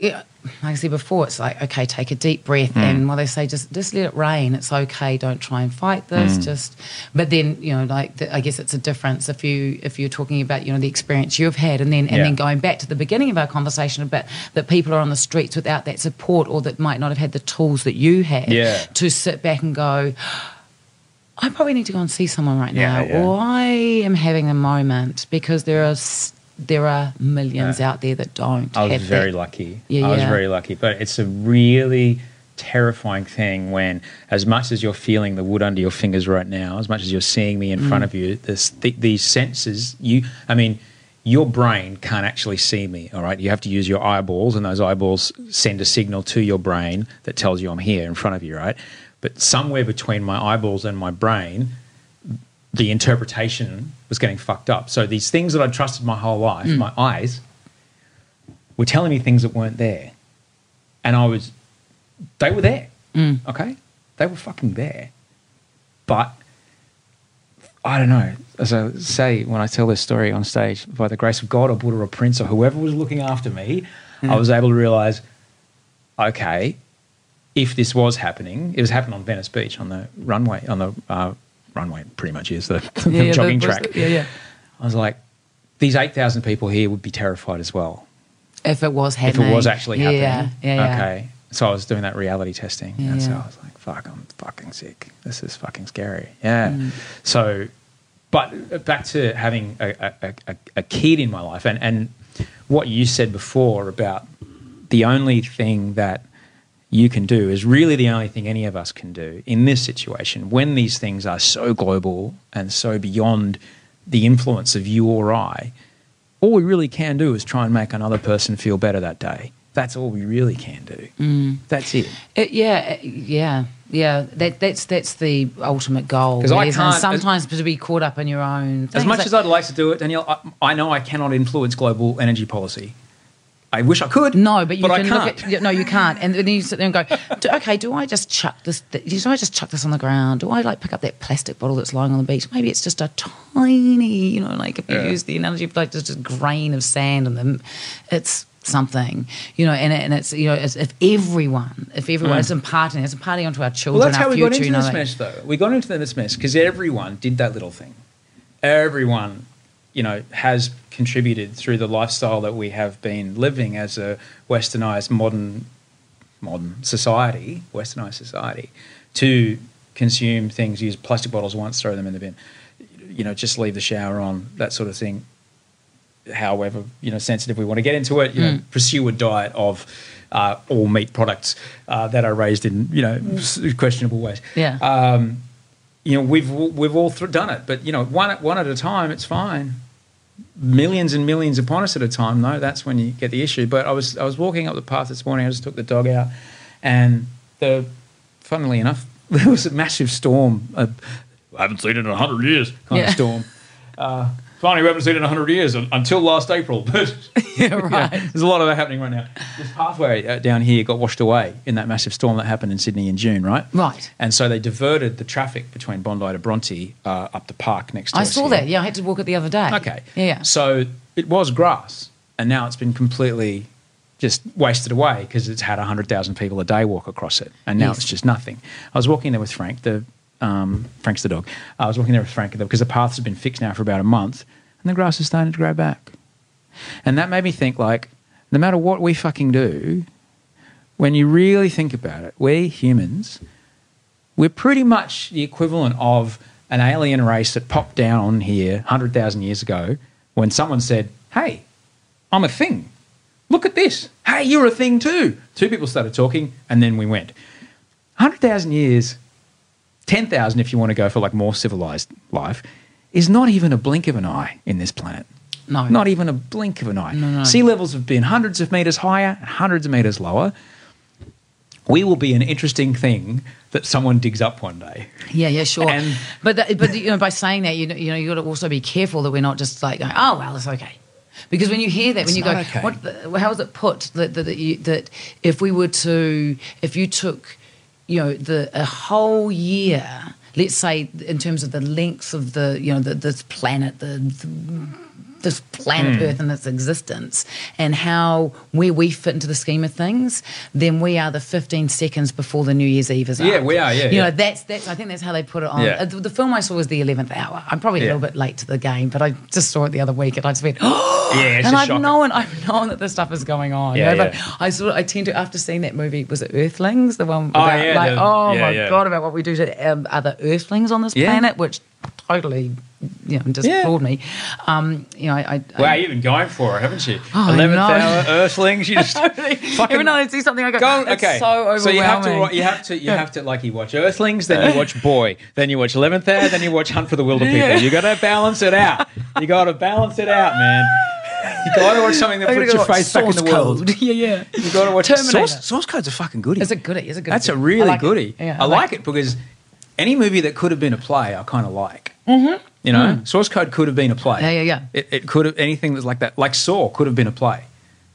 [0.00, 0.22] you know,
[0.62, 2.80] like I said before, it's like okay, take a deep breath, hmm.
[2.80, 4.54] and what they say, just just let it rain.
[4.54, 5.16] It's okay.
[5.16, 6.34] Don't try and fight this.
[6.34, 6.42] Hmm.
[6.42, 6.78] Just,
[7.14, 10.10] but then you know, like the, I guess it's a difference if you if you're
[10.10, 12.24] talking about you know the experience you've had, and then and Yeah.
[12.24, 15.16] then going back to the beginning of our conversation about that people are on the
[15.16, 18.52] streets without that support, or that might not have had the tools that you had
[18.52, 18.76] Yeah.
[18.94, 20.12] to sit back and go.
[21.38, 23.24] I probably need to go and see someone right Yeah, now, yeah.
[23.24, 23.62] or I
[24.04, 25.96] am having a moment because there are
[26.58, 28.74] there are millions out there that don't.
[28.76, 29.36] I was very that.
[29.36, 29.80] lucky.
[29.88, 30.74] Yeah, I was very lucky.
[30.76, 32.20] But it's a really
[32.56, 36.78] terrifying thing when, as much as you're feeling the wood under your fingers right now,
[36.78, 37.88] as much as you're seeing me in Mm.
[37.88, 40.78] front of you, this, th- these senses, you, I mean,
[41.24, 43.40] your brain can't actually see me, all right?
[43.40, 47.08] You have to use your eyeballs, and those eyeballs send a signal to your brain
[47.24, 48.76] that tells you I'm here in front of you, right?
[49.24, 51.68] But somewhere between my eyeballs and my brain,
[52.74, 54.90] the interpretation was getting fucked up.
[54.90, 56.76] So these things that I trusted my whole life, mm.
[56.76, 57.40] my eyes,
[58.76, 60.10] were telling me things that weren't there.
[61.02, 61.52] And I was,
[62.38, 62.88] they were there.
[63.14, 63.38] Mm.
[63.48, 63.76] Okay?
[64.18, 65.08] They were fucking there.
[66.04, 66.30] But
[67.82, 68.34] I don't know.
[68.58, 71.70] As I say when I tell this story on stage, by the grace of God
[71.70, 73.84] or Buddha or Prince or whoever was looking after me,
[74.20, 74.28] mm.
[74.28, 75.22] I was able to realize,
[76.18, 76.76] okay,
[77.54, 80.92] if this was happening, it was happening on Venice Beach on the runway, on the
[81.08, 81.34] uh,
[81.74, 83.94] runway, pretty much is the, the Yeah, yeah, jogging the- track.
[83.94, 84.26] Yeah, yeah.
[84.80, 85.16] I was like,
[85.78, 88.06] these 8,000 people here would be terrified as well
[88.64, 89.46] If it was happening.
[89.48, 90.56] if it was actually yeah, happening.
[90.62, 90.94] Yeah, yeah, yeah.
[90.96, 91.28] Okay.
[91.52, 92.94] So I was doing that reality testing.
[92.98, 93.30] Yeah, and so.
[93.32, 95.08] I was like, fuck, I'm fucking sick.
[95.22, 96.28] This is fucking scary.
[96.42, 96.70] Yeah.
[96.70, 96.90] Mm.
[97.22, 97.68] So,
[98.32, 99.90] but back to having a,
[100.22, 102.08] a, a, a kid in my life and, and
[102.66, 104.26] what you said before about
[104.90, 106.24] the only thing that
[106.94, 109.82] you can do is really the only thing any of us can do in this
[109.82, 113.58] situation when these things are so global and so beyond
[114.06, 115.72] the influence of you or I.
[116.40, 119.50] All we really can do is try and make another person feel better that day.
[119.72, 121.08] That's all we really can do.
[121.18, 121.56] Mm.
[121.68, 122.08] That's it.
[122.36, 124.26] It, yeah, uh, yeah, yeah.
[124.36, 126.42] That that's that's the ultimate goal.
[126.42, 128.88] 'Cause I can't- sometimes to be caught up in your own.
[128.94, 130.26] As much like- as I'd like to do it, Danielle,
[130.62, 132.92] I, I know I cannot influence global energy policy.
[133.74, 134.34] I wish I could.
[134.34, 135.42] No, but you I can can't.
[135.44, 136.18] look at no, you can't.
[136.22, 137.04] And then you sit there and go,
[137.56, 138.80] okay, do I just chuck this?
[138.80, 139.00] Do
[139.30, 140.40] I just chuck this on the ground?
[140.40, 142.50] Do I like pick up that plastic bottle that's lying on the beach?
[142.52, 145.10] Maybe it's just a tiny, you know, like if you Yeah.
[145.10, 147.62] use the analogy of like just a grain of sand in them,
[148.10, 149.72] it's something, you know.
[149.72, 153.46] And, it, and it's you know, it's, if everyone, if everyone, it's imparting, it's imparting
[153.46, 154.04] onto our children, Mm.
[154.04, 154.48] Well, that's our how we future.
[154.50, 155.34] got into you know, this like- mess, though.
[155.44, 157.94] We got into this mess because everyone did that little thing.
[158.62, 159.46] Everyone,
[159.94, 164.18] you know, has contributed through the lifestyle that we have been living as a
[164.50, 165.64] westernized modern
[166.42, 168.68] modern society, westernized society,
[169.14, 169.56] to
[169.94, 172.34] consume things, use plastic bottles once, throw them in the bin,
[173.08, 175.24] you know, just leave the shower on, that sort of thing.
[176.32, 179.52] However, you know, sensitive we want to get into it, you know, pursue a diet
[179.54, 179.86] of
[180.32, 181.54] uh, all meat products
[181.86, 184.40] uh, that are raised in, you know, s- questionable ways.
[184.56, 184.78] Yeah.
[184.82, 185.42] Um,
[186.02, 188.66] you know, we've we've all th- done it, but you know, one at one at
[188.66, 189.74] a time, it's fine.
[190.56, 193.66] Millions and millions upon us at a time, though, that's when you get the issue.
[193.66, 195.46] But I was I was walking up the path this morning.
[195.46, 196.28] I just took the dog out,
[196.82, 197.26] and
[197.58, 197.84] the
[198.40, 200.68] funnily enough, there was a massive storm.
[200.76, 200.86] I
[201.58, 202.72] haven't seen it in a hundred years.
[202.86, 203.08] Kind Yeah.
[203.08, 203.44] of storm.
[203.98, 204.30] Uh,
[204.82, 206.84] we haven't seen it in hundred years until last April.
[206.92, 207.14] But
[207.56, 208.10] Yeah, right.
[208.10, 209.26] there's a lot of that happening right now.
[209.58, 212.78] This pathway uh, down here got washed away in that massive storm that happened in
[212.78, 213.64] Sydney in June, right?
[213.72, 214.10] Right.
[214.18, 218.10] And so they diverted the traffic between Bondi to Bronte uh, up the park next
[218.12, 218.50] to I saw here.
[218.50, 218.66] that.
[218.66, 219.70] Yeah, I had to walk it the other day.
[219.74, 220.02] Okay.
[220.16, 220.42] Yeah, yeah.
[220.42, 223.66] So it was grass, and now it's been completely
[224.18, 227.88] just wasted away because it's had 100,000 people a day walk across it, and now
[227.88, 227.98] Yes.
[227.98, 228.58] it's just nothing.
[228.94, 230.04] I was walking there with Frank, the
[230.44, 231.48] um, Frank's the dog.
[231.78, 234.00] I was walking there with Frank because the paths have been fixed now for about
[234.00, 234.44] a month,
[234.82, 236.12] and the grass is starting to grow back.
[237.04, 238.10] And that made me think like,
[238.52, 240.04] no matter what we fucking do,
[240.96, 243.40] when you really think about it, we humans,
[244.36, 246.38] we're pretty much the equivalent of
[246.70, 249.96] an alien race that popped down on here 100,000 years ago
[250.34, 251.62] when someone said, Hey,
[252.30, 252.90] I'm a thing.
[253.48, 254.08] Look at this.
[254.26, 255.36] Hey, you're a thing too.
[255.54, 257.32] Two people started talking, and then we went.
[258.18, 259.16] 100,000 years,
[260.06, 262.62] 10,000 if you want to go for like more civilized life,
[263.12, 265.26] is not even a blink of an eye in this planet.
[265.68, 265.88] No.
[265.88, 267.14] Not even a blink of an eye.
[267.14, 267.44] No, no.
[267.44, 270.52] Sea levels have been hundreds of meters higher, hundreds of meters lower.
[271.86, 275.08] We will be an interesting thing that someone digs up one day.
[275.32, 275.88] Yeah, yeah, sure.
[275.88, 278.34] And- but that, but you know, by saying that, you know, you know, you got
[278.34, 280.98] to also be careful that we're not just like, going, oh well, it's okay.
[281.50, 282.80] Because when you hear that, when you go, okay.
[282.80, 282.94] what,
[283.40, 285.10] how is it put that that, that, you, that
[285.42, 287.56] if we were to, if you took,
[288.06, 290.06] you know, the a whole year,
[290.56, 294.18] let's say in terms of the length of the, you know, the, this planet, the,
[294.18, 294.88] the
[295.44, 296.22] this planet Hmm.
[296.24, 297.44] Earth and its existence,
[297.78, 300.42] and how where we fit into the scheme of things,
[300.74, 303.62] then we are the 15 seconds before the New Year's Eve is Yeah, up.
[303.64, 304.24] we are, yeah, You yeah.
[304.24, 304.88] know, that's that's.
[304.88, 305.82] I think that's how they put it on.
[305.82, 305.96] Yeah.
[306.00, 307.62] Uh, the, the film I saw was the 11th hour.
[307.70, 310.00] I'm probably a little bit late to the game, but I just saw it the
[310.00, 312.02] other week, and I just went, oh, Yeah, and I've shocking.
[312.02, 313.96] known, I've known that this stuff is going on.
[313.96, 314.30] Yeah, you know, yeah.
[314.56, 317.26] But I sort of, I tend to after seeing that movie, was it Earthlings, the
[317.26, 318.88] one about yeah, like, the- oh yeah, my yeah.
[318.88, 321.30] god, about what we do to um, other Earthlings on this Yeah.
[321.30, 321.80] planet, which
[322.28, 322.70] totally,
[323.26, 323.82] you know, just Yeah.
[323.84, 324.18] floored me.
[324.66, 327.20] Um, you know, I, I Wow, you've been going for it, haven't you?
[327.34, 327.82] Oh, Eleventh know.
[327.82, 328.88] hour Earthlings.
[328.88, 329.38] You just fucking
[329.78, 331.38] every time I see something, I go, Go, it's okay.
[331.38, 331.94] so overwhelming.
[331.96, 334.70] you have to wa- you have to you have to like you watch Earthlings, then
[334.72, 337.52] you watch Boy, then you watch Eleventh Hour, then you watch Hunt for the Wilderpeople.
[337.52, 337.76] Yeah.
[337.76, 339.06] You got to balance it out.
[339.40, 340.84] You got to balance it out, man.
[341.66, 343.78] You got to watch something that puts your face back in the world.
[343.86, 343.96] Code.
[344.00, 344.44] yeah, yeah.
[344.56, 345.30] You got to watch Terminator.
[345.46, 346.60] Source, Source Code's a fucking goodie.
[346.62, 347.00] It's a goodie.
[347.08, 347.30] It's a goodie.
[347.32, 347.62] That's a goodie.
[347.62, 348.00] really I like it.
[348.00, 348.34] goodie.
[348.38, 349.36] Yeah, I like it because
[349.98, 352.12] any movie that could have been a play, I kind of like.
[352.28, 352.66] Mm-hmm.
[352.82, 354.40] You know, Source Code could have been a play.
[354.40, 354.80] Yeah, yeah, yeah.
[354.92, 356.36] It, it could have anything that's like that.
[356.38, 357.64] Like Saw could have been a play.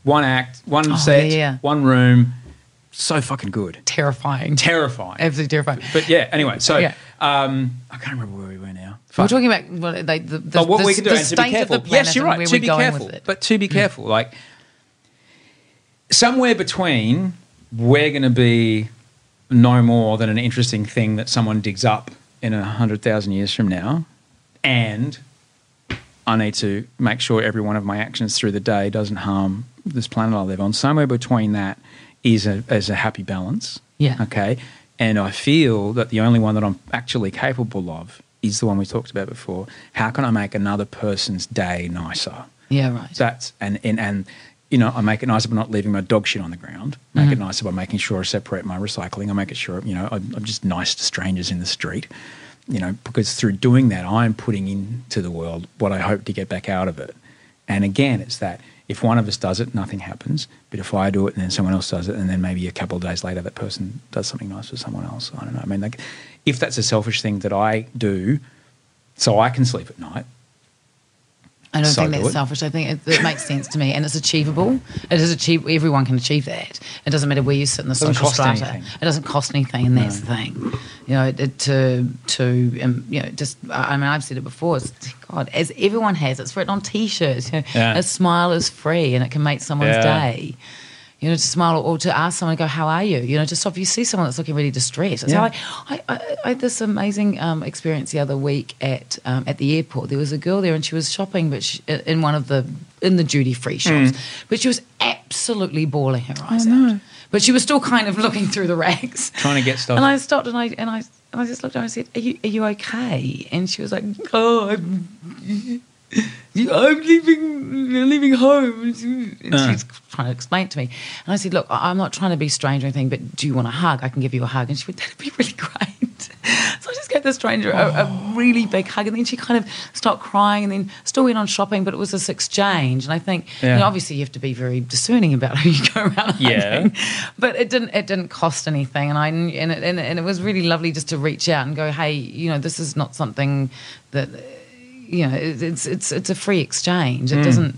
[0.03, 1.57] One act, one Oh, set, yeah, yeah.
[1.61, 2.33] one room.
[2.91, 3.79] So fucking good.
[3.85, 4.55] Terrifying.
[4.55, 5.17] Terrifying.
[5.19, 5.81] Absolutely terrifying.
[5.93, 6.93] But yeah, anyway, so Yeah.
[7.19, 8.97] um, I can't remember where we were now.
[9.17, 11.27] We're talking about well, like, the, the, Oh, what the, we can do the and
[11.27, 11.83] to be careful.
[11.85, 12.47] yes, you're right.
[12.47, 14.33] To be careful, but to be careful, like
[16.11, 17.33] somewhere between
[17.75, 18.89] we're going to be
[19.49, 22.11] no more than an interesting thing that someone digs up
[22.41, 24.05] in a hundred thousand years from now,
[24.63, 25.17] and
[26.25, 29.65] I need to make sure every one of my actions through the day doesn't harm
[29.85, 30.73] this planet I live on.
[30.73, 31.79] Somewhere between that
[32.23, 33.79] is a is a happy balance.
[33.97, 34.17] Yeah.
[34.21, 34.57] Okay.
[34.99, 38.77] And I feel that the only one that I'm actually capable of is the one
[38.77, 39.67] we talked about before.
[39.93, 42.45] How can I make another person's day nicer?
[42.69, 43.09] yeah, right.
[43.15, 44.25] That's and and, and
[44.69, 46.97] you know, I make it nicer by not leaving my dog shit on the ground.
[47.13, 47.33] Make Mm-hmm.
[47.33, 49.29] it nicer by making sure I separate my recycling.
[49.29, 52.07] I make it sure, you know, I'm, I'm just nice to strangers in the street.
[52.67, 56.33] You know, because through doing that, I'm putting into the world what I hope to
[56.33, 57.15] get back out of it.
[57.67, 60.47] And again, it's that if one of us does it, nothing happens.
[60.69, 62.71] But if I do it and then someone else does it, and then maybe a
[62.71, 65.31] couple of days later, that person does something nice for someone else.
[65.39, 65.61] I don't know.
[65.63, 65.97] I mean, like,
[66.45, 68.39] if that's a selfish thing that I do,
[69.15, 70.25] so I can sleep at night,
[71.71, 72.63] I don't So think that's selfish.
[72.63, 74.79] I think it, it makes sense to me, and it's achievable.
[75.11, 75.69] It is achievable.
[75.71, 76.79] Everyone can achieve that.
[77.05, 78.65] It doesn't matter where you sit in the Doesn't social strata.
[78.65, 78.83] anything.
[78.99, 80.55] It doesn't cost anything, and that's the thing.
[81.05, 84.77] You know, it, to to um, you know, just I mean, I've said it before.
[84.77, 84.91] It's,
[85.31, 87.51] God, as everyone has, it's written on T-shirts.
[87.53, 87.97] You know, Yeah.
[87.97, 90.01] A smile is free, and it can make someone's Yeah.
[90.31, 90.55] day.
[91.19, 93.65] You know, to smile or to ask someone, go, "How are you?" You know, just
[93.65, 95.27] if you see someone that's looking really distressed.
[95.27, 95.49] Yeah.
[95.49, 99.43] how I, I, I, I had this amazing um, experience the other week at um,
[99.45, 100.09] at the airport.
[100.09, 102.65] There was a girl there, and she was shopping, but she, in one of the
[103.01, 104.17] in the duty free shops,
[104.47, 106.99] but she was absolutely bawling her eyes out.
[107.31, 109.97] But she was still kind of looking through the racks, trying to get stuff.
[109.97, 111.93] and I stopped and I and I and I just looked at her and I
[111.93, 114.03] said, "Are you are you okay?" And she was like,
[114.33, 115.81] "Oh, I'm."
[116.67, 118.81] I'm leaving, leaving home.
[119.43, 119.71] And Uh.
[119.71, 120.89] she's trying to explain it to me.
[121.25, 123.53] And I said, Look, I'm not trying to be strange or anything, but do you
[123.53, 123.99] want a hug?
[124.03, 124.69] I can give you a hug.
[124.69, 125.95] And she went, That'd be really great.
[126.81, 129.07] So I just gave the stranger a, a really big hug.
[129.07, 131.97] And then she kind of stopped crying and then still went on shopping, but it
[131.97, 133.03] was this exchange.
[133.05, 135.85] And I think, you know, obviously you have to be very discerning about who you
[135.93, 136.75] go around Yeah.
[136.81, 136.95] hugging.
[137.37, 139.09] But it didn't, it didn't cost anything.
[139.09, 141.75] And, I, and, it, and, and it was really lovely just to reach out and
[141.75, 143.69] go, Hey, you know, this is not something
[144.11, 144.29] that
[145.09, 147.31] you know, it- it's it's it's a free exchange.
[147.31, 147.43] It hmm.
[147.43, 147.75] doesn't.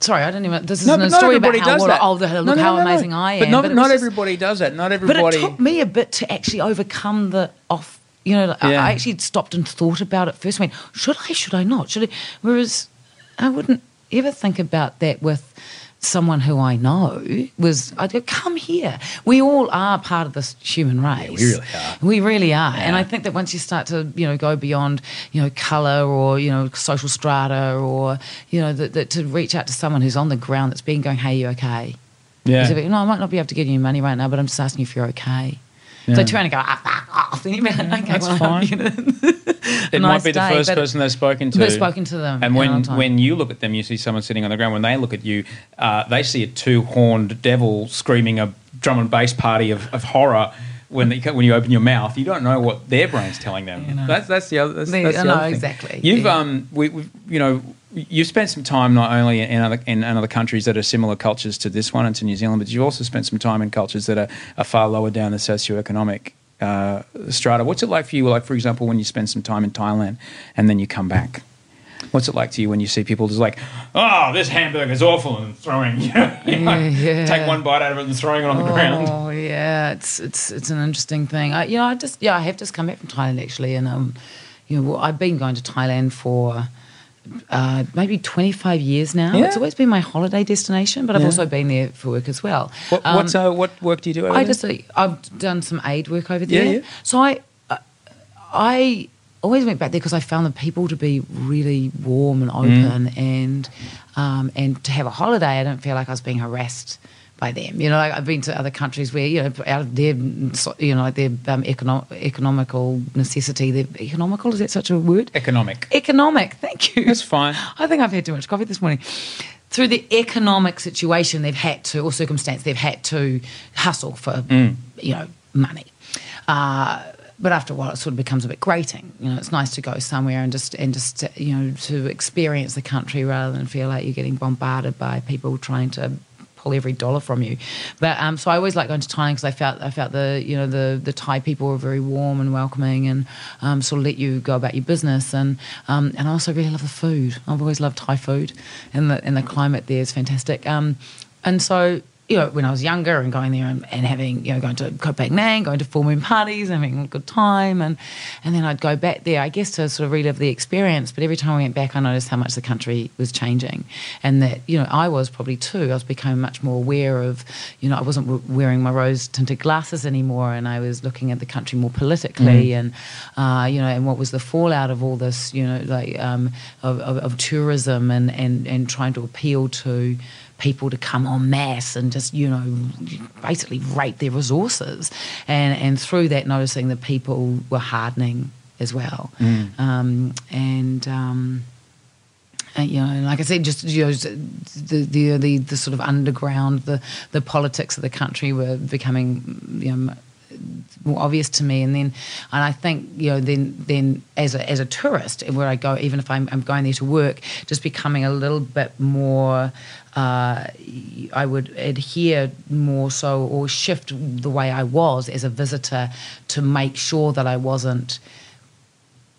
[0.00, 0.66] Sorry, I don't even.
[0.66, 2.00] This isn't but a story about how, well, that.
[2.02, 2.90] oh, the, look No, no, how no, no, no.
[2.90, 3.40] amazing I am.
[3.40, 4.74] But not, was not just- everybody does that.
[4.74, 5.22] Not everybody.
[5.22, 8.00] But it took me a bit to actually overcome the off.
[8.24, 8.84] You know, I- Yeah.
[8.84, 10.60] I actually stopped and thought about it first.
[10.60, 11.32] I went, should I?
[11.32, 11.90] Should I not?
[11.90, 12.08] Should I?
[12.42, 12.88] Whereas
[13.38, 13.82] I wouldn't
[14.12, 15.54] ever think about that with
[16.04, 17.24] someone who I know.
[17.58, 18.98] Was I'd go, come here.
[19.24, 21.30] We all are part of this human race.
[21.30, 21.98] we really are.
[22.02, 22.74] We really are.
[22.76, 25.02] And I think that once you start to, you know, go beyond,
[25.32, 28.18] you know, colour or, you know, social strata or,
[28.50, 31.00] you know, that, that to reach out to someone who's on the ground that's been
[31.00, 31.96] going, hey, you okay?
[32.44, 32.62] yeah.
[32.62, 34.28] He's a bit, no, I might not be able to give you money right now,
[34.28, 35.58] but I'm just asking if you're okay.
[36.06, 36.24] So I Yeah.
[36.24, 37.44] turn and go, ah, fuck off.
[37.46, 38.66] And you'd be like, okay, that's well, fine.
[38.66, 41.58] you know, it a might nice be the day, first person they've spoken to.
[41.58, 42.42] But spoken to them.
[42.42, 44.72] And when when you look at them, you see someone sitting on the ground.
[44.72, 45.44] When they look at you,
[45.78, 50.04] uh, they see a two horned devil screaming a drum and bass party of, of
[50.04, 50.52] horror.
[50.90, 53.84] When you, when you open your mouth, you don't know what their brain's telling them.
[53.88, 54.06] You know.
[54.06, 54.74] That's that's the other.
[54.74, 55.54] That's, They- that's the know, other thing.
[55.54, 56.00] exactly.
[56.02, 56.36] You've Yeah.
[56.36, 57.62] um we we you know
[57.94, 61.56] you've spent some time not only in other in other countries that are similar cultures
[61.58, 64.06] to this one and to New Zealand, but you've also spent some time in cultures
[64.06, 64.28] that are,
[64.58, 67.64] are far lower down the socioeconomic uh, strata.
[67.64, 68.28] What's it like for you?
[68.28, 70.16] Like for example, when you spend some time in Thailand
[70.56, 71.42] and then you come back.
[72.10, 73.58] What's it like to you when you see people just like,
[73.94, 77.24] oh, this hamburger's awful, and throwing, you know, you know, Yeah.
[77.26, 79.08] take one bite out of it and throwing it on the ground?
[79.10, 81.52] Oh yeah, it's it's it's an interesting thing.
[81.54, 83.88] I, you know, I just yeah, I have just come back from Thailand actually, and
[83.88, 84.14] um,
[84.68, 86.68] you know, I've been going to Thailand for
[87.50, 89.36] uh, maybe 25 years now.
[89.36, 89.46] Yeah.
[89.46, 91.26] It's always been my holiday destination, but I've Yeah.
[91.28, 92.70] also been there for work as well.
[92.90, 94.54] What, Um, uh, what work do you do over I there?
[94.54, 96.64] just uh, I've done some aid work over there.
[96.64, 96.80] yeah.
[97.02, 97.76] So I uh,
[98.52, 99.08] I
[99.42, 102.58] always went back there because I found the people to be really warm and Mm.
[102.64, 103.68] open and
[104.16, 105.60] um, and to have a holiday.
[105.60, 106.98] I don't feel like I was being harassed
[107.44, 107.80] by them.
[107.80, 110.14] You know, like I've been to other countries where you know out of their
[110.78, 115.30] you know like their um, econo- economical necessity, their economical is that such a word?
[115.34, 115.86] Economic.
[115.92, 116.54] Economic.
[116.54, 117.04] Thank you.
[117.04, 117.54] That's fine.
[117.78, 119.00] I think I've had too much coffee this morning.
[119.70, 123.40] Through the economic situation, they've had to, or circumstance, they've had to
[123.74, 125.86] hustle for, you know, money.
[126.46, 127.02] Uh,
[127.40, 129.12] but after a while, it sort of becomes a bit grating.
[129.18, 132.74] You know, it's nice to go somewhere and just and just you know to experience
[132.74, 136.12] the country rather than feel like you're getting bombarded by people trying to
[136.64, 137.58] pull every dollar from you.
[138.00, 140.42] But um, so I always like going to Thailand because I felt I felt the
[140.44, 143.26] you know the the Thai people were very warm and welcoming and
[143.62, 146.70] um, sort of let you go about your business and um, and I also really
[146.70, 147.36] love the food.
[147.46, 148.52] I've always loved Thai food
[148.92, 150.66] and the and the climate there is fantastic.
[150.66, 150.96] Um,
[151.44, 154.54] and so you know, when I was younger and going there and, and having, you
[154.54, 157.82] know, going to Nang, going to full moon parties, having a good time.
[157.82, 157.98] And,
[158.42, 161.12] and then I'd go back there, I guess, to sort of relive the experience.
[161.12, 163.84] But every time I went back, I noticed how much the country was changing.
[164.22, 165.90] And that, you know, I was probably too.
[165.90, 167.44] I was becoming much more aware of,
[167.80, 170.54] you know, I wasn't w- wearing my rose tinted glasses anymore.
[170.54, 172.94] And I was looking at the country more politically and,
[173.36, 176.52] uh, you know, and what was the fallout of all this, you know, like um,
[176.82, 180.16] of, of, of tourism and, and, and trying to appeal to,
[180.58, 182.62] people to come en masse and just you know
[183.42, 185.10] basically rape their resources.
[185.48, 188.50] And and through that noticing that people were hardening
[188.80, 189.30] as well.
[189.78, 191.64] Um, and um,
[192.76, 196.00] and, you know, like I said, just you know, the, the the the sort of
[196.00, 197.00] underground, the
[197.30, 200.14] the politics of the country were becoming, you know,
[201.04, 201.82] more obvious to me.
[201.82, 202.12] And then,
[202.52, 205.96] and I think you know, then then as a as a tourist, where I go,
[205.98, 209.72] even if I'm, I'm going there to work, just becoming a little bit more.
[210.16, 210.68] Uh,
[211.32, 216.10] I would adhere more so or shift the way I was as a visitor
[216.48, 218.20] to make sure that I wasn't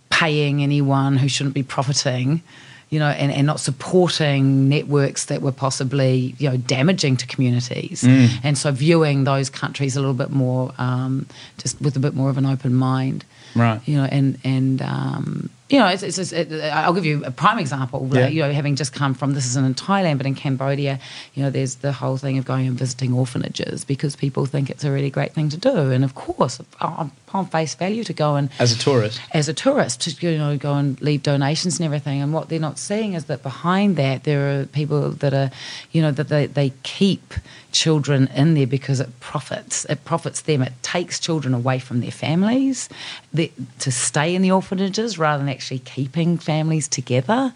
[0.10, 2.41] paying anyone who shouldn't be profiting,
[2.90, 8.04] you know, and, and not supporting networks that were possibly, you know, damaging to communities.
[8.44, 11.26] And so viewing those countries a little bit more, um,
[11.58, 13.26] just with a bit more of an open mind.
[13.56, 13.80] Right.
[13.88, 17.32] You know, and, and, um, you know, it's, it's, it's, it, I'll give you a
[17.32, 18.08] prime example.
[18.12, 18.26] Yeah.
[18.26, 21.00] Like, you know, having just come from this isn't in Thailand, but in Cambodia,
[21.34, 24.84] you know, there's the whole thing of going and visiting orphanages because people think it's
[24.84, 25.92] a really great thing to do.
[25.92, 29.20] And of course, on, on face value, to go and As a tourist.
[29.34, 32.22] as a tourist to you know go and leave donations and everything.
[32.22, 35.52] And what they're not seeing is that behind that there are people that are
[35.92, 37.34] you know that they, they keep
[37.72, 39.86] children in there because it profits.
[39.86, 40.62] It profits them.
[40.62, 42.88] It takes children away from their families
[43.34, 47.54] the, to stay in the orphanages rather than actually keeping families together.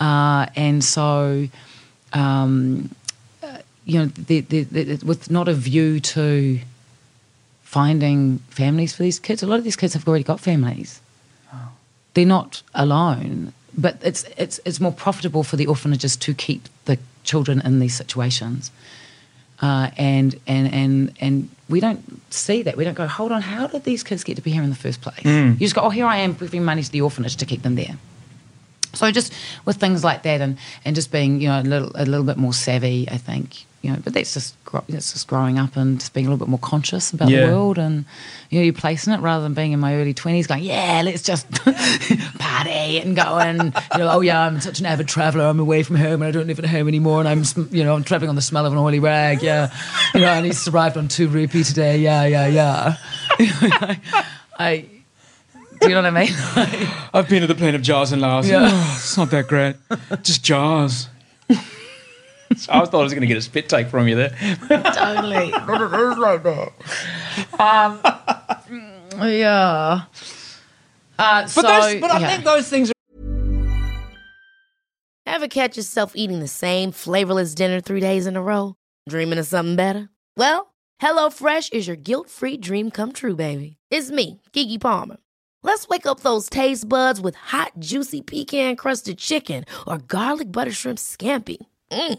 [0.00, 1.46] Uh, and so
[2.12, 2.90] um,
[3.42, 6.58] uh, you know the, the, the, with not a view to
[7.72, 9.42] finding families for these kids.
[9.42, 11.00] A lot of these kids have already got families.
[12.14, 16.98] They're not alone, but it's it's it's more profitable for the orphanages to keep the
[17.24, 18.70] children in these situations.
[19.62, 22.76] Uh, and and and and we don't see that.
[22.76, 24.82] We don't go, hold on, how did these kids get to be here in the
[24.86, 25.24] first place?
[25.52, 27.76] You just go, oh, here I am giving money to the orphanage to keep them
[27.76, 27.96] there.
[28.92, 29.32] So just
[29.64, 32.36] with things like that, and, and just being you know a little a little bit
[32.36, 33.98] more savvy, I think you know.
[34.02, 36.58] But that's just gro- that's just growing up and just being a little bit more
[36.58, 37.46] conscious about Yeah.
[37.46, 38.04] the world and
[38.50, 41.02] you know your place in it, rather than being in my early twenties going, yeah,
[41.04, 41.50] let's just
[42.38, 45.44] party and go and you know, oh yeah, I'm such an avid traveller.
[45.44, 47.94] I'm away from home and I don't live at home anymore, and I'm you know
[47.94, 49.42] I'm travelling on the smell of an oily rag.
[49.42, 49.72] Yeah,
[50.14, 51.98] you know, and he's arrived on two rupee today.
[51.98, 52.96] Yeah, yeah, yeah.
[54.58, 54.86] I.
[55.80, 57.08] Do you know what I mean?
[57.12, 58.48] I've been to the plain of Jaws and Laos.
[58.48, 58.68] Yeah.
[58.70, 59.74] Oh, it's not that great.
[60.22, 60.44] Just
[62.54, 62.68] Jaws.
[62.70, 64.30] I thought I was going to get a spit take from you there.
[64.68, 65.52] totally.
[67.58, 68.00] um,
[69.28, 70.02] yeah.
[71.18, 72.28] Uh, so, But, those, but I yeah.
[72.30, 72.92] think those things Are-
[75.26, 78.74] Ever catch yourself eating the same flavorless dinner three days in a row?
[79.08, 80.08] Dreaming of something better?
[80.36, 83.76] Well, HelloFresh is your guilt-free dream come true, baby.
[83.90, 85.16] It's me, Keke Palmer.
[85.62, 90.98] Let's wake up those taste buds with hot, juicy pecan-crusted chicken or garlic butter shrimp
[90.98, 91.58] scampi.
[91.90, 92.18] Mm.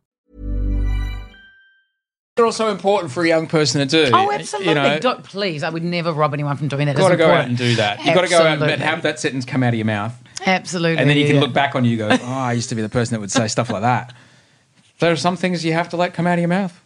[2.35, 4.11] They're also important for a young person to do.
[4.13, 4.69] Oh, absolutely.
[4.69, 6.95] You know, Don't, please, I would never rob anyone from doing that.
[6.95, 8.03] got to go out and do that.
[8.05, 10.17] You've got to go out and have that sentence come out of your mouth.
[10.45, 10.97] Absolutely.
[10.97, 11.41] And then you can yeah.
[11.41, 13.31] look back on you and go, oh, I used to be the person that would
[13.31, 14.13] say stuff like that.
[14.99, 16.81] There are some things you have to let come out of your mouth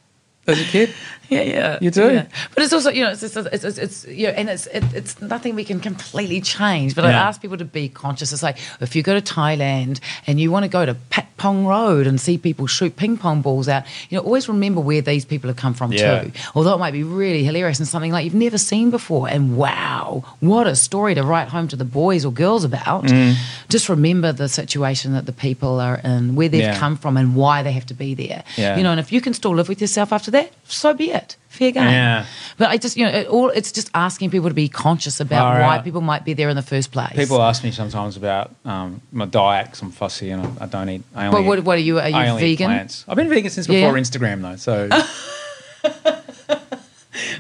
[0.48, 0.94] as a kid.
[1.28, 2.14] Yeah, yeah, You do?
[2.14, 2.28] yeah.
[2.54, 4.84] But it's also, you know, it's it's, it's, it's, it's you know, and it's it,
[4.94, 6.94] it's nothing we can completely change.
[6.94, 8.32] But I ask people to be conscious.
[8.32, 11.66] It's like if you go to Thailand and you want to go to Pat Pong
[11.66, 15.26] Road and see people shoot ping pong balls out, you know, always remember where these
[15.26, 16.26] people have come from Yeah.
[16.26, 16.32] too.
[16.54, 20.24] Although it might be really hilarious and something like you've never seen before, and wow,
[20.42, 23.06] what a story to write home to the boys or girls about.
[23.06, 23.34] Mm.
[23.70, 26.78] Just remember the situation that the people are in, where they've Yeah.
[26.78, 28.44] come from, and why they have to be there.
[28.58, 28.78] Yeah.
[28.78, 31.36] You know, and if you can still live with yourself after that, so be it.
[31.50, 31.84] Fair game.
[31.84, 32.26] Yeah.
[32.58, 35.54] But I just, you know, it all it's just asking people to be conscious about
[35.54, 35.84] why right.
[35.84, 37.14] people might be there in the first place.
[37.14, 40.90] People ask me sometimes about um, my diet because I'm fussy and I, I don't
[40.90, 41.04] eat.
[41.16, 42.00] I only Well, what, what are you?
[42.00, 42.68] Are you I vegan?
[42.68, 43.06] plants.
[43.08, 43.86] I've been vegan since Yeah.
[43.88, 44.58] before Instagram though.
[44.58, 44.90] So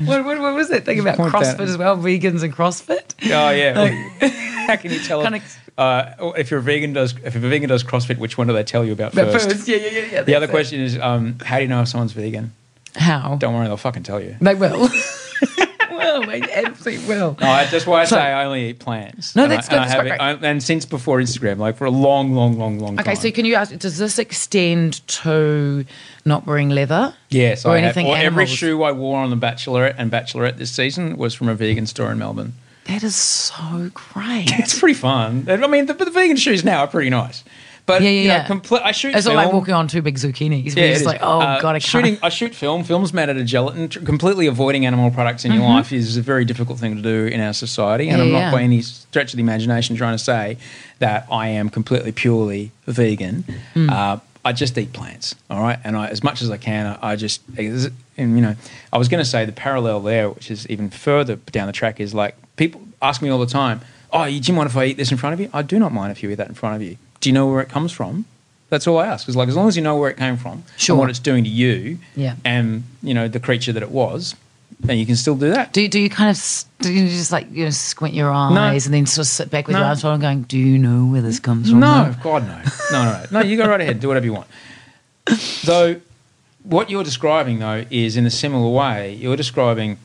[0.06, 1.98] What, what, what was that thing about CrossFit as well?
[1.98, 3.14] Vegans and CrossFit.
[3.26, 3.88] oh yeah.
[4.68, 5.22] How can you tell?
[5.30, 5.42] Kinda-
[5.78, 8.64] uh, if you're a vegan does if a vegan does CrossFit, which one do they
[8.64, 9.50] tell you about first?
[9.50, 10.06] first, yeah, yeah, yeah.
[10.14, 10.52] yeah The other it.
[10.52, 12.54] question is, um, how do you know if someone's vegan?
[12.96, 13.36] How?
[13.40, 14.36] Don't worry, they'll fucking tell you.
[14.42, 14.90] They will.
[15.92, 17.38] well, they absolutely will.
[17.40, 19.36] No, I- that's why I say I only eat plants.
[19.36, 21.58] No, And that's I- good, And, I have great, it- I- and since before Instagram,
[21.58, 23.00] like for a long, long, long, long time.
[23.04, 23.22] Okay, time.
[23.22, 23.76] so can you ask?
[23.78, 25.86] Does this extend to
[26.26, 27.14] not wearing leather?
[27.30, 30.58] Yes, or I have- anything or every shoe I wore on the Bachelorette and Bachelorette
[30.58, 32.54] this season was from a vegan store in Melbourne.
[32.86, 34.52] That is so great.
[34.60, 35.48] It's pretty fun.
[35.50, 37.44] I mean, the, the vegan shoes now are pretty nice.
[37.88, 38.48] But Yeah, yeah, you know, yeah.
[38.48, 39.36] compl- I shoot It's film.
[39.38, 40.66] like walking on two big zucchinis.
[40.76, 41.06] Yeah, We're it just is.
[41.06, 41.84] like, oh Uh, god, I can't.
[41.84, 42.18] shooting.
[42.24, 42.84] I shoot film.
[42.84, 43.90] Films made out of gelatin.
[43.90, 47.40] Completely avoiding animal products in your life is a very difficult thing to do in
[47.42, 48.10] our society.
[48.10, 48.32] And Mm-hmm.
[48.32, 50.58] Yeah, I'm not by any stretch of the imagination trying to say
[51.00, 53.44] that I am completely purely vegan.
[53.76, 53.92] Mm.
[53.92, 55.36] Uh, I just eat plants.
[55.50, 58.56] All right, and I, as much as I can, I, I just and you know,
[58.94, 62.00] I was going to say the parallel there, which is even further down the track,
[62.00, 63.82] is like people ask me all the time,
[64.14, 65.92] "Oh, do you mind if I eat this in front of you?" I do not
[65.94, 66.98] mind if you eat that in front of you.
[67.26, 68.26] Do you know where it comes from?
[68.70, 69.28] That's all I ask.
[69.28, 70.94] Is like as long as you know where it came from Sure.
[70.94, 72.36] and what it's doing to you, Yeah.
[72.46, 74.36] and you know the creature that it was,
[74.80, 75.74] then you can still do that.
[75.74, 78.86] Do you, do you kind of do you just like you know squint your eyes
[78.86, 79.80] and then sort of sit back with No.
[79.80, 82.62] your arms folded and going, "Do you know where this comes from?" No, God no,
[82.92, 83.40] no, no, no.
[83.40, 84.00] No, you go right ahead.
[84.00, 84.48] Do whatever you want.
[85.66, 86.00] Though,
[86.62, 89.16] what you're describing though is in a similar way.
[89.16, 89.98] You're describing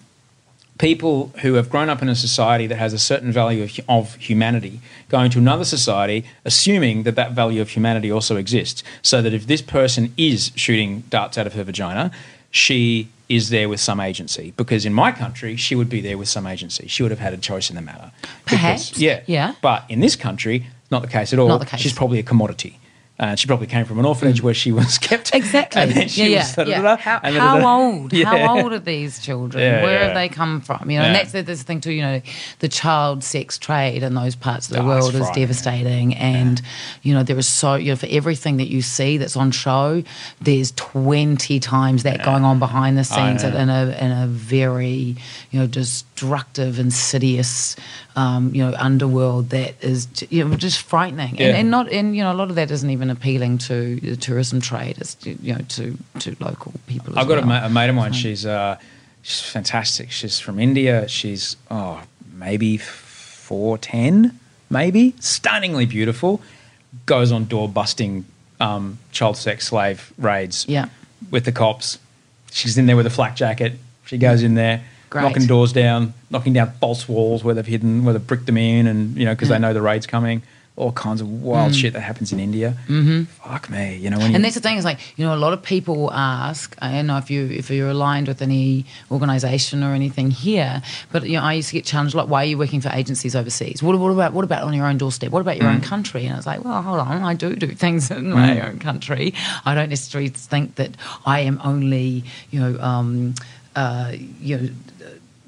[0.80, 4.14] people who have grown up in a society that has a certain value of, of
[4.14, 8.82] humanity going to another society assuming that that value of humanity also exists.
[9.02, 12.10] So that if this person is shooting darts out of her vagina
[12.50, 14.52] she is there with some agency.
[14.56, 16.88] Because in my country she would be there with some agency.
[16.88, 18.10] She would have had a choice in the matter.
[18.44, 19.20] Because- Perhaps, yeah.
[19.26, 19.54] Yeah.
[19.60, 21.48] but in this country it's not the case at all.
[21.48, 21.80] Not the case.
[21.80, 22.78] she's probably a commodity
[23.20, 25.82] uh, she probably came from an orphanage where she was kept Exactly.
[25.82, 26.96] and then she yeah, was yeah, da-da-da.
[26.96, 28.12] How, and how old?
[28.14, 28.24] Yeah.
[28.24, 29.62] How old are these children?
[29.62, 30.90] Yeah, Where have they come from?
[30.90, 31.92] You know, and that's the thing too.
[31.92, 32.22] You know,
[32.60, 36.62] the child sex trade in those parts of the Oh, world is devastating, and
[37.02, 40.02] you know there is so you know for everything that you see that's on show,
[40.40, 45.16] there's twenty times that going on behind the scenes in a in a very
[45.50, 47.76] you know destructive, insidious,
[48.16, 52.22] um, you know underworld that is you know just frightening, and, and not and you
[52.22, 54.98] know a lot of that isn't even appealing to the tourism trade.
[54.98, 57.18] It's you know to to local people.
[57.18, 58.12] I've got a, ma- a mate of mine.
[58.12, 58.78] She's uh,
[59.22, 60.10] she's fantastic.
[60.10, 61.06] She's from India.
[61.08, 62.02] She's oh
[62.32, 64.38] maybe four ten,
[64.68, 66.40] maybe stunningly beautiful.
[67.06, 68.24] Goes on door busting
[68.60, 70.66] um, child sex slave raids.
[70.68, 70.88] Yeah.
[71.30, 71.98] with the cops.
[72.52, 73.74] She's in there with a flak jacket.
[74.06, 74.82] She goes in there.
[75.08, 75.22] Great.
[75.22, 78.86] Knocking doors down, knocking down false walls where they've hidden, where they've bricked them in,
[78.86, 80.42] and you know because they know the raid's coming.
[80.76, 82.74] All kinds of wild shit that happens in India.
[82.88, 83.24] Mm-hmm.
[83.24, 85.52] Fuck me, you know you, And that's the thing is like you know a lot
[85.52, 89.92] of people ask I don't know if you if you're aligned with any organisation or
[89.94, 90.80] anything here,
[91.12, 93.36] but you know I used to get challenged like why are you working for agencies
[93.36, 93.82] overseas?
[93.82, 95.30] What, what about what about on your own doorstep?
[95.32, 95.74] What about your Mm.
[95.74, 96.24] own country?
[96.24, 98.64] And I was like, well, hold on, I do do things in my Mm.
[98.68, 99.34] own country.
[99.66, 100.92] I don't necessarily think that
[101.26, 103.34] I am only you know um,
[103.76, 104.68] uh, you know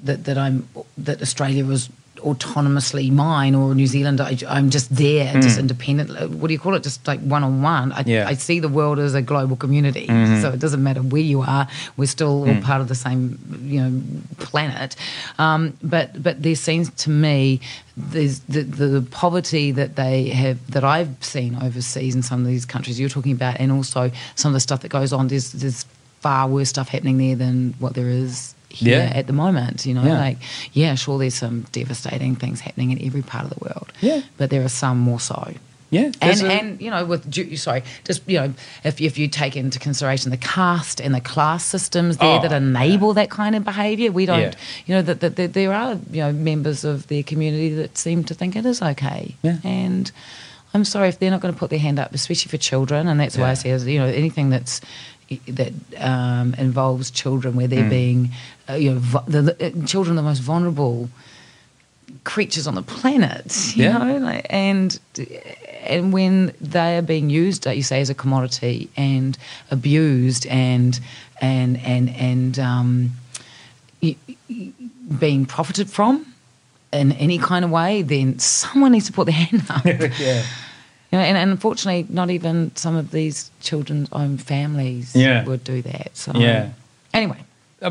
[0.03, 0.67] that that I'm
[0.97, 1.89] that Australia was
[2.23, 5.41] autonomously mine or New Zealand I, I'm just there hmm.
[5.41, 6.09] just independent.
[6.31, 6.83] What do you call it?
[6.83, 8.03] Just like one on one I,
[8.35, 10.41] see the world as a global community mm-hmm.
[10.41, 11.67] so it doesn't matter where you are
[11.97, 12.61] we're still all hmm.
[12.61, 14.01] part of the same you know
[14.37, 14.95] planet.
[15.37, 17.59] Um, but but there seems to me
[17.95, 22.65] there's the, the poverty that they have that I've seen overseas in some of these
[22.65, 25.85] countries you're talking about and also some of the stuff that goes on there's there's
[26.21, 29.19] far worse stuff happening there than what there is here Yeah.
[29.19, 29.85] at the moment.
[29.85, 30.19] You know, Yeah.
[30.27, 30.37] like
[30.73, 33.89] yeah, sure, there's some devastating things happening in every part of the world.
[34.01, 34.21] Yeah.
[34.37, 35.53] but there are some more so.
[35.91, 37.21] Yeah, And, a- and you know with
[37.57, 38.53] sorry just you know
[38.83, 42.51] if, if you take into consideration the caste and the class systems there Oh, that
[42.51, 44.53] enable that kind of behaviour we don't Yeah.
[44.87, 48.23] you know that, that, that there are you know members of their community that seem
[48.23, 49.57] to think it is okay Yeah.
[49.63, 50.11] and
[50.73, 53.19] I'm sorry if they're not going to put their hand up especially for children and
[53.19, 54.81] that's why I say you know anything that's
[55.47, 57.69] that um, involves children where Mm.
[57.69, 58.31] they're being
[58.69, 61.09] uh, you know the, the, uh, children are the most vulnerable
[62.23, 63.45] creatures on the planet,
[63.75, 63.97] you Yeah.
[63.97, 64.99] know, like, and
[65.85, 69.37] and when they are being used, like you say, as a commodity and
[69.71, 70.99] abused and
[71.41, 73.11] and and and um,
[74.01, 74.15] y-
[74.49, 74.71] y-
[75.19, 76.25] being profited from
[76.93, 79.83] in any kind of way, then someone needs to put their hand up.
[80.19, 80.43] yeah.
[81.11, 85.43] You know, and, and unfortunately, not even some of these children's own families Yeah.
[85.43, 86.15] would do that.
[86.15, 86.69] So Yeah.
[87.13, 87.37] Anyway,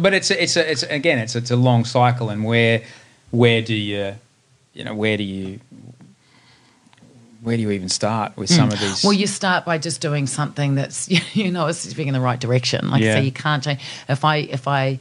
[0.00, 2.82] But it's a, it's a, it's again it's it's a long cycle, and where
[3.30, 4.14] where do you
[4.74, 5.60] you know where do you
[7.42, 9.00] where do you even start with some of these?
[9.00, 9.04] Mm.
[9.04, 12.38] Well, you start by just doing something that's you know it's moving in the right
[12.40, 12.90] direction.
[12.90, 13.14] Like I Yeah.
[13.16, 13.80] say, you can't change.
[14.08, 14.98] If I if I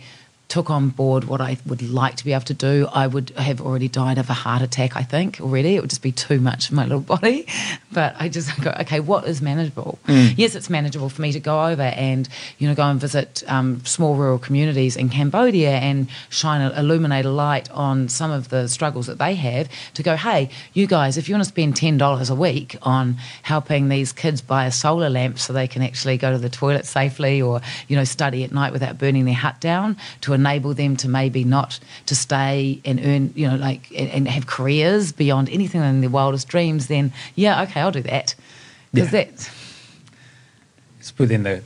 [0.51, 3.61] took on board what I would like to be able to do, I would have
[3.61, 4.97] already died of a heart attack.
[4.97, 7.47] I think already it would just be too much for my little body.
[7.93, 9.99] But I just go, okay, what is manageable?
[10.07, 10.35] Mm.
[10.37, 13.83] Yes, it's manageable for me to go over and you know go and visit um,
[13.83, 18.69] small rural communities in Cambodia and shine a, illuminate a light on some of the
[18.69, 19.67] struggles that they have.
[19.95, 23.17] To go, hey, you guys, if you want to spend ten dollars a week on
[23.43, 26.85] helping these kids buy a solar lamp so they can actually go to the toilet
[26.85, 30.95] safely, or you know study at night without burning their hut down, to enable them
[30.97, 35.49] to maybe not to stay and earn, you know, like and, and have careers beyond
[35.49, 38.35] anything in their wildest dreams, then yeah, okay, I'll do that
[38.93, 39.23] because Yeah.
[39.25, 39.49] that's
[40.99, 41.61] it's within the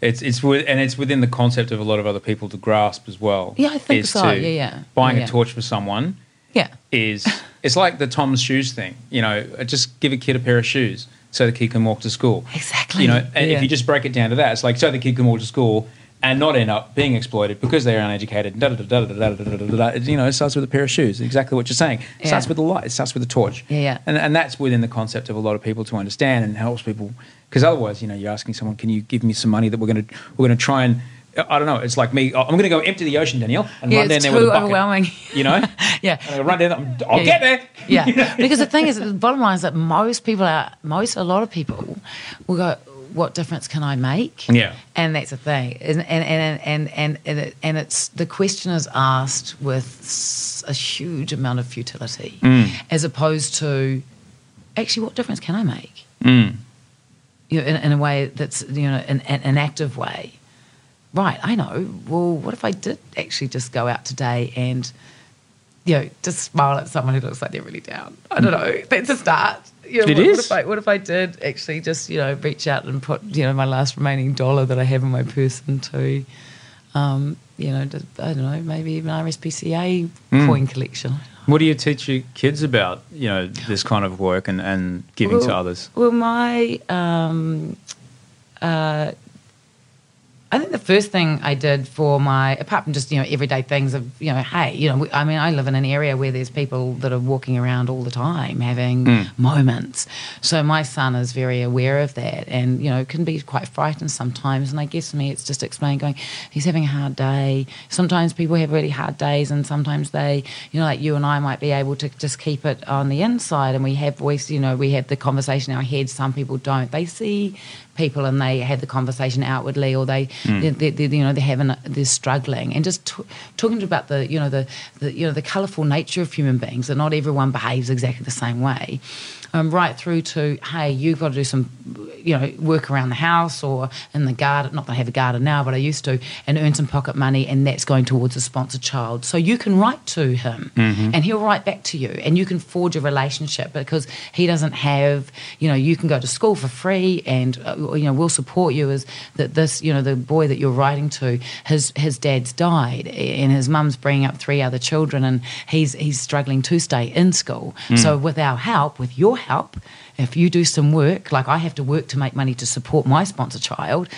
[0.00, 2.56] it's it's with, and it's within the concept of a lot of other people to
[2.56, 3.54] grasp as well.
[3.56, 4.30] Yeah, I think so.
[4.32, 4.82] Yeah, yeah.
[4.94, 6.16] Buying Yeah, a torch for someone
[6.52, 6.68] yeah.
[6.90, 7.24] is
[7.62, 8.94] it's like the Tom's shoes thing.
[9.10, 11.84] You know, uh, just give a kid a pair of shoes so the kid can
[11.84, 12.44] walk to school.
[12.54, 13.02] Exactly.
[13.02, 13.56] You know, and Yeah.
[13.56, 15.40] if you just break it down to that, it's like so the kid can walk
[15.40, 15.86] to school
[16.22, 18.58] and not end up being exploited because they're uneducated.
[18.58, 19.98] Da, da, da, da, da, da, da, da, da.
[19.98, 21.20] You know, it starts with a pair of shoes.
[21.20, 22.00] Exactly what you're saying.
[22.20, 22.84] It starts with a light.
[22.84, 23.64] It starts with a torch.
[23.68, 23.98] Yeah, yeah.
[24.06, 26.82] And and that's within the concept of a lot of people to understand and helps
[26.82, 27.12] people
[27.50, 29.86] because otherwise, you know, you're asking someone, can you give me some money that we're
[29.88, 30.04] gonna
[30.36, 31.00] we're gonna try and
[31.48, 31.76] I don't know.
[31.76, 32.34] It's like me.
[32.34, 34.44] I'm going to go empty the ocean, Danielle, and Yeah, run down there with a
[34.44, 34.62] too bucket.
[34.64, 35.06] overwhelming.
[35.32, 35.62] You know,
[36.02, 36.18] Yeah.
[36.28, 36.98] and I run down.
[37.08, 37.40] I'll Yeah, get
[37.88, 38.04] yeah.
[38.04, 38.14] there.
[38.14, 41.22] Yeah, because the thing is, the bottom line is that most people are, most, a
[41.22, 41.96] lot of people
[42.46, 42.76] will go,
[43.14, 44.48] what difference can I make?
[44.48, 44.74] Yeah.
[44.94, 45.78] And that's the thing.
[45.80, 50.72] And, and, and, and, and, and, it, and it's, the question is asked with a
[50.72, 52.70] huge amount of futility mm.
[52.90, 54.02] as opposed to,
[54.76, 56.04] actually, what difference can I make?
[56.22, 56.56] Mm.
[57.50, 60.32] You know, in, in a way that's, you know, an, an, an active way.
[61.14, 61.88] Right, I know.
[62.08, 64.90] Well, what if I did actually just go out today and
[65.84, 68.16] you know, just smile at someone who looks like they're really down.
[68.30, 68.76] I don't mm.
[68.76, 68.82] know.
[68.88, 69.58] That's a start.
[69.92, 70.36] You know, It what, is.
[70.36, 73.22] What if, I, what if I did actually just, you know, reach out and put,
[73.24, 76.24] you know, my last remaining dollar that I have in my purse into,
[76.94, 80.46] um, you know, I don't know, maybe even RSPCA Hmm.
[80.46, 81.12] coin collection.
[81.44, 83.02] What do you teach your kids about?
[83.12, 85.90] You know, this kind of work and, and giving to others.
[85.94, 87.76] Well, my, um,
[88.62, 89.12] uh,
[90.52, 93.62] I think the first thing I did for my, apart from just you know everyday
[93.62, 96.30] things of you know, hey, you know, I mean, I live in an area where
[96.30, 99.42] there's people that are walking around all the time having hmm.
[99.42, 100.06] moments.
[100.42, 104.10] So my son is very aware of that, and you know, can be quite frightened
[104.10, 104.70] sometimes.
[104.70, 106.16] And I guess for me, it's just explaining, going,
[106.50, 107.66] he's having a hard day.
[107.88, 111.38] Sometimes people have really hard days, and sometimes they, you know, like you and I
[111.38, 114.50] might be able to just keep it on the inside, and we have voice.
[114.50, 116.10] You know, we have the conversation in our head.
[116.10, 116.92] Some people don't.
[116.92, 117.58] They see
[117.94, 120.60] people and they have the conversation outwardly, or they, hmm.
[120.60, 123.22] they, they, they- you know, they're having, they're struggling, and just t-
[123.56, 124.66] talking about the, you know, the,
[125.00, 126.86] the, you know, the colourful nature of human beings.
[126.86, 129.00] That not everyone behaves exactly the same way.
[129.54, 131.68] Um, right through to, hey, you've got to do some,
[132.16, 134.74] you know, work around the house or in the garden.
[134.74, 137.16] Not that I have a garden now, but I used to, and earn some pocket
[137.16, 139.26] money, and that's going towards a sponsored child.
[139.26, 142.60] So you can write to him, and he'll write back to you, and you can
[142.60, 146.68] forge a relationship because he doesn't have, you know, you can go to school for
[146.68, 148.90] free, and uh, you know, we'll support you.
[148.90, 149.04] As
[149.36, 153.52] that this, you know, the boy that you're writing to, his his dad's died, and
[153.52, 157.74] his mum's bringing up three other children, and he's he's struggling to stay in school.
[157.96, 159.76] So with our help, with your help,
[160.16, 163.06] if you do some work, like I have to work to make money to support
[163.06, 164.08] my sponsor child,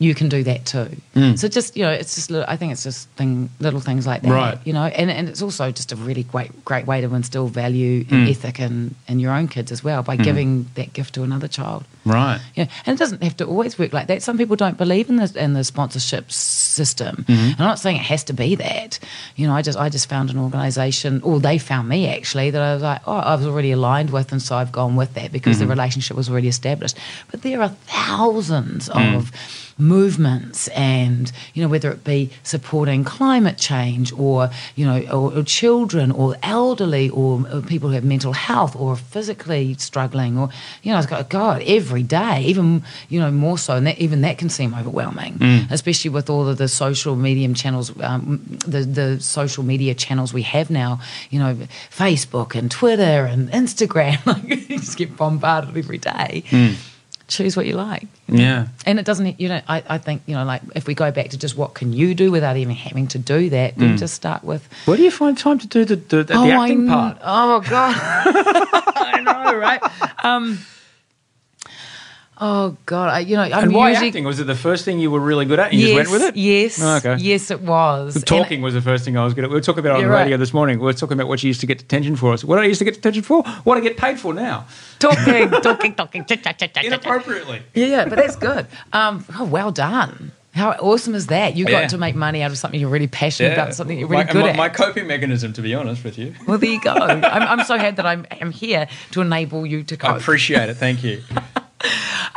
[0.00, 0.88] you can do that too.
[1.36, 4.22] So just you know, it's just little, I think it's just thing, little things like
[4.22, 4.58] that, Right.
[4.64, 8.04] You know, and and it's also just a really great great way to instill value
[8.10, 11.48] and ethic in in your own kids as well by giving that gift to another
[11.48, 11.84] child.
[12.04, 12.40] Right.
[12.54, 14.22] Yeah, and it doesn't have to always work like that.
[14.22, 17.24] Some people don't believe in the in the sponsorship system.
[17.28, 17.32] Mm-hmm.
[17.32, 19.00] And I'm not saying it has to be that.
[19.36, 22.62] You know, I just I just found an organisation, or they found me actually that
[22.62, 25.32] I was like, oh, I was already aligned with, and so I've gone with that
[25.32, 25.66] because Mm-hmm.
[25.68, 26.96] the relationship was already established.
[27.30, 29.16] But there are thousands Mm.
[29.16, 29.32] of
[29.78, 35.42] movements and you know whether it be supporting climate change or you know or, or
[35.44, 40.48] children or elderly or, or people who have mental health or physically struggling or
[40.82, 44.20] you know it's got god every day even you know more so and that, even
[44.22, 45.38] that can seem overwhelming
[45.70, 50.42] especially with all of the social medium channels um, the the social media channels we
[50.42, 51.00] have now
[51.30, 51.56] you know
[51.90, 56.42] facebook and twitter and instagram like you just get bombarded every day
[57.28, 58.68] choose what you like Yeah.
[58.86, 61.28] and it doesn't, you know, I, I think, you know, like if we go back
[61.30, 64.42] to just what can you do without even having to do that, then just start
[64.42, 64.66] with.
[64.86, 67.18] Where do you find time to do the, the, the I acting kn- part?
[67.22, 67.94] Oh, God.
[68.96, 69.80] I know, right?
[70.24, 70.58] Um,
[72.40, 73.10] oh, God.
[73.10, 74.08] I, you know, I'm and why usually.
[74.08, 74.24] acting?
[74.24, 76.22] Was it the first thing you were really good at and you yes, just went
[76.22, 76.36] with it?
[76.38, 76.80] Yes.
[76.82, 77.16] Oh, okay.
[77.22, 78.14] Yes, it was.
[78.14, 79.50] The And- talking was the first thing I was good at.
[79.50, 80.36] We were talking about it on the radio right.
[80.38, 80.78] this morning.
[80.78, 82.32] We were talking about what you used to get detention for.
[82.32, 82.44] Us.
[82.44, 83.42] What I used to get detention for?
[83.64, 84.66] What I get paid for now?
[84.98, 86.24] talking, talking, talking.
[86.24, 86.80] cha, cha, cha.
[86.82, 87.62] Inappropriately.
[87.74, 88.66] Yeah, yeah, but that's good.
[88.92, 90.32] Um, oh, well done.
[90.54, 91.54] How awesome is that?
[91.56, 91.88] You got Yeah.
[91.88, 94.42] to make money out of something you're really passionate about, something you're really my, good
[94.42, 94.56] my, at.
[94.56, 96.34] my coping mechanism, to be honest with you.
[96.48, 96.92] well, there you go.
[96.94, 100.16] I'm, I'm so glad that I'm, I'm here to enable you to I cope.
[100.20, 100.74] appreciate it.
[100.74, 101.22] Thank you.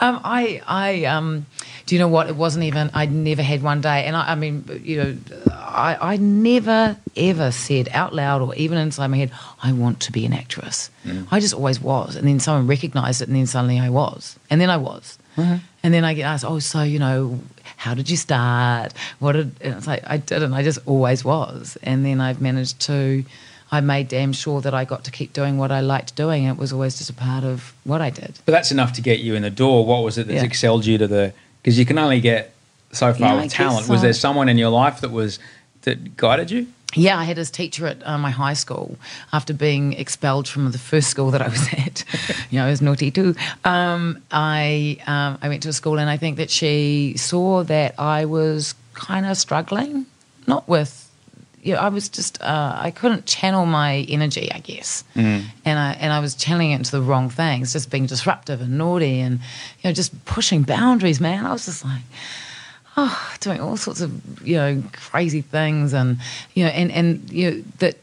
[0.03, 1.45] Um, I, I, um,
[1.85, 2.27] do you know what?
[2.27, 2.89] It wasn't even.
[2.95, 5.17] I never had one day, and I, I mean, you know,
[5.51, 9.29] I, I never ever said out loud or even inside my head,
[9.61, 10.89] I want to be an actress.
[11.29, 14.59] I just always was, and then someone recognised it, and then suddenly I was, and
[14.59, 17.39] then I was, and then I get asked, oh, so you know,
[17.77, 18.93] how did you start?
[19.19, 19.55] What did?
[19.61, 20.53] And it's like I didn't.
[20.53, 23.23] I just always was, and then I've managed to.
[23.71, 26.43] I made damn sure that I got to keep doing what I liked doing.
[26.43, 28.37] It was always just a part of what I did.
[28.45, 29.85] But that's enough to get you in the door.
[29.85, 30.43] What was it that Yeah.
[30.43, 31.33] excelled you to the?
[31.61, 32.53] Because you can only get
[32.91, 33.87] so far Yeah, with talent.
[33.87, 35.39] Was there someone in your life that was
[35.83, 36.67] that guided you?
[36.93, 38.97] Yeah, I had this teacher at uh, my high school
[39.31, 42.03] after being expelled from the first school that I was at.
[42.49, 43.33] you know, I was naughty too.
[43.63, 47.95] Um, I um, I went to a school and I think that she saw that
[47.97, 50.05] I was kind of struggling,
[50.47, 51.00] not with.
[51.63, 55.93] You know, I was just uh, I couldn't channel my energy, I guess, and I
[55.99, 59.39] and I was channeling it into the wrong things, just being disruptive and naughty, and
[59.81, 61.19] you know, just pushing boundaries.
[61.21, 62.01] Man, I was just like,
[62.97, 66.17] oh, doing all sorts of you know crazy things, and
[66.55, 67.95] you know, and and you know that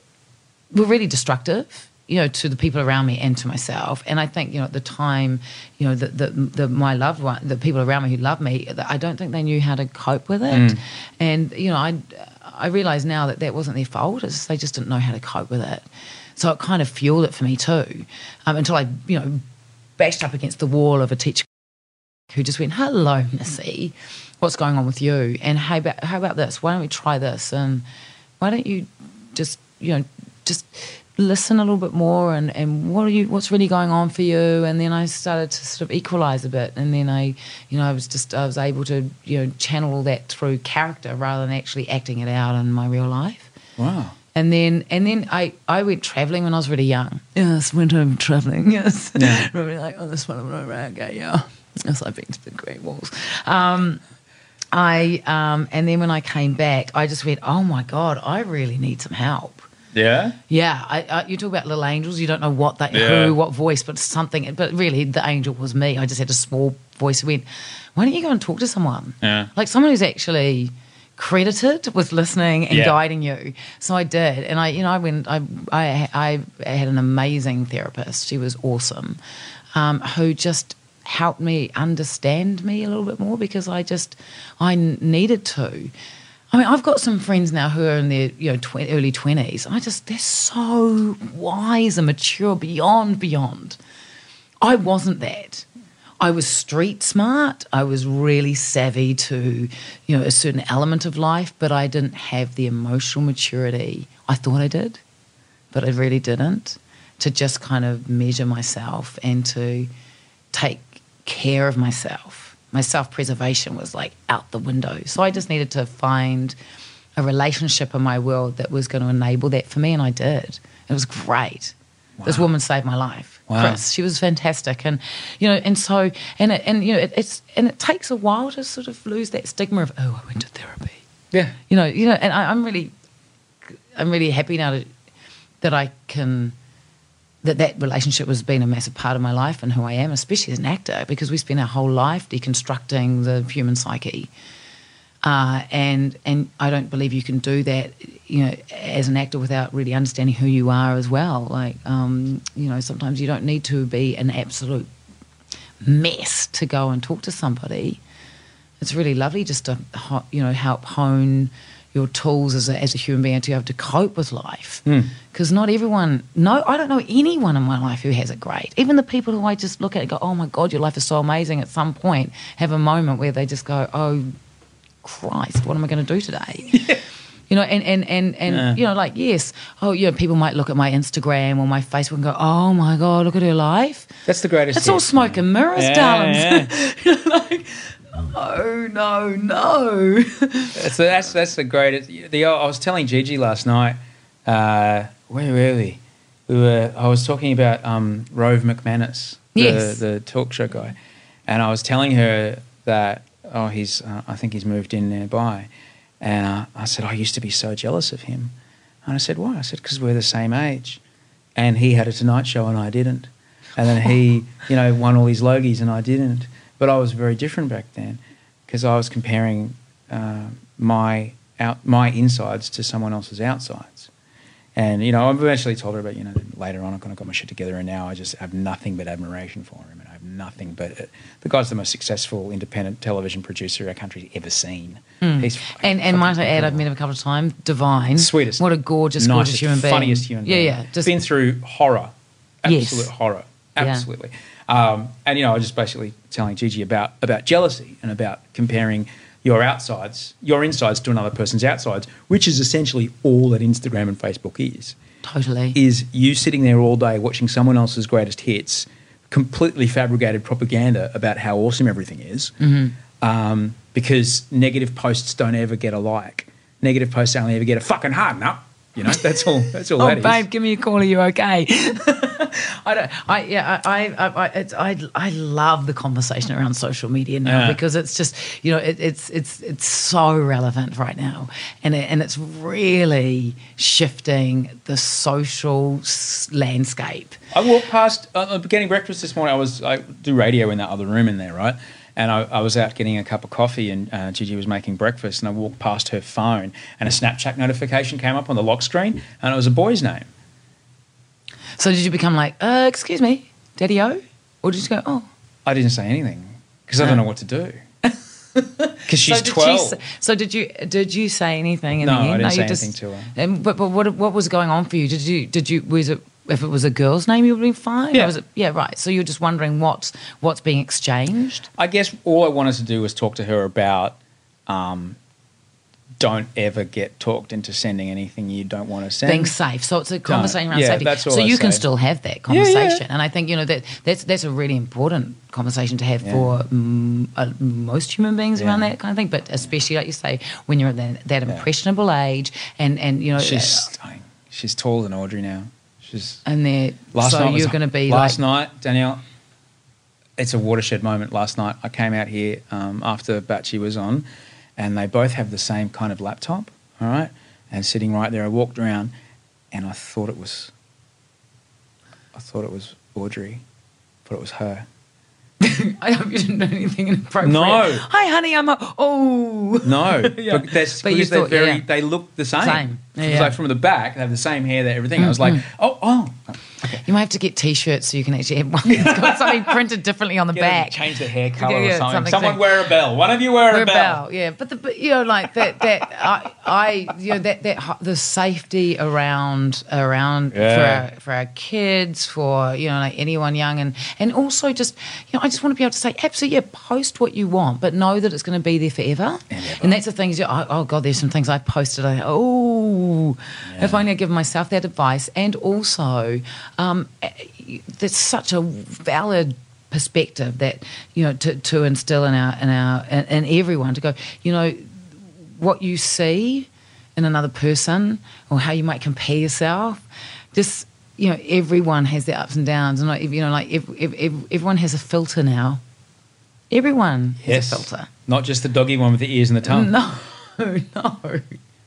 [0.73, 1.87] were really destructive.
[2.07, 4.65] You know, to the people around me and to myself, and I think you know
[4.65, 5.41] at the time,
[5.77, 8.67] you know, that the, the my loved one, the people around me who loved me,
[8.89, 10.79] I don't think they knew how to cope with it,
[11.21, 12.01] and you know, I
[12.59, 15.13] I realize now that that wasn't their fault; it's just they just didn't know how
[15.13, 15.83] to cope with it.
[16.35, 18.05] So it kind of fueled it for me too,
[18.47, 19.41] um, until I you know
[19.97, 21.45] bashed up against the wall of a teacher
[22.35, 23.93] who just went, "Hello, Missy,
[24.41, 26.63] what's going on with you?" And about how about this?
[26.63, 27.53] Why don't we try this?
[27.53, 27.83] And
[28.39, 28.87] why don't you
[29.35, 30.05] just you know
[30.45, 30.65] just
[31.21, 34.23] listen a little bit more and, and what are you what's really going on for
[34.23, 37.35] you and then I started to sort of equalize a bit and then I
[37.69, 40.59] you know I was just I was able to you know channel all that through
[40.59, 44.13] character rather than actually acting it out in my real life Wow.
[44.37, 47.21] and then and then I, I went traveling when I was really young.
[47.35, 48.71] Yes, went home traveling.
[48.79, 49.49] Yes, Yeah.
[49.53, 51.43] really like oh this one I'm okay, yeah.
[51.85, 53.11] Yes, I've been to the Great Walls.
[53.45, 53.99] Um,
[54.73, 58.41] I um, and then when I came back, I just went, oh my god, I
[58.43, 59.63] really need some help.
[59.95, 60.33] Yeah.
[60.49, 62.21] Yeah, I, I, you talk about little angels.
[62.21, 63.27] You don't know what that, Yeah.
[63.27, 64.53] who, what voice, but something.
[64.55, 65.97] But really, the angel was me.
[65.99, 67.25] I just had a small voice.
[67.25, 67.45] went,
[67.95, 69.15] "Why don't you go and talk to someone?
[69.23, 69.49] Yeah.
[69.57, 70.71] Like someone who's actually
[71.17, 72.85] credited with listening and Yeah.
[72.85, 75.27] guiding you." So I did, and I, you know, I went.
[75.29, 75.41] I,
[75.73, 78.27] I, I had an amazing therapist.
[78.29, 79.17] She was awesome,
[79.75, 80.75] um, who just
[81.05, 84.15] helped me understand me a little bit more because I just
[84.61, 85.89] I needed to.
[86.53, 89.13] I mean, I've got some friends now who are in their you know tw- early
[89.13, 89.67] twenties.
[89.67, 93.77] I just they're so wise and mature beyond beyond.
[94.63, 95.65] I wasn't that.
[96.21, 97.65] I was street smart.
[97.73, 99.69] I was really savvy to
[100.07, 104.09] you know a certain element of life, but I didn't have the emotional maturity.
[104.29, 104.99] I thought I did,
[105.71, 106.79] but I really didn't.
[107.21, 109.89] To just kind of measure myself and to
[110.53, 110.79] take
[111.25, 112.48] care of myself.
[112.73, 115.01] My self preservation was like out the window.
[115.07, 116.55] So I just needed to find
[117.17, 120.11] a relationship in my world that was going to enable that for me, and I
[120.11, 120.59] did.
[120.89, 121.75] It was great.
[122.25, 123.69] This woman saved my life, Wow.
[123.69, 123.93] Chris.
[123.93, 124.99] She was fantastic, and
[125.39, 128.17] you know, and so, and it, and you know, it, it's and it takes a
[128.17, 130.91] while to sort of lose that stigma of oh, I went to therapy
[131.31, 131.53] Yeah.
[131.69, 132.91] you know, you know, and I, I'm really,
[133.97, 134.85] I'm really happy now to,
[135.61, 136.51] that I can,
[137.45, 140.11] that that relationship has been a massive part of my life and who I am,
[140.13, 144.29] especially as an actor, because we spend our whole life deconstructing the human psyche.
[145.25, 147.93] uh, and and I don't believe you can do that,
[148.27, 151.47] you know, as an actor without really understanding who you are as well.
[151.51, 154.87] Like, um, you know, sometimes you don't need to be an absolute
[155.87, 158.01] mess to go and talk to somebody.
[158.81, 159.79] It's really lovely just to,
[160.31, 161.51] you know, help hone
[161.99, 164.81] your tools as a, as a human being to be able to cope with life.
[164.85, 165.01] Hmm.
[165.33, 168.73] Because not everyone, no, I don't know anyone in my life who has it great.
[168.77, 170.97] Even the people who I just look at and go, oh my God, your life
[170.97, 174.25] is so amazing, at some point have a moment where they just go, oh
[175.03, 177.01] Christ, what am I going to do today?
[177.51, 180.53] You know, and, and, and, and you know, like, yes, oh, you know, people might
[180.55, 183.55] look at my Instagram or my Facebook and go, oh my God, look at her
[183.55, 184.07] life.
[184.27, 184.77] That's the greatest.
[184.77, 186.37] It's all smoke and mirrors, Yeah, darlings.
[186.37, 186.93] yeah.
[187.05, 187.65] You know, like,
[188.21, 190.21] no, no, no.
[190.23, 192.09] so that's that's the greatest.
[192.09, 193.97] The I was telling Gigi last night.
[194.47, 195.99] Uh, where were we?
[196.49, 196.93] We were.
[196.97, 199.99] I was talking about um, Rove McManus, the, Yes.
[199.99, 200.95] the talk show guy,
[201.47, 203.23] and I was telling her that
[203.53, 204.03] oh, he's.
[204.03, 205.69] Uh, I think he's moved in nearby,
[206.21, 208.51] and uh, I said I used to be so jealous of him,
[209.05, 209.59] and I said why?
[209.59, 211.01] I said because we're the same age,
[211.57, 213.27] and he had a Tonight Show and I didn't,
[213.77, 216.47] and then he, you know, won all these Logies and I didn't,
[216.79, 218.19] but I was very different back then
[218.67, 219.75] because I was comparing
[220.11, 220.47] uh,
[220.79, 224.11] my out my insides to someone else's outsides.
[224.77, 227.17] And you know, I've eventually told her about you know later on I kind of
[227.19, 230.09] got my shit together, and now I just have nothing but admiration for him, and
[230.09, 231.05] I have nothing but uh,
[231.41, 235.01] the guy's the most successful independent television producer our country's ever seen.
[235.21, 235.77] He's Hmm.
[235.87, 237.55] And and might I add, I've met him a couple of times.
[237.65, 239.93] Divine, sweetest, What a gorgeous, gorgeous nicest, human being.
[239.93, 240.67] funniest human Yeah, being.
[240.67, 240.81] yeah.
[240.83, 242.11] yeah, Just been through horror,
[242.69, 242.85] Yes.
[242.85, 243.45] absolute horror,
[243.77, 243.85] Yeah.
[244.69, 248.41] Um, and you know, I was just basically telling Gigi about about jealousy and about
[248.53, 249.09] comparing
[249.43, 254.19] your outsides, your insides to another person's outsides, which is essentially all that Instagram and
[254.19, 254.95] Facebook is.
[255.23, 255.73] totally.
[255.75, 258.87] Is you sitting there all day watching someone else's greatest hits,
[259.31, 262.89] completely fabricated propaganda about how awesome everything is, Mm-hmm.
[263.27, 266.47] um, because negative posts don't ever get a like.
[266.83, 268.65] Negative posts only ever get a fucking harden up.
[268.99, 269.61] You know, that's all.
[269.61, 270.25] That's all Oh, that is.
[270.25, 270.97] babe, give me a call.
[270.99, 271.67] Are you okay?
[272.87, 273.29] I don't.
[273.31, 273.81] I yeah.
[273.85, 277.73] I I I, it's, I I love the conversation around social media now Yeah.
[277.73, 278.35] because it's just
[278.65, 281.49] you know it, it's it's it's so relevant right now,
[281.85, 287.35] and it, and it's really shifting the social s- landscape.
[287.55, 289.55] I walked past uh, uh, getting breakfast this morning.
[289.55, 291.77] I was I do radio in that other room in there, right?
[292.19, 294.97] And I, I was out getting a cup of coffee, and uh, Gigi was making
[294.97, 298.63] breakfast, and I walked past her phone, and a Snapchat notification came up on the
[298.63, 300.25] lock screen, and it was a boy's name.
[301.79, 304.21] So did you become like, uh, excuse me, Daddy O,
[304.63, 305.29] or did you go, oh?
[305.65, 306.45] I didn't say anything
[306.85, 307.73] because I don't know what to do.
[308.55, 309.91] Because she's so twelve.
[309.91, 312.47] She, so did you did you say anything in No, the end?
[312.47, 313.25] I didn't say you just- anything to her.
[313.37, 315.07] And, but but what what was going on for you?
[315.07, 317.73] Did you did you was it if it was a girl's name you would be
[317.73, 318.15] fine?
[318.15, 318.27] Yeah.
[318.27, 318.99] was it, yeah, right.
[318.99, 321.69] So you're just wondering what's what's being exchanged.
[321.79, 324.17] I guess all I wanted to do was talk to her about
[324.67, 325.17] um,
[326.19, 329.31] don't ever get talked into sending anything you don't want to send.
[329.31, 331.05] Being safe, so it's a conversation around Yeah, safety.
[331.05, 332.43] that's all so I you can still have that yeah.
[332.43, 336.23] conversation, and I think you know that that's that's a really important conversation to have
[336.23, 336.33] Yeah.
[336.33, 339.29] for mm, uh, most human beings around that kind of thing.
[339.29, 343.33] But especially like you say, when you're at that, that impressionable age, and and you
[343.33, 344.15] know, She's uh.
[344.51, 345.65] She's taller than Audrey now.
[346.11, 349.21] She's and they're Last so night was- you're going to be last like, night, Danielle.
[350.39, 351.33] It's a watershed moment.
[351.33, 354.25] Last night, I came out here um, after Batchy was on,
[354.77, 356.71] and they both have the same kind of laptop.
[357.01, 357.31] All right,
[357.73, 359.11] and sitting right there, I walked around,
[359.73, 360.71] and I thought it was.
[362.35, 363.59] I thought it was Audrey,
[364.29, 364.87] but it was her.
[366.01, 367.53] I hope you didn't do anything inappropriate.
[367.53, 367.61] No.
[367.63, 368.55] Hi, honey.
[368.55, 368.95] I'm a.
[368.97, 369.81] Oh.
[369.85, 370.59] No, Yeah.
[370.59, 371.67] but, that's, But you thought, very.
[371.67, 371.81] yeah.
[371.85, 372.63] They look the same.
[372.63, 372.99] Same.
[373.19, 373.41] It was Yeah.
[373.41, 375.25] like from the back, they have the same hair, that everything.
[375.25, 375.77] I was like, mm-hmm.
[375.85, 376.29] oh, oh.
[377.07, 379.65] You might have to get T-shirts so you can actually have one that's got something
[379.65, 380.91] printed differently on the Get them to back.
[380.93, 382.13] change the hair color Yeah, yeah, or something.
[382.15, 383.17] something Someone like- wear a bell.
[383.17, 384.33] One of you wear, Wear a bell.
[384.33, 384.51] yeah.
[384.51, 388.15] But the but, you know like that that I I you know that that the
[388.15, 390.77] safety around around Yeah.
[391.09, 394.97] for our, for our kids for you know like anyone young and and also just
[395.29, 397.49] you know I just want to be able to say absolutely yeah post what you
[397.49, 399.39] want but know that it's going to be there forever.
[399.83, 400.39] And that's the things.
[400.39, 402.05] you- Oh, oh God, there's some things I posted.
[402.05, 403.08] I oh,
[403.81, 405.29] if only I'd given myself that advice.
[405.37, 406.41] And also,
[406.79, 407.09] um,
[407.99, 409.55] there's such a valid
[409.91, 410.83] perspective that
[411.15, 414.15] you know to, to instill in our in our in, in everyone to go.
[414.43, 414.71] You know,
[415.59, 416.69] what you see
[417.17, 418.19] in another person
[418.51, 420.01] or how you might compare yourself.
[420.55, 420.87] Just
[421.17, 424.15] you know, everyone has their ups and downs, and like you know, like if, if,
[424.15, 425.81] if everyone has a filter now.
[426.71, 427.73] Everyone has Yes.
[427.73, 428.09] a filter.
[428.27, 429.91] Not just the doggy one with the ears and the tongue.
[429.91, 430.13] No,
[430.95, 431.41] no.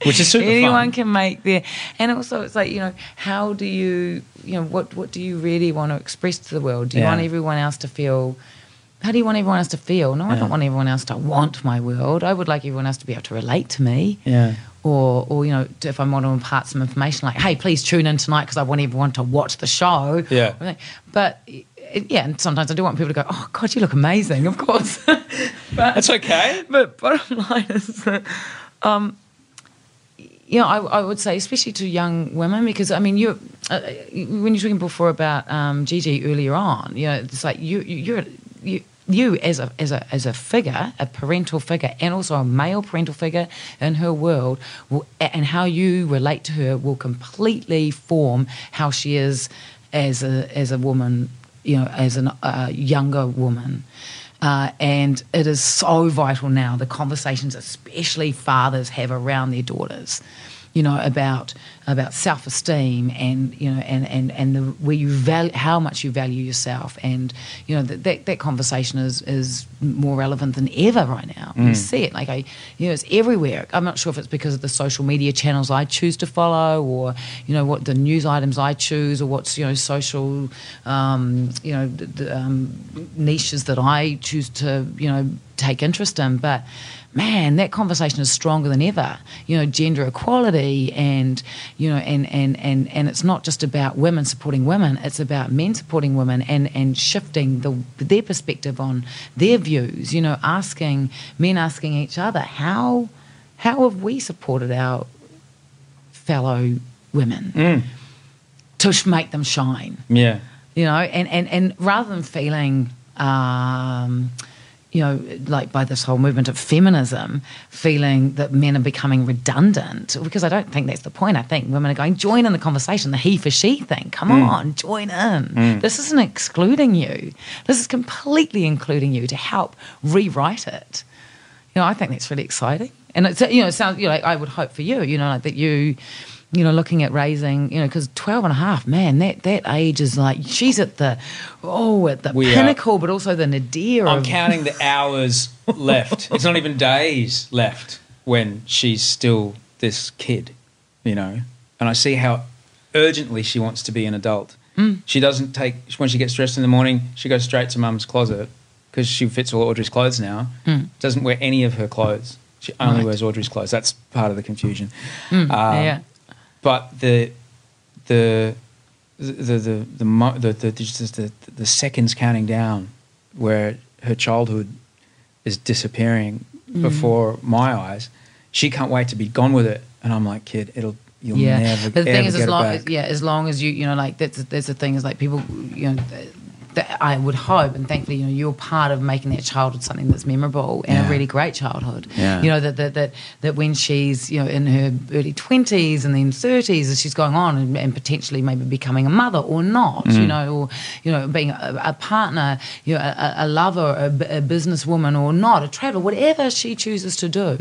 [0.06, 0.92] Which is super Anyone fun.
[0.92, 1.64] can make their,
[2.00, 5.38] and also it's like you know, how do you, you know, what what do you
[5.38, 6.90] really want to express to the world?
[6.90, 7.10] Do you Yeah.
[7.12, 8.36] want everyone else to feel
[9.04, 10.16] how do you want everyone else to feel?
[10.16, 12.24] No, I don't want everyone else to want my world.
[12.24, 14.20] I would like everyone else to be able to relate to me.
[14.26, 14.54] Yeah.
[14.84, 18.06] Or, or you know, if I want to impart some information, like, hey, please tune
[18.06, 20.24] in tonight because I want everyone to watch the show.
[20.30, 20.76] Yeah.
[21.12, 24.46] But yeah, and sometimes I do want people to go, oh God, you look amazing,
[24.46, 25.04] of course.
[25.06, 25.26] but,
[25.76, 26.64] That's okay.
[26.70, 28.22] but bottom line is that,
[28.84, 29.18] um,
[30.52, 33.80] you know, I, I would say, especially to young women, because I mean, you uh,
[33.80, 37.96] when you're talking before about um, Gigi earlier on, you know, it's like you, you
[37.96, 38.26] you're
[38.62, 38.84] you.
[39.08, 42.82] You as a as a as a figure, a parental figure, and also a male
[42.82, 43.48] parental figure
[43.82, 44.60] in her world,
[44.90, 49.50] will, and how you relate to her will completely form how she is
[49.92, 51.30] as a as a woman,
[51.64, 53.84] you know, as a uh, younger woman.
[54.42, 60.22] Uh, and it is so vital now the conversations, especially fathers have around their daughters,
[60.74, 61.54] you know, about
[61.88, 66.04] about self esteem and you know and and and the where you value how much
[66.04, 67.34] you value yourself, and
[67.68, 71.54] you know that that, that conversation is is more relevant than ever right now.
[71.58, 72.44] You see it like I,
[72.78, 73.68] you know, it's everywhere.
[73.74, 76.84] I'm not sure if it's because of the social media channels I choose to follow,
[76.84, 77.16] or
[77.48, 80.50] you know what the news items I choose, or what's you know social,
[80.86, 86.20] um, you know, the, the, um, niches that I choose to you know take interest
[86.20, 86.38] in.
[86.38, 86.64] But
[87.14, 89.20] man, that conversation is stronger than ever.
[89.48, 91.42] You know, gender equality, and
[91.78, 95.52] you know, and and and and it's not just about women supporting women; it's about
[95.52, 99.06] men supporting women, and and shifting the their perspective on
[99.36, 100.14] their views.
[100.14, 103.10] You know, asking men asking each other how
[103.58, 105.06] how have we supported our
[106.12, 106.76] fellow
[107.14, 107.84] women
[108.80, 110.40] to make them shine Yeah.
[110.76, 114.32] you know, and, and, and rather than feeling, um,
[114.92, 120.18] you know, like by this whole movement of feminism, feeling that men are becoming redundant,
[120.22, 121.38] because I don't think that's the point.
[121.38, 124.10] I think women are going, join in the conversation, the he for she thing.
[124.12, 124.48] Come mm.
[124.48, 125.46] on, join in.
[125.46, 125.82] Mm.
[125.82, 127.34] This isn't excluding you,
[127.68, 131.04] this is completely including you to help rewrite it.
[131.74, 132.92] You know, I think that's really exciting.
[133.16, 135.18] And it's, you know, it sounds, you know, like I would hope for you, you
[135.18, 135.96] know, like that you,
[136.54, 139.64] you know, looking at raising, you know, because 12 and a half, man, that, that
[139.68, 141.18] age is like, she's at the,
[141.64, 145.50] oh, at the We are- pinnacle, but also the nadir I'm of, counting the hours
[145.68, 146.30] left.
[146.32, 150.52] It's not even days left when she's still this kid,
[151.04, 151.40] you know.
[151.80, 152.44] And I see how
[152.94, 154.56] urgently she wants to be an adult.
[155.06, 157.02] She doesn't take when she gets dressed in the morning.
[157.14, 158.50] She goes straight to mum's closet
[158.90, 160.48] because she fits all Audrey's clothes now.
[161.00, 162.38] Doesn't wear any of her clothes.
[162.60, 163.06] She only Right.
[163.06, 163.70] wears Audrey's clothes.
[163.70, 164.90] That's part of the confusion.
[165.30, 166.00] Mm, Um, yeah.
[166.62, 167.32] But the
[168.08, 168.56] the
[169.18, 172.90] the the the the, the, the, the seconds counting down
[173.36, 174.68] where her childhood
[175.46, 176.84] is disappearing Mm.
[176.84, 178.10] before my eyes
[178.50, 181.60] she can't wait to be gone with it and i'm like kid it'll you'll yeah.
[181.60, 183.72] never but the ever thing is, get as long as, yeah, as long as you,
[183.72, 185.42] you know, like that's, that's the thing is like people,
[185.76, 186.04] you know,
[186.76, 190.08] that I would hope, and thankfully, you know, you're part of making that childhood something
[190.10, 191.08] that's memorable and Yeah.
[191.08, 192.08] a really great childhood.
[192.18, 192.42] Yeah.
[192.42, 193.12] You know that that that
[193.42, 197.36] that when she's you know in her early twenties and then thirties, as she's going
[197.36, 200.22] on and, and potentially maybe becoming a mother or not, Mm.
[200.22, 200.70] you know, or
[201.04, 203.96] you know being a, a partner, you know, a, a lover,
[204.30, 207.58] a businesswoman or not, a traveler, whatever she chooses to do,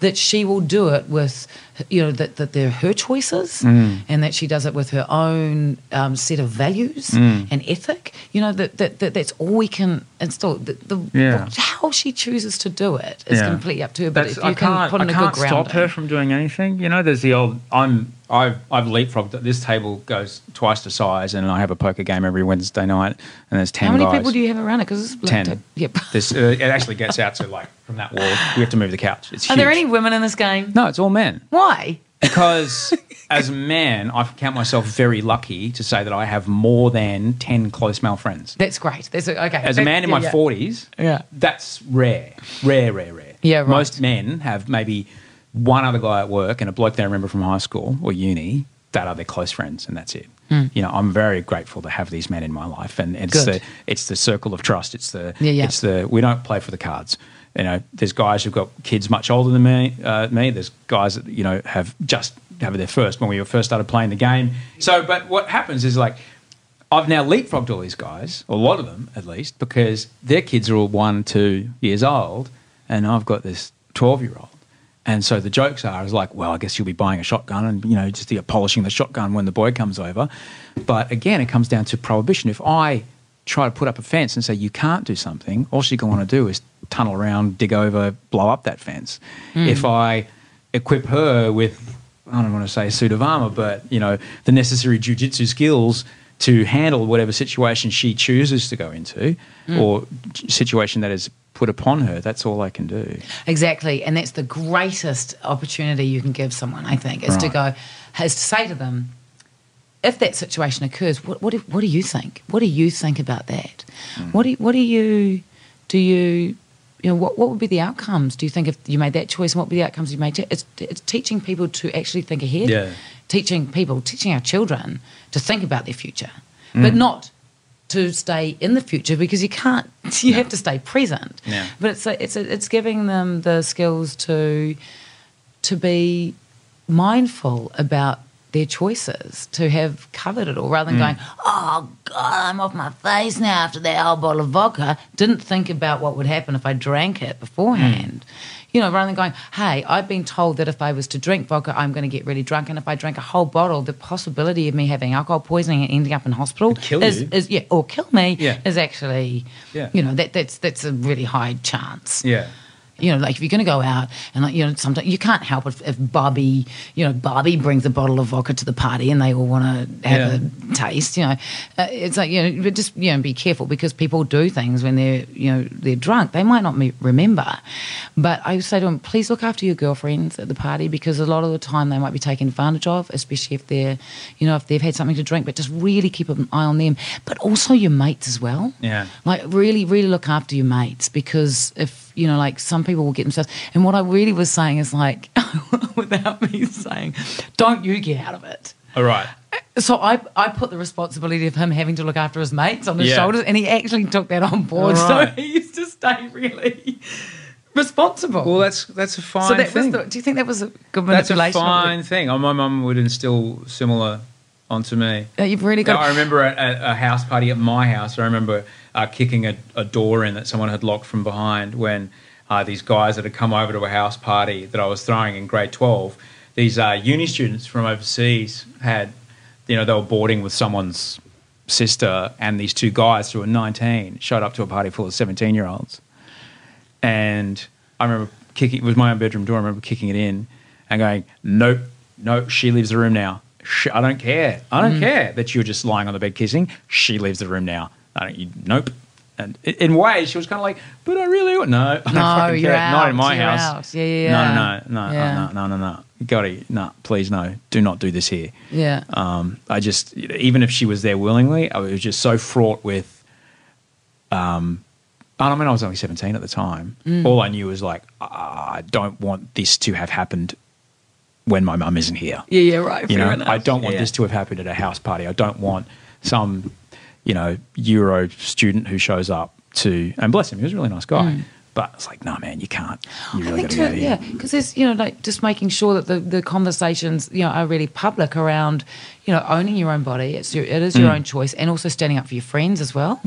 [0.00, 1.46] that she will do it with,
[1.88, 4.00] you know, that that they're her choices Mm.
[4.08, 7.46] and that she does it with her own um, set of values Mm.
[7.50, 8.12] and ethic.
[8.32, 10.54] You know that, that, that that's all we can install.
[10.54, 11.48] The, the, Yeah.
[11.56, 13.50] how she chooses to do it is Yeah.
[13.50, 14.10] completely up to her.
[14.10, 15.88] But That's, if you I can can't, put in I a can't good stop her
[15.88, 16.78] from doing anything.
[16.78, 17.60] You know, there's the old.
[17.70, 18.12] I'm.
[18.30, 19.32] I've I've leapfrogged.
[19.42, 23.14] This table goes twice the size, and I have a poker game every Wednesday night,
[23.50, 24.18] and there's ten how many guys.
[24.20, 24.84] people do you have around it?
[24.84, 25.62] Because it's like Ten.
[25.74, 25.98] Yep.
[26.12, 28.24] This uh, it actually gets out to like from that wall.
[28.56, 29.32] We have to move the couch.
[29.34, 30.72] It's Are there any women in this game?
[30.74, 31.42] No, it's all men.
[31.50, 31.98] Why?
[32.22, 32.94] Because
[33.30, 37.34] as a man, I count myself very lucky to say that I have more than
[37.34, 38.54] ten close male friends.
[38.54, 39.10] That's great.
[39.12, 39.58] That's a, okay.
[39.58, 40.30] As a man in my yeah.
[40.30, 41.22] forties, Yeah.
[41.32, 42.32] that's rare,
[42.62, 43.34] rare, rare, rare.
[43.42, 43.68] Yeah, right.
[43.68, 45.06] Most men have maybe
[45.52, 48.64] one other guy at work and a bloke they remember from high school or uni
[48.92, 50.26] that are their close friends, and that's it.
[50.48, 50.66] Hmm.
[50.74, 53.44] You know, I'm very grateful to have these men in my life, and it's.
[53.44, 53.54] Good.
[53.54, 54.94] the it's the circle of trust.
[54.94, 55.64] It's the Yeah, yeah.
[55.64, 57.16] it's the we don't play for the cards.
[57.56, 59.94] You know, there's guys who've got kids much older than me.
[60.02, 63.68] Uh, me, there's guys that you know have just have their first when we first
[63.68, 64.52] started playing the game.
[64.78, 66.16] So, but what happens is like
[66.92, 70.68] I've now leapfrogged all these guys, a lot of them at least, because their kids
[70.68, 72.50] are all one, two years old,
[72.86, 74.50] and I've got this 12 year old.
[75.06, 77.64] And so the jokes are is like, well, I guess you'll be buying a shotgun
[77.64, 80.28] and, you know, just the polishing the shotgun when the boy comes over.
[80.84, 82.50] But again, it comes down to prohibition.
[82.50, 83.04] If I
[83.44, 86.12] try to put up a fence and say you can't do something, all she's going
[86.12, 89.18] to want to do is tunnel around, dig over, blow up that fence.
[89.54, 90.26] If I
[90.72, 91.96] equip her with,
[92.30, 95.46] I don't want to say a suit of armor, but, you know, the necessary jujitsu
[95.46, 96.04] skills
[96.40, 99.36] to handle whatever situation she chooses to go into
[99.68, 99.80] Mm.
[99.80, 100.06] or
[100.48, 102.20] situation that is put upon her.
[102.20, 103.20] That's all I can do.
[103.46, 106.84] Exactly, and that's the greatest opportunity you can give someone.
[106.84, 107.74] I think is to go,
[108.20, 109.10] is to say to them,
[110.02, 112.42] if that situation occurs, what what do, what do you think?
[112.50, 113.84] What do you think about that?
[114.32, 115.42] What do what do you
[115.88, 116.56] do you
[117.02, 118.36] you know what what would be the outcomes?
[118.36, 120.18] Do you think if you made that choice, and what would be the outcomes you
[120.18, 120.38] made?
[120.38, 122.70] It's it's teaching people to actually think ahead.
[122.70, 122.92] Yeah.
[123.28, 125.00] Teaching people, teaching our children
[125.30, 126.30] to think about their future,
[126.74, 126.82] mm.
[126.82, 127.30] but not
[127.88, 129.88] to stay in the future because you can't.
[130.22, 131.40] You have to stay present.
[131.44, 131.66] Yeah.
[131.80, 134.76] But it's a, it's a, it's giving them the skills to
[135.62, 136.34] to be
[136.88, 138.20] mindful about
[138.52, 141.04] their choices, to have covered it all, rather than mm.
[141.04, 145.42] going, "Oh God, I'm off my face now after that whole bottle of vodka." Didn't
[145.42, 148.24] think about what would happen if I drank it beforehand.
[148.26, 148.58] Mm.
[148.74, 151.46] You know, rather than going, "Hey, I've been told that if I was to drink
[151.48, 153.92] vodka, I'm going to get really drunk, and if I drank a whole bottle, the
[153.92, 157.28] possibility of me having alcohol poisoning and ending up in hospital kill is, you.
[157.32, 158.58] is yeah, or kill me Yeah.
[158.64, 159.88] is actually, Yeah.
[159.92, 162.46] you know, that that's that's a really high chance Yeah.
[163.02, 165.18] You know, like if you're going to go out and like, you know, sometimes you
[165.18, 166.64] can't help if, if Bobby,
[166.94, 169.64] you know, Bobby brings a bottle of vodka to the party and they all want
[170.02, 171.32] to have a taste, you know,
[171.78, 174.84] uh, it's like, you know, but just, you know, be careful because people do things
[174.84, 176.30] when they're, you know, they're drunk.
[176.30, 177.58] They might not me- remember.
[178.16, 181.26] But I say to them, please look after your girlfriends at the party because a
[181.26, 183.98] lot of the time they might be taken advantage of, especially if they're,
[184.38, 186.78] you know, if they've had something to drink, but just really keep an eye on
[186.78, 186.96] them.
[187.24, 188.72] But also your mates as well.
[188.80, 189.06] Yeah.
[189.24, 193.12] Like really, really look after your mates because if you know, like some people will
[193.12, 193.48] get themselves.
[193.74, 195.30] And what I really was saying is like,
[195.96, 197.14] without me saying,
[197.56, 198.74] don't you get out of it.
[198.96, 199.26] All right.
[199.78, 202.98] So I, I put the responsibility of him having to look after his mates on
[202.98, 203.16] his Yeah.
[203.16, 204.96] shoulders, and he actually took that on board.
[204.96, 205.28] Right.
[205.28, 206.98] So he used to stay really
[207.74, 208.44] responsible.
[208.44, 209.92] Well, that's that's a fine so that thing.
[209.92, 211.52] was the, do you think that was a good that's a manipulation?
[211.60, 212.28] fine thing.
[212.30, 214.20] Oh, my mum would instill similar
[214.70, 215.26] onto me.
[215.38, 216.00] Uh, You've really got.
[216.00, 218.18] I remember at, at a house party at my house.
[218.18, 218.64] I remember
[218.94, 222.10] uh, kicking a, a door in that someone had locked from behind when
[222.50, 225.36] uh, these guys that had come over to a house party that I was throwing
[225.36, 226.16] in grade twelve.
[226.54, 229.12] These uh, uni students from overseas had,
[229.66, 231.18] you know, they were boarding with someone's
[231.66, 235.14] sister, and these two guys who were nineteen showed up to a party full of
[235.14, 236.00] seventeen year olds.
[237.02, 237.64] And
[237.98, 238.80] I remember kicking.
[238.80, 239.56] It was my own bedroom door.
[239.56, 240.46] I remember kicking it in
[240.90, 241.78] and going, "Nope,
[242.18, 242.50] nope.
[242.50, 243.40] She leaves the room now.
[243.94, 244.60] I don't care.
[244.70, 246.68] I don't care that you're just lying on the bed kissing.
[246.88, 247.90] She leaves the room now.
[248.16, 248.38] I don't.
[248.38, 248.90] You, nope."
[249.38, 251.78] And in ways, she was kind of like, "But I really want no.
[252.06, 252.90] I don't No, fucking you're care.
[252.90, 253.60] Not in my you're house.
[253.60, 253.94] out.
[253.94, 254.54] Yeah, yeah, yeah.
[254.54, 255.34] No, no, no, no, Yeah.
[255.34, 256.04] no, no, no, no.
[256.26, 256.70] Got it.
[256.70, 257.54] No, please, no.
[257.70, 258.50] Do not do this here.
[258.70, 259.02] yeah.
[259.14, 263.24] Um, I just, even if she was there willingly, I was just so fraught with.
[264.30, 264.84] Um,
[265.40, 266.96] and I mean, I was only seventeen at the time.
[267.04, 267.24] Mm.
[267.24, 270.54] All I knew was like, "Ah, I don't want this to have happened
[271.44, 272.44] when my mum isn't here.
[272.48, 273.10] yeah, yeah, right.
[273.10, 273.48] You fair know, enough.
[273.48, 274.00] I don't want Yeah.
[274.02, 275.26] this to have happened at a house party.
[275.26, 275.88] I don't want
[276.20, 276.70] some,
[277.24, 280.88] you know, Euro student who shows up to, and bless him, he was a really
[280.88, 281.42] nice guy.
[281.74, 283.00] But it's like, no, man, you can't.
[283.34, 283.46] You Mm.
[283.46, 284.18] I really think got to too, get out of here.
[284.28, 287.48] yeah, because there's you know like just making sure that the, the conversations you know
[287.48, 288.84] are really public around
[289.24, 290.34] you know owning your own body.
[290.36, 291.00] It's your, it is Mm.
[291.00, 293.20] your own choice, and also standing up for your friends as well.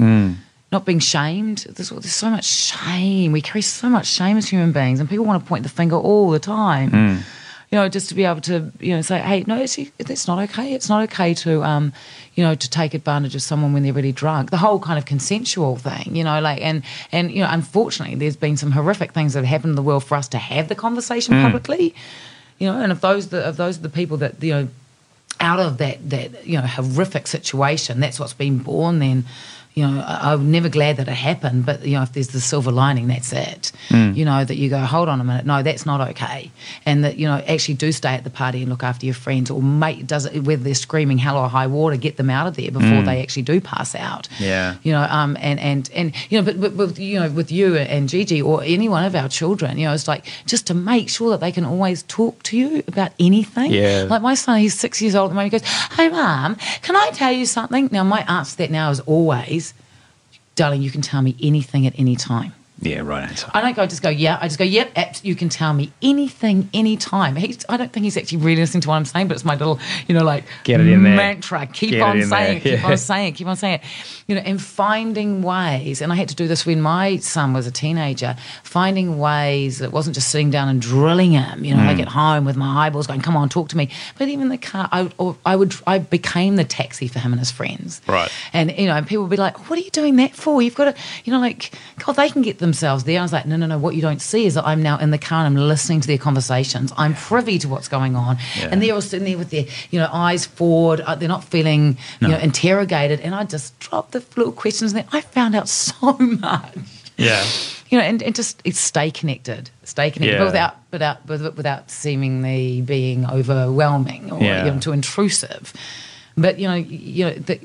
[0.72, 1.60] Not being shamed.
[1.70, 3.32] There's, there's so much shame.
[3.32, 5.96] We carry so much shame as human beings, and people want to point the finger
[5.96, 7.24] all the time.
[7.68, 7.72] Mm.
[7.72, 10.40] You know, just to be able to, you know, say, "Hey, no, it's, it's not
[10.50, 10.74] okay.
[10.74, 11.94] It's not okay to, um,
[12.36, 15.06] you know, to take advantage of someone when they're really drunk." The whole kind of
[15.06, 19.34] consensual thing, you know, like, and and you know, unfortunately, there's been some horrific things
[19.34, 21.96] that have happened in the world for us to have the conversation publicly,
[22.60, 24.68] you know, and if those the, if those are the people that you know
[25.40, 29.00] out of that that you know horrific situation, that's what's been born.
[29.00, 29.26] Then,
[29.76, 31.66] you know, I'm never glad that it happened.
[31.66, 33.72] But you know, if there's the silver lining, that's it.
[33.92, 36.52] You know that you go, hold on a minute, no, that's not okay,
[36.86, 39.50] and that you know actually do stay at the party and look after your friends,
[39.50, 42.56] or make does it whether they're screaming hell or high water, get them out of
[42.56, 44.28] there before they actually do pass out.
[44.40, 44.76] Yeah.
[44.84, 47.76] You know, um, and and and you know, but, but with you know, with you
[47.76, 51.10] and Gigi or any one of our children, you know, it's like just to make
[51.10, 53.72] sure that they can always talk to you about anything.
[53.72, 54.08] Yeah.
[54.10, 55.44] Like my son, he's six years old at the.
[55.44, 58.90] He goes, "Hey, mum, can I tell you something?" Now my answer to that now
[58.90, 59.65] is always,
[60.56, 63.50] "Darling, you can tell me anything at any time." Yeah, right answer.
[63.54, 64.38] I don't go I just go, yeah.
[64.42, 64.92] I just go, yep.
[64.96, 67.36] abs- You can tell me anything, anytime.
[67.36, 69.56] He's, I don't think he's actually really listening to what I'm saying, but it's my
[69.56, 71.16] little, you know, like Get it in there.
[71.16, 71.66] mantra.
[71.68, 72.88] Keep Get it on in saying, it, keep Yeah.
[72.92, 73.82] on saying, it, keep on saying it.
[74.28, 76.02] You know, and finding ways.
[76.02, 78.36] And I had to do this when my son was a teenager.
[78.64, 81.64] Finding ways that wasn't just sitting down and drilling him.
[81.64, 81.88] You know, Mm.
[81.88, 83.90] like at home with my eyeballs going, come on, talk to me.
[84.18, 87.40] But even the car, I, or I would, I became the taxi for him and
[87.40, 88.02] his friends.
[88.08, 88.30] Right.
[88.52, 90.62] And you know, and people would be like, "What are you doing that for?
[90.62, 91.72] You've got to, you know, like,
[92.06, 93.20] God, they can get themselves there.
[93.20, 93.78] I was like, no, no, no.
[93.78, 96.08] What you don't see is that I'm now in the car and I'm listening to
[96.08, 96.92] their conversations.
[96.98, 98.70] I'm privy to what's going on, Yeah.
[98.72, 101.02] and they're all sitting there with their, you know, eyes forward.
[101.02, 103.20] Uh, they're not feeling, you know, interrogated.
[103.22, 105.06] And I just dropped the little questions there.
[105.12, 106.76] I found out so much.
[107.18, 107.44] Yeah.
[107.90, 110.40] You know, and, and just it's stay connected, stay connected, Yeah.
[110.40, 114.66] but without without with- without seemingly being overwhelming or Yeah.
[114.66, 115.72] you know, too intrusive.
[116.36, 117.60] But you know, you know, the,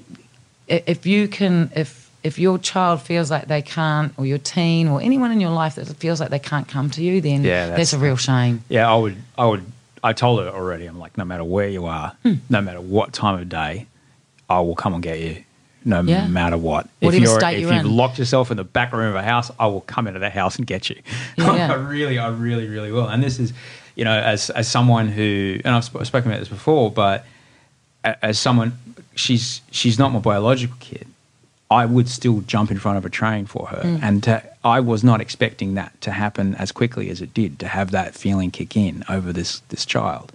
[0.68, 5.00] if you can, if if your child feels like they can't, or your teen, or
[5.00, 7.70] anyone in your life that feels like they can't come to you, then Yeah, that's,
[7.70, 8.62] that's- a real shame.
[8.68, 9.16] Yeah, I would.
[9.38, 9.64] I would.
[10.02, 10.86] I told her already.
[10.86, 12.34] I'm like, no matter where you are, Hmm.
[12.48, 13.86] no matter what time of day,
[14.48, 15.44] I will come and get you.
[15.84, 16.26] No Yeah.
[16.26, 16.88] matter what.
[17.00, 17.96] Whatever if you're, state if you're you've in.
[17.96, 20.56] locked yourself in the back room of a house, I will come into the house
[20.56, 20.96] and get you.
[21.38, 21.72] Yeah, yeah.
[21.72, 23.06] I really, I really, really will.
[23.08, 23.52] And this is,
[23.94, 27.24] you know, as as someone who, and I've sp- spoken about this before, but
[28.04, 28.78] as someone,
[29.14, 31.06] she's she's not my biological kid.
[31.70, 34.02] I would still jump in front of a train for her, Mm.
[34.02, 37.58] and to, I was not expecting that to happen as quickly as it did.
[37.60, 40.32] To have that feeling kick in over this this child,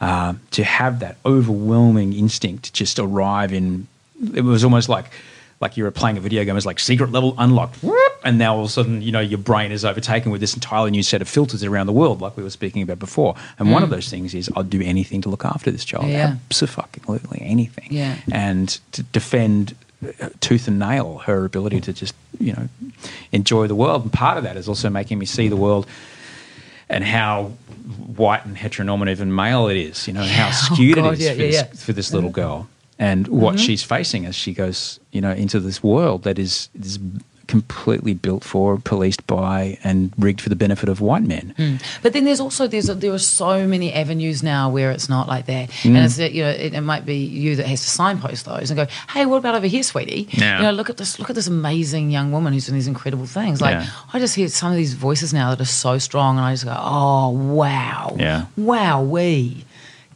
[0.00, 3.86] um, to have that overwhelming instinct just arrive in,
[4.34, 5.06] it was almost like
[5.58, 6.54] like you were playing a video game.
[6.58, 9.38] It's like secret level unlocked, whoop, and now all of a sudden, you know, your
[9.38, 12.42] brain is overtaken with this entirely new set of filters around the world, like we
[12.42, 13.34] were speaking about before.
[13.58, 16.10] And one of those things is, I'd do anything to look after this child, Mm.
[16.12, 16.34] Yeah.
[16.50, 18.16] absolutely anything, Yeah.
[18.30, 19.74] and to defend uh,
[20.40, 22.68] tooth and nail her ability to just, you know,
[23.32, 24.02] enjoy the world.
[24.02, 25.86] And part of that is also making me see the world
[26.88, 27.52] and how
[28.16, 31.24] white and heteronormative and male it is, you know, how skewed Oh, God, it is
[31.24, 31.62] yeah, for, yeah, this, yeah.
[31.64, 31.76] Mm-hmm.
[31.76, 32.68] for this little girl
[32.98, 36.98] and what she's facing as she goes, you know, into this world that is, is
[37.46, 41.54] completely built for, policed by, and rigged for the benefit of white men.
[41.58, 41.82] Mm.
[42.02, 45.28] But then there's also there's a, there are so many avenues now where it's not
[45.28, 46.04] like that, and Mm.
[46.04, 48.86] it's you know it, it might be you that has to signpost those and go,
[49.10, 50.28] hey, what about over here, sweetie?
[50.32, 50.58] Yeah.
[50.58, 53.26] You know, look at this look at this amazing young woman who's doing these incredible
[53.26, 53.60] things.
[53.60, 53.86] Like Yeah.
[54.12, 56.64] I just hear some of these voices now that are so strong, and I just
[56.64, 58.46] go, oh wow, Yeah.
[58.56, 59.64] wow, we,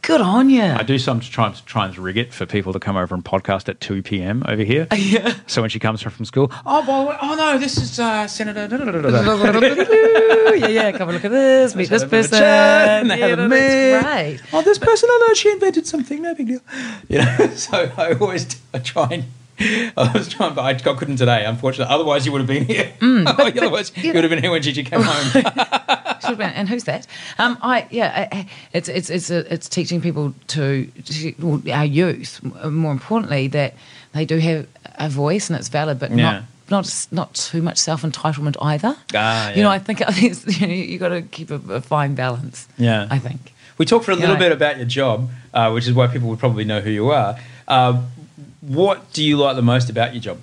[0.01, 0.63] good on you.
[0.63, 3.69] I do sometimes try, try and rig it for people to come over and podcast
[3.69, 4.43] at 2 p.m.
[4.47, 4.87] over here.
[5.01, 5.35] Yeah.
[5.47, 8.67] So when she comes from school, oh, way, oh no, this is uh, Senator.
[10.57, 10.91] yeah, yeah.
[10.91, 11.75] Come and look at this.
[11.75, 12.39] Meet this have a bit of a person.
[12.39, 13.59] chat, and they yeah, have a no, meal.
[13.59, 14.53] that's great.
[14.53, 16.59] Oh, this person, oh no, she invented something, no big deal.
[17.09, 19.25] You know, so I always I try and.
[19.59, 21.93] I was trying, but I I couldn't today, unfortunately.
[21.93, 22.93] Otherwise, you would have been here.
[23.01, 25.43] Otherwise, you would have been here when Gigi came home.
[26.21, 26.51] Should have been.
[26.51, 27.07] And who's that?
[27.39, 32.41] Um, I yeah, it's it's it's a, it's teaching people to, to well, our youth,
[32.65, 33.73] more importantly, that
[34.13, 34.67] they do have
[34.99, 36.15] a voice and it's valid, but Yeah.
[36.31, 36.43] not.
[36.69, 38.95] Not, not too much self entitlement either.
[39.13, 39.69] Ah, You know.
[39.69, 42.65] I think, you know, you got to keep a, a fine balance.
[42.77, 43.07] Yeah.
[43.11, 43.51] I think.
[43.77, 44.39] We talked for a little Yeah.
[44.39, 47.37] bit about your job, uh, which is why people would probably know who you are.
[47.67, 48.01] Uh,
[48.61, 50.37] what do you like the most about your job?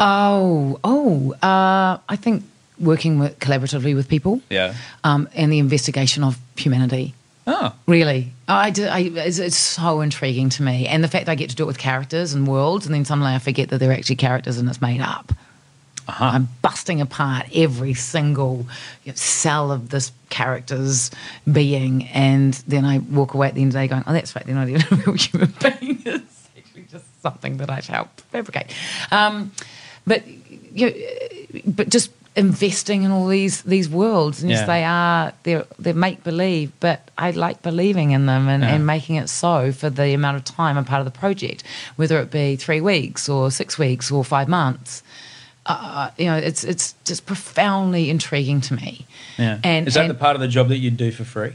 [0.00, 2.42] Oh, oh, uh, I think
[2.80, 4.74] working with, collaboratively with people, Yeah.
[5.04, 7.14] um, and the investigation of humanity.
[7.46, 8.86] Oh, Really, I do.
[8.86, 11.66] I, it's, it's so intriguing to me, and the fact I get to do it
[11.66, 14.80] with characters and worlds, and then suddenly I forget that they're actually characters and it's
[14.80, 15.32] made up.
[16.08, 16.24] Uh-huh.
[16.24, 18.66] I'm busting apart every single
[19.04, 21.10] you know, cell of this character's
[21.50, 24.34] being, and then I walk away at the end of the day going, "Oh, that's
[24.34, 24.44] right.
[24.44, 26.02] They're not even a real human being.
[26.04, 28.74] It's actually just something that I've helped fabricate."
[29.12, 29.52] Um,
[30.06, 34.66] but you know, but just investing in all these these worlds, and yes, Yeah.
[34.66, 38.74] they are they're they're make believe, but I like believing in them and, Yeah.
[38.74, 41.64] and making it so for the amount of time I'm part of the project,
[41.96, 45.02] whether it be three weeks or six weeks or five months.
[45.66, 49.06] Uh, you know, it's it's just profoundly intriguing to me.
[49.38, 49.58] yeah.
[49.62, 51.52] And is that and- the part of the job that you do for free?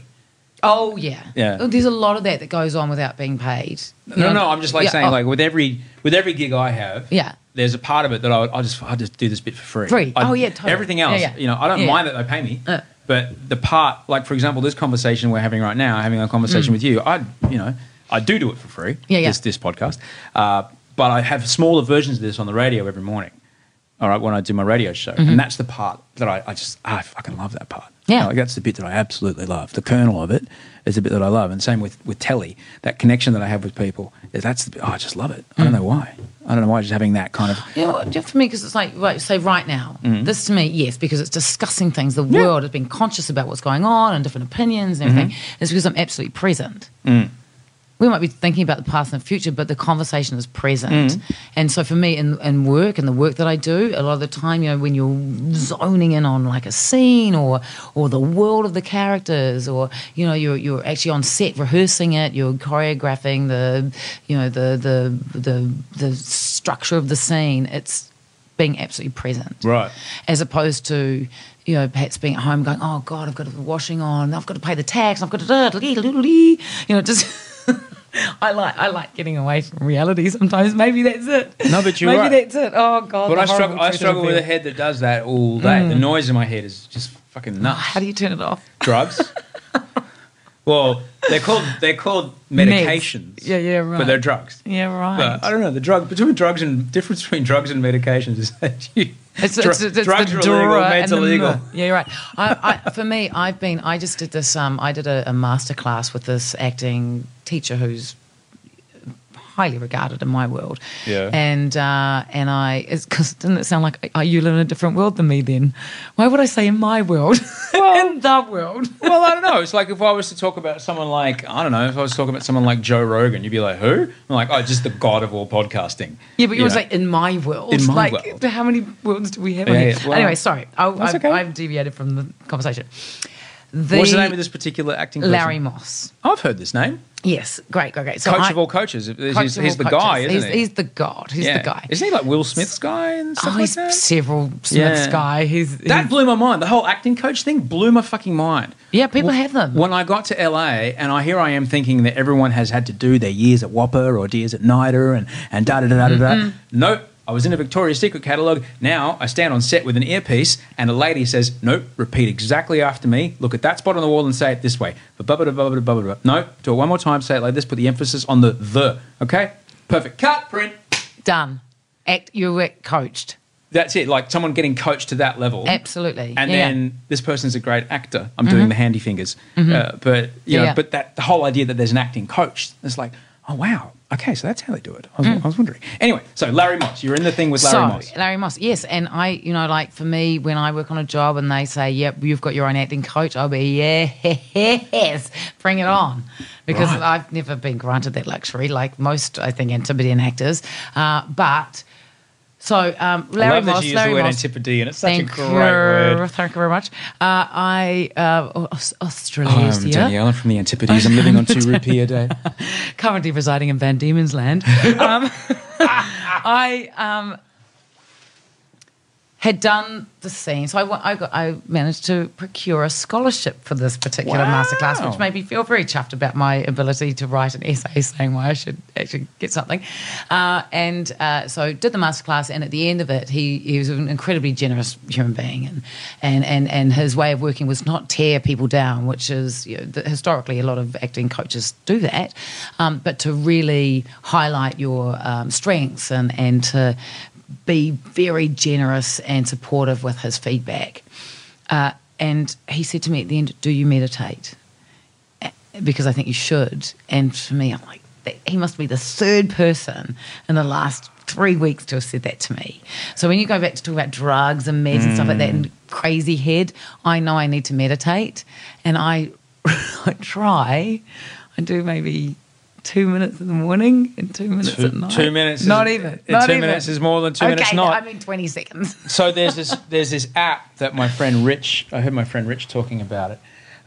[0.62, 1.58] Oh yeah, Yeah.
[1.60, 3.80] Oh, There's a lot of that that goes on without being paid.
[4.06, 4.48] You No, know, no.
[4.48, 7.34] I'm just like yeah, saying, oh, like with every with every gig I have, Yeah.
[7.54, 9.62] There's a part of it that I, I just I just do this bit for
[9.62, 9.88] free.
[9.88, 10.12] Free.
[10.16, 10.72] I- Oh, yeah, totally.
[10.72, 11.36] Everything else, Yeah, yeah.
[11.38, 12.80] you know, I don't mind that they pay me, Uh.
[13.06, 16.72] but the part, like for example, this conversation we're having right now, having a conversation
[16.72, 17.74] with you, I, you know,
[18.10, 18.94] I do do it for free.
[18.94, 18.98] Mm.
[19.08, 19.28] Yeah, yeah.
[19.30, 19.98] This this podcast,
[20.34, 20.64] uh,
[20.96, 23.30] but I have smaller versions of this on the radio every morning.
[23.98, 26.52] All right, when I do my radio show, and that's the part that I, I
[26.52, 27.84] just I fucking love that part.
[27.84, 28.12] Mm-hmm.
[28.12, 28.26] Yeah.
[28.26, 29.72] like, that's the bit that I absolutely love.
[29.72, 30.46] The kernel of it
[30.84, 32.58] is the bit that I love, and same with with telly.
[32.82, 34.82] That connection that I have with people is that's the bit.
[34.84, 35.44] Oh, I just love it.
[35.56, 35.64] I Mm.
[35.64, 36.14] don't know why.
[36.46, 36.82] I don't know why.
[36.82, 39.66] Just having that kind of Yeah, just for me, because it's like, right, say right
[39.66, 40.24] now, Mm-hmm.
[40.24, 42.14] this to me, yes, because it's discussing things.
[42.16, 45.30] The world has been conscious about what's going on and different opinions and everything.
[45.30, 45.56] Mm-hmm.
[45.62, 46.90] It's because I'm absolutely present.
[47.06, 47.30] Mm.
[47.98, 51.12] We might be thinking about the past and the future, but the conversation is present.
[51.12, 51.32] Mm-hmm.
[51.56, 54.14] And so for me, in, in work and the work that I do, a lot
[54.14, 55.18] of the time, you know, when you're
[55.54, 57.60] zoning in on like a scene or
[57.94, 62.12] or the world of the characters, or you know, you're you're actually on set rehearsing
[62.12, 63.90] it, you're choreographing the,
[64.26, 67.64] you know, the the the the structure of the scene.
[67.66, 68.10] It's
[68.56, 69.56] being absolutely present.
[69.62, 69.90] Right.
[70.28, 71.26] As opposed to,
[71.64, 74.34] you know, perhaps being at home going, oh God, I've got to the washing on,
[74.34, 75.46] I've got to pay the tax, I've got to,
[76.88, 77.26] you know, just.
[78.40, 80.74] I like I like getting away from reality sometimes.
[80.74, 81.70] Maybe that's it.
[81.70, 82.30] No, but you're maybe right.
[82.30, 82.72] that's it.
[82.74, 83.28] Oh God!
[83.28, 83.80] But I struggle.
[83.80, 85.88] I struggle with a head that does that all day.
[85.88, 87.80] The noise in my head is just fucking nuts.
[87.80, 88.64] How do you turn it off?
[88.80, 89.32] Drugs.
[90.64, 93.34] well, they're called they're called medications.
[93.34, 93.46] Meds.
[93.46, 93.98] Yeah, yeah, right.
[93.98, 94.62] But they're drugs.
[94.64, 95.18] Yeah, right.
[95.18, 98.50] But I don't know the drug between drugs and difference between drugs and medications is
[98.60, 101.60] that you, It's, dr- it's, it's drugs the are illegal, meds are the legal.
[101.72, 102.08] Yeah, you're right.
[102.36, 103.80] I, I, for me, I've been.
[103.80, 104.56] I just did this.
[104.56, 108.14] Um, I did a, a master class with this acting teacher who's
[109.56, 110.78] highly regarded in my world.
[111.06, 111.30] Yeah.
[111.32, 114.96] And uh, and I, because didn't it sound like are you live in a different
[114.96, 115.40] world than me?
[115.40, 115.72] Then
[116.16, 117.38] why would I say in my world?
[117.74, 118.86] in the world.
[119.00, 119.60] Well, I don't know.
[119.60, 122.02] It's like if I was to talk about someone like I don't know, if I
[122.02, 124.82] was talking about someone like Joe Rogan, you'd be like, "Who?" I'm like, "Oh, just
[124.82, 127.72] the god of all podcasting." Yeah, but you was like in my world.
[127.72, 128.44] In my like, world.
[128.44, 129.68] How many worlds do we have?
[129.68, 131.30] Yeah, yeah, well, anyway, sorry, I, that's I've, okay.
[131.30, 132.86] I've deviated from the conversation.
[133.72, 135.22] The What's the name of this particular acting?
[135.22, 135.32] person?
[135.32, 136.12] Larry Moss.
[136.24, 137.00] I've heard this name.
[137.24, 138.20] Yes, great, great, great.
[138.22, 139.06] So Coach I- of all coaches.
[139.06, 139.90] He's, coach he's all the coaches.
[139.90, 140.58] guy, isn't he's, he?
[140.60, 141.30] He's the god.
[141.32, 141.58] He's yeah.
[141.58, 141.86] the guy.
[141.90, 143.92] Isn't he like Will Smith's guy and stuff oh, like he's that?
[143.92, 145.10] several Smith's Yeah.
[145.10, 145.44] guy.
[145.46, 146.62] He's, That blew my mind.
[146.62, 148.74] The whole acting coach thing blew my fucking mind.
[148.92, 149.74] yeah, people Wh- have them.
[149.74, 152.86] When I got to LA, and I here I am thinking that everyone has had
[152.86, 156.08] to do their years at WAAPA or years at NIDA and and da da da
[156.08, 156.16] da da.
[156.34, 156.78] Mm-hmm.
[156.78, 157.08] Nope.
[157.28, 158.62] I was in a Victoria's Secret catalogue.
[158.80, 162.80] Now I stand on set with an earpiece, and a lady says, "Nope, repeat exactly
[162.80, 163.34] after me.
[163.40, 166.16] Look at that spot on the wall and say it this way." Ba-ba-da-ba-ba-da-ba-ba-da.
[166.24, 167.22] No, do it one more time.
[167.22, 167.64] Say it like this.
[167.64, 168.98] Put the emphasis on the the.
[169.20, 169.52] Okay,
[169.88, 170.18] perfect.
[170.18, 170.48] Cut.
[170.50, 170.72] Print.
[171.24, 171.60] Done.
[172.06, 172.30] Act.
[172.32, 173.36] You were coached.
[173.72, 174.06] That's it.
[174.06, 175.64] Like someone getting coached to that level.
[175.66, 176.34] Absolutely.
[176.36, 176.68] And Yeah.
[176.68, 178.30] then this person's a great actor.
[178.38, 180.74] I'm doing the handy fingers, uh, but you know, Yeah.
[180.74, 183.10] but that the whole idea that there's an acting coach, it's like,
[183.48, 185.06] oh wow, okay, so that's how they do it.
[185.18, 185.80] I was, I was wondering.
[186.00, 188.16] Anyway, so Larry Moss, you're in the thing with Larry so, Moss.
[188.16, 188.84] Larry Moss, yes.
[188.84, 191.64] And I, you know, like for me, when I work on a job and they
[191.64, 195.30] say, yep, you've got your own acting coach, I'll be, yes,
[195.60, 196.24] bring it on.
[196.66, 197.02] Because Right.
[197.02, 200.62] I've never been granted that luxury, like most, I think, Antipodean actors.
[200.94, 201.84] Uh, but,
[202.66, 204.88] so um, Larry I love that Moss, you use Larry the word Moss, Antipodean.
[204.88, 206.30] It's such Thank a great you, word.
[206.32, 206.88] Thank you very much.
[207.20, 209.86] Uh, I, uh, Aus- Australasia.
[209.86, 210.26] I'm Danielle.
[210.26, 211.06] I'm from the Antipodes.
[211.06, 212.28] I'm living on two rupee a day.
[212.96, 214.64] currently residing in Van Diemen's Land.
[214.98, 215.30] um,
[215.78, 217.38] I um,
[219.38, 223.74] had done the scene, so I, I, got, I managed to procure a scholarship for
[223.74, 224.64] this particular Wow.
[224.64, 228.32] masterclass, which made me feel very chuffed about my ability to write an essay saying
[228.32, 229.82] why I should actually get something.
[230.30, 233.78] Uh, and uh, so did the masterclass, and at the end of it, he, he
[233.78, 235.82] was an incredibly generous human being, and,
[236.22, 239.76] and, and, and his way of working was not tear people down, which is you
[239.76, 242.32] know, the, historically a lot of acting coaches do that,
[242.78, 246.96] um, but to really highlight your um, strengths and, and to
[247.64, 251.02] be very generous and supportive with his feedback.
[251.70, 254.54] Uh, and he said to me at the end, Do you meditate?
[255.82, 256.92] Because I think you should.
[257.08, 258.00] And for me, I'm like,
[258.46, 260.16] he must be the third person
[260.48, 262.80] in the last three weeks to have said that to me.
[263.14, 265.50] So when you go back to talk about drugs and meds and stuff like that
[265.50, 266.72] and crazy head,
[267.04, 268.44] I know I need to meditate.
[268.84, 269.30] And I,
[269.66, 271.00] I try.
[271.58, 272.36] I do maybe
[272.86, 275.10] two minutes in the morning and two minutes Two- at night.
[275.10, 276.20] two minutes is- Not even.
[276.28, 276.60] Not two even.
[276.60, 278.00] minutes is more than two minutes Okay, not.
[278.00, 278.94] I mean 20 seconds.
[279.12, 282.68] so there's this there's this app that my friend Rich I heard my friend Rich
[282.68, 283.40] talking about it.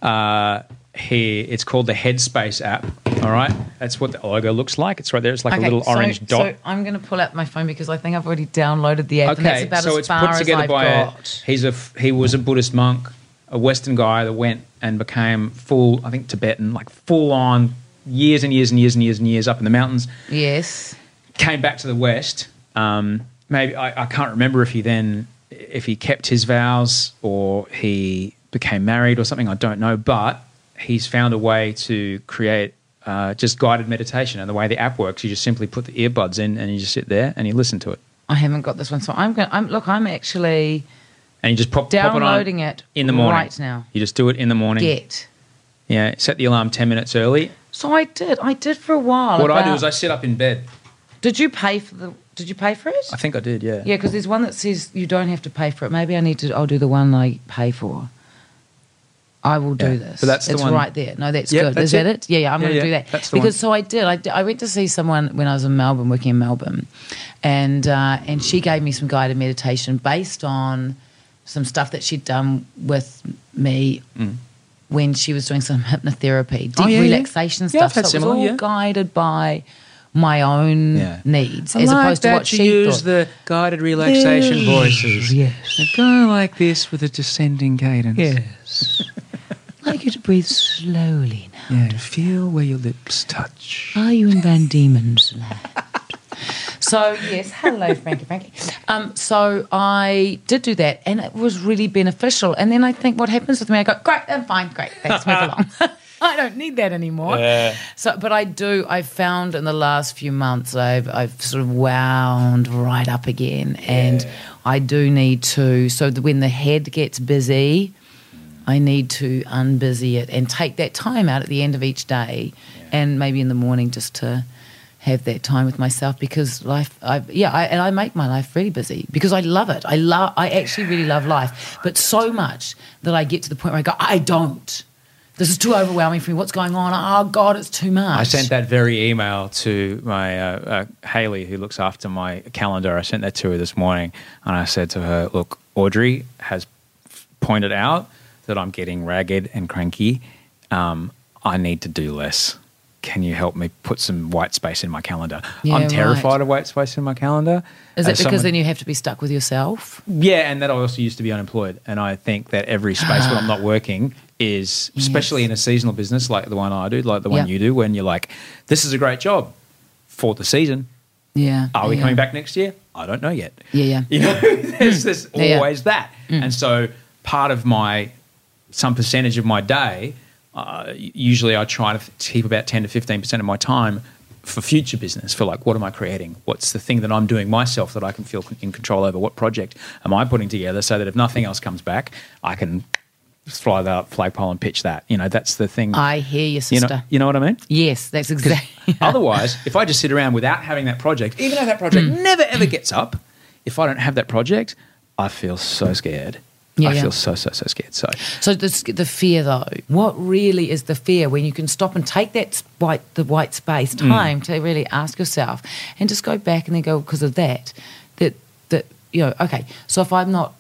[0.06, 0.64] Uh,
[0.96, 2.86] he it's called the Headspace app.
[3.24, 5.00] All right, that's what the logo looks like.
[5.00, 5.34] It's right there.
[5.34, 6.42] It's like a little so, orange dot.
[6.42, 9.22] So I'm going to pull out my phone because I think I've already downloaded the
[9.24, 9.38] app.
[9.38, 11.12] and okay, about so it's put together by a,
[11.46, 13.08] he's a he was a Buddhist monk,
[13.48, 17.76] a Western guy that went and became full I think Tibetan, like full on
[18.10, 20.08] years and years and years and years and years up in the mountains.
[20.30, 20.96] Yes.
[21.38, 22.48] came back to the West.
[22.76, 27.68] Um, maybe I, I can't remember if he then if he kept his vows or
[27.68, 29.48] he became married or something.
[29.48, 30.42] I don't know, but
[30.80, 32.74] he's found a way to create
[33.06, 34.40] uh, just guided meditation.
[34.40, 36.80] And the way the app works, you just simply put the earbuds in and you
[36.80, 39.34] just sit there and you listen to it, I haven't got this one, so I'm
[39.34, 39.50] going.
[39.52, 39.88] I'm look.
[39.88, 40.84] I'm actually
[41.42, 43.86] and you just pop downloading pop it, on it, in the morning right now.
[43.92, 44.84] You just do it in the morning.
[44.84, 45.28] Get.
[45.88, 47.52] Yeah, set the alarm ten minutes early.
[47.80, 48.38] So I did.
[48.42, 49.40] I did for a while.
[49.40, 50.66] what I do about- is I sit up in bed.
[51.22, 52.14] Did you pay for the?
[52.36, 53.06] Did you pay for it?
[53.14, 53.64] I think I did.
[53.64, 53.84] Yeah.
[53.86, 55.90] Yeah, because there's one that says you don't have to pay for it.
[55.92, 56.52] Maybe I need to.
[56.54, 58.10] I'll do the one I pay for.
[59.46, 60.20] I will do Yeah, this.
[60.20, 61.16] but that's the it's one- right there.
[61.18, 61.74] No, that's good.
[61.74, 62.16] that's Is that it.
[62.26, 62.30] it?
[62.30, 62.54] Yeah, yeah.
[62.54, 63.60] I'm Yeah, going to yeah, do that that's the because one.
[63.60, 64.04] so I did.
[64.04, 66.86] I, did- I went to see someone when I was in Melbourne, working in Melbourne,
[67.44, 70.98] and uh, and she gave me some guided meditation based on
[71.46, 73.22] some stuff that she'd done with
[73.54, 74.02] me.
[74.90, 76.74] When she was doing some hypnotherapy, deep.
[76.80, 77.02] Oh, yeah, yeah.
[77.02, 78.56] relaxation Yeah, I've stuff, had so it was all yeah.
[78.58, 79.64] guided by
[80.14, 81.22] my own Yeah.
[81.24, 83.06] needs I as like opposed to what she use thought.
[83.06, 85.32] the guided relaxation voices.
[85.32, 85.54] Yes.
[85.78, 88.18] They go like this with a descending cadence.
[88.18, 89.04] Yes.
[89.86, 91.76] like you to breathe slowly now.
[91.86, 93.94] Yeah, feel where your lips touch.
[93.96, 95.60] Are you in Van Diemen's land?
[96.90, 98.52] So yes, hello, Frankie, Frankie.
[98.88, 102.54] Um, so I did do that, and it was really beneficial.
[102.54, 103.80] And then I think, what happens with me?
[103.80, 105.70] I go, great, I'm fine, great, thanks, move along.
[106.22, 107.38] I don't need that anymore.
[107.96, 108.86] So, but I do.
[108.90, 113.78] I've found in the last few months, I've I've sort of wound right up again,
[113.78, 114.28] and
[114.66, 115.90] I do need to.
[115.90, 117.94] So when the head gets busy,
[118.68, 122.06] I need to unbusy it and take that time out at the end of each
[122.06, 122.54] day,
[122.92, 124.44] and maybe in the morning just to
[125.00, 126.98] have that time with myself because life.
[127.02, 129.86] I yeah, I, and I make my life really busy because I love it.
[129.86, 130.34] I love.
[130.38, 133.80] I actually really love life, but so much that I get to the point where
[133.80, 134.84] I go, I don't.
[135.38, 136.36] This is too overwhelming for me.
[136.36, 136.92] What's going on?
[136.94, 138.20] Oh God, it's too much.
[138.20, 142.98] I sent that very email to my uh, uh, Haley, who looks after my calendar.
[142.98, 144.12] I sent that to her this morning,
[144.44, 146.68] and I said to her, "Look, Audrey has
[147.40, 148.10] pointed out
[148.48, 150.22] that I'm getting ragged and cranky.
[150.72, 151.12] Um,
[151.44, 152.58] I need to do less.
[153.02, 155.42] Can you help me put some white space in my calendar?
[155.64, 156.42] Yeah, I'm terrified right.
[156.42, 157.64] of white space in my calendar.
[157.96, 160.02] Is it because someone- then you have to be stuck with yourself?
[160.06, 163.26] yeah, and that I also used to be unemployed, and I think that every space
[163.28, 167.02] when I'm not working is, especially in a seasonal business like the one I do,
[167.02, 167.54] like the one Yeah.
[167.54, 168.30] you do, when you're like,
[168.68, 169.54] "This is a great job
[170.08, 170.88] for the season.
[171.36, 171.70] Yeah.
[171.74, 172.02] Are we yeah.
[172.02, 172.74] coming back next year?
[172.96, 174.04] I don't know yet." Yeah, yeah.
[174.10, 176.42] You know, there's, there's Yeah, always that, mm.
[176.44, 176.90] and so
[177.24, 178.12] part of my
[178.72, 180.14] some percentage of my day,
[180.54, 184.02] uh, usually I try to keep about ten to fifteen percent of my time
[184.44, 185.34] for future business.
[185.34, 186.36] For like, what am I creating?
[186.46, 189.18] What's the thing that I'm doing myself that I can feel in control over?
[189.20, 192.12] What project am I putting together so that if nothing else comes back,
[192.44, 192.84] I can
[193.46, 195.04] fly that flagpole and pitch that.
[195.08, 195.96] You know, that's the thing.
[195.96, 196.88] I hear you, you sister.
[196.88, 197.58] know, you know what I mean?
[197.68, 198.96] yes, that's exactly.
[199.02, 202.22] Otherwise, if I just sit around without having that project, even though that project Hmm.
[202.24, 203.16] never ever gets up,
[203.66, 204.76] if I don't have that project,
[205.18, 206.38] I feel so scared.
[206.82, 207.02] Yeah, I yeah.
[207.02, 207.94] feel so so so scared.
[207.94, 208.08] So
[208.42, 212.06] So the, the fear, though, what really is the fear when you can stop and
[212.06, 214.08] take that white, the white space Mm.
[214.10, 215.62] time to really ask yourself
[216.00, 217.74] and just go back and then go because of that,
[218.18, 218.34] that
[218.70, 219.66] that you know, okay.
[219.88, 220.54] So if I'm not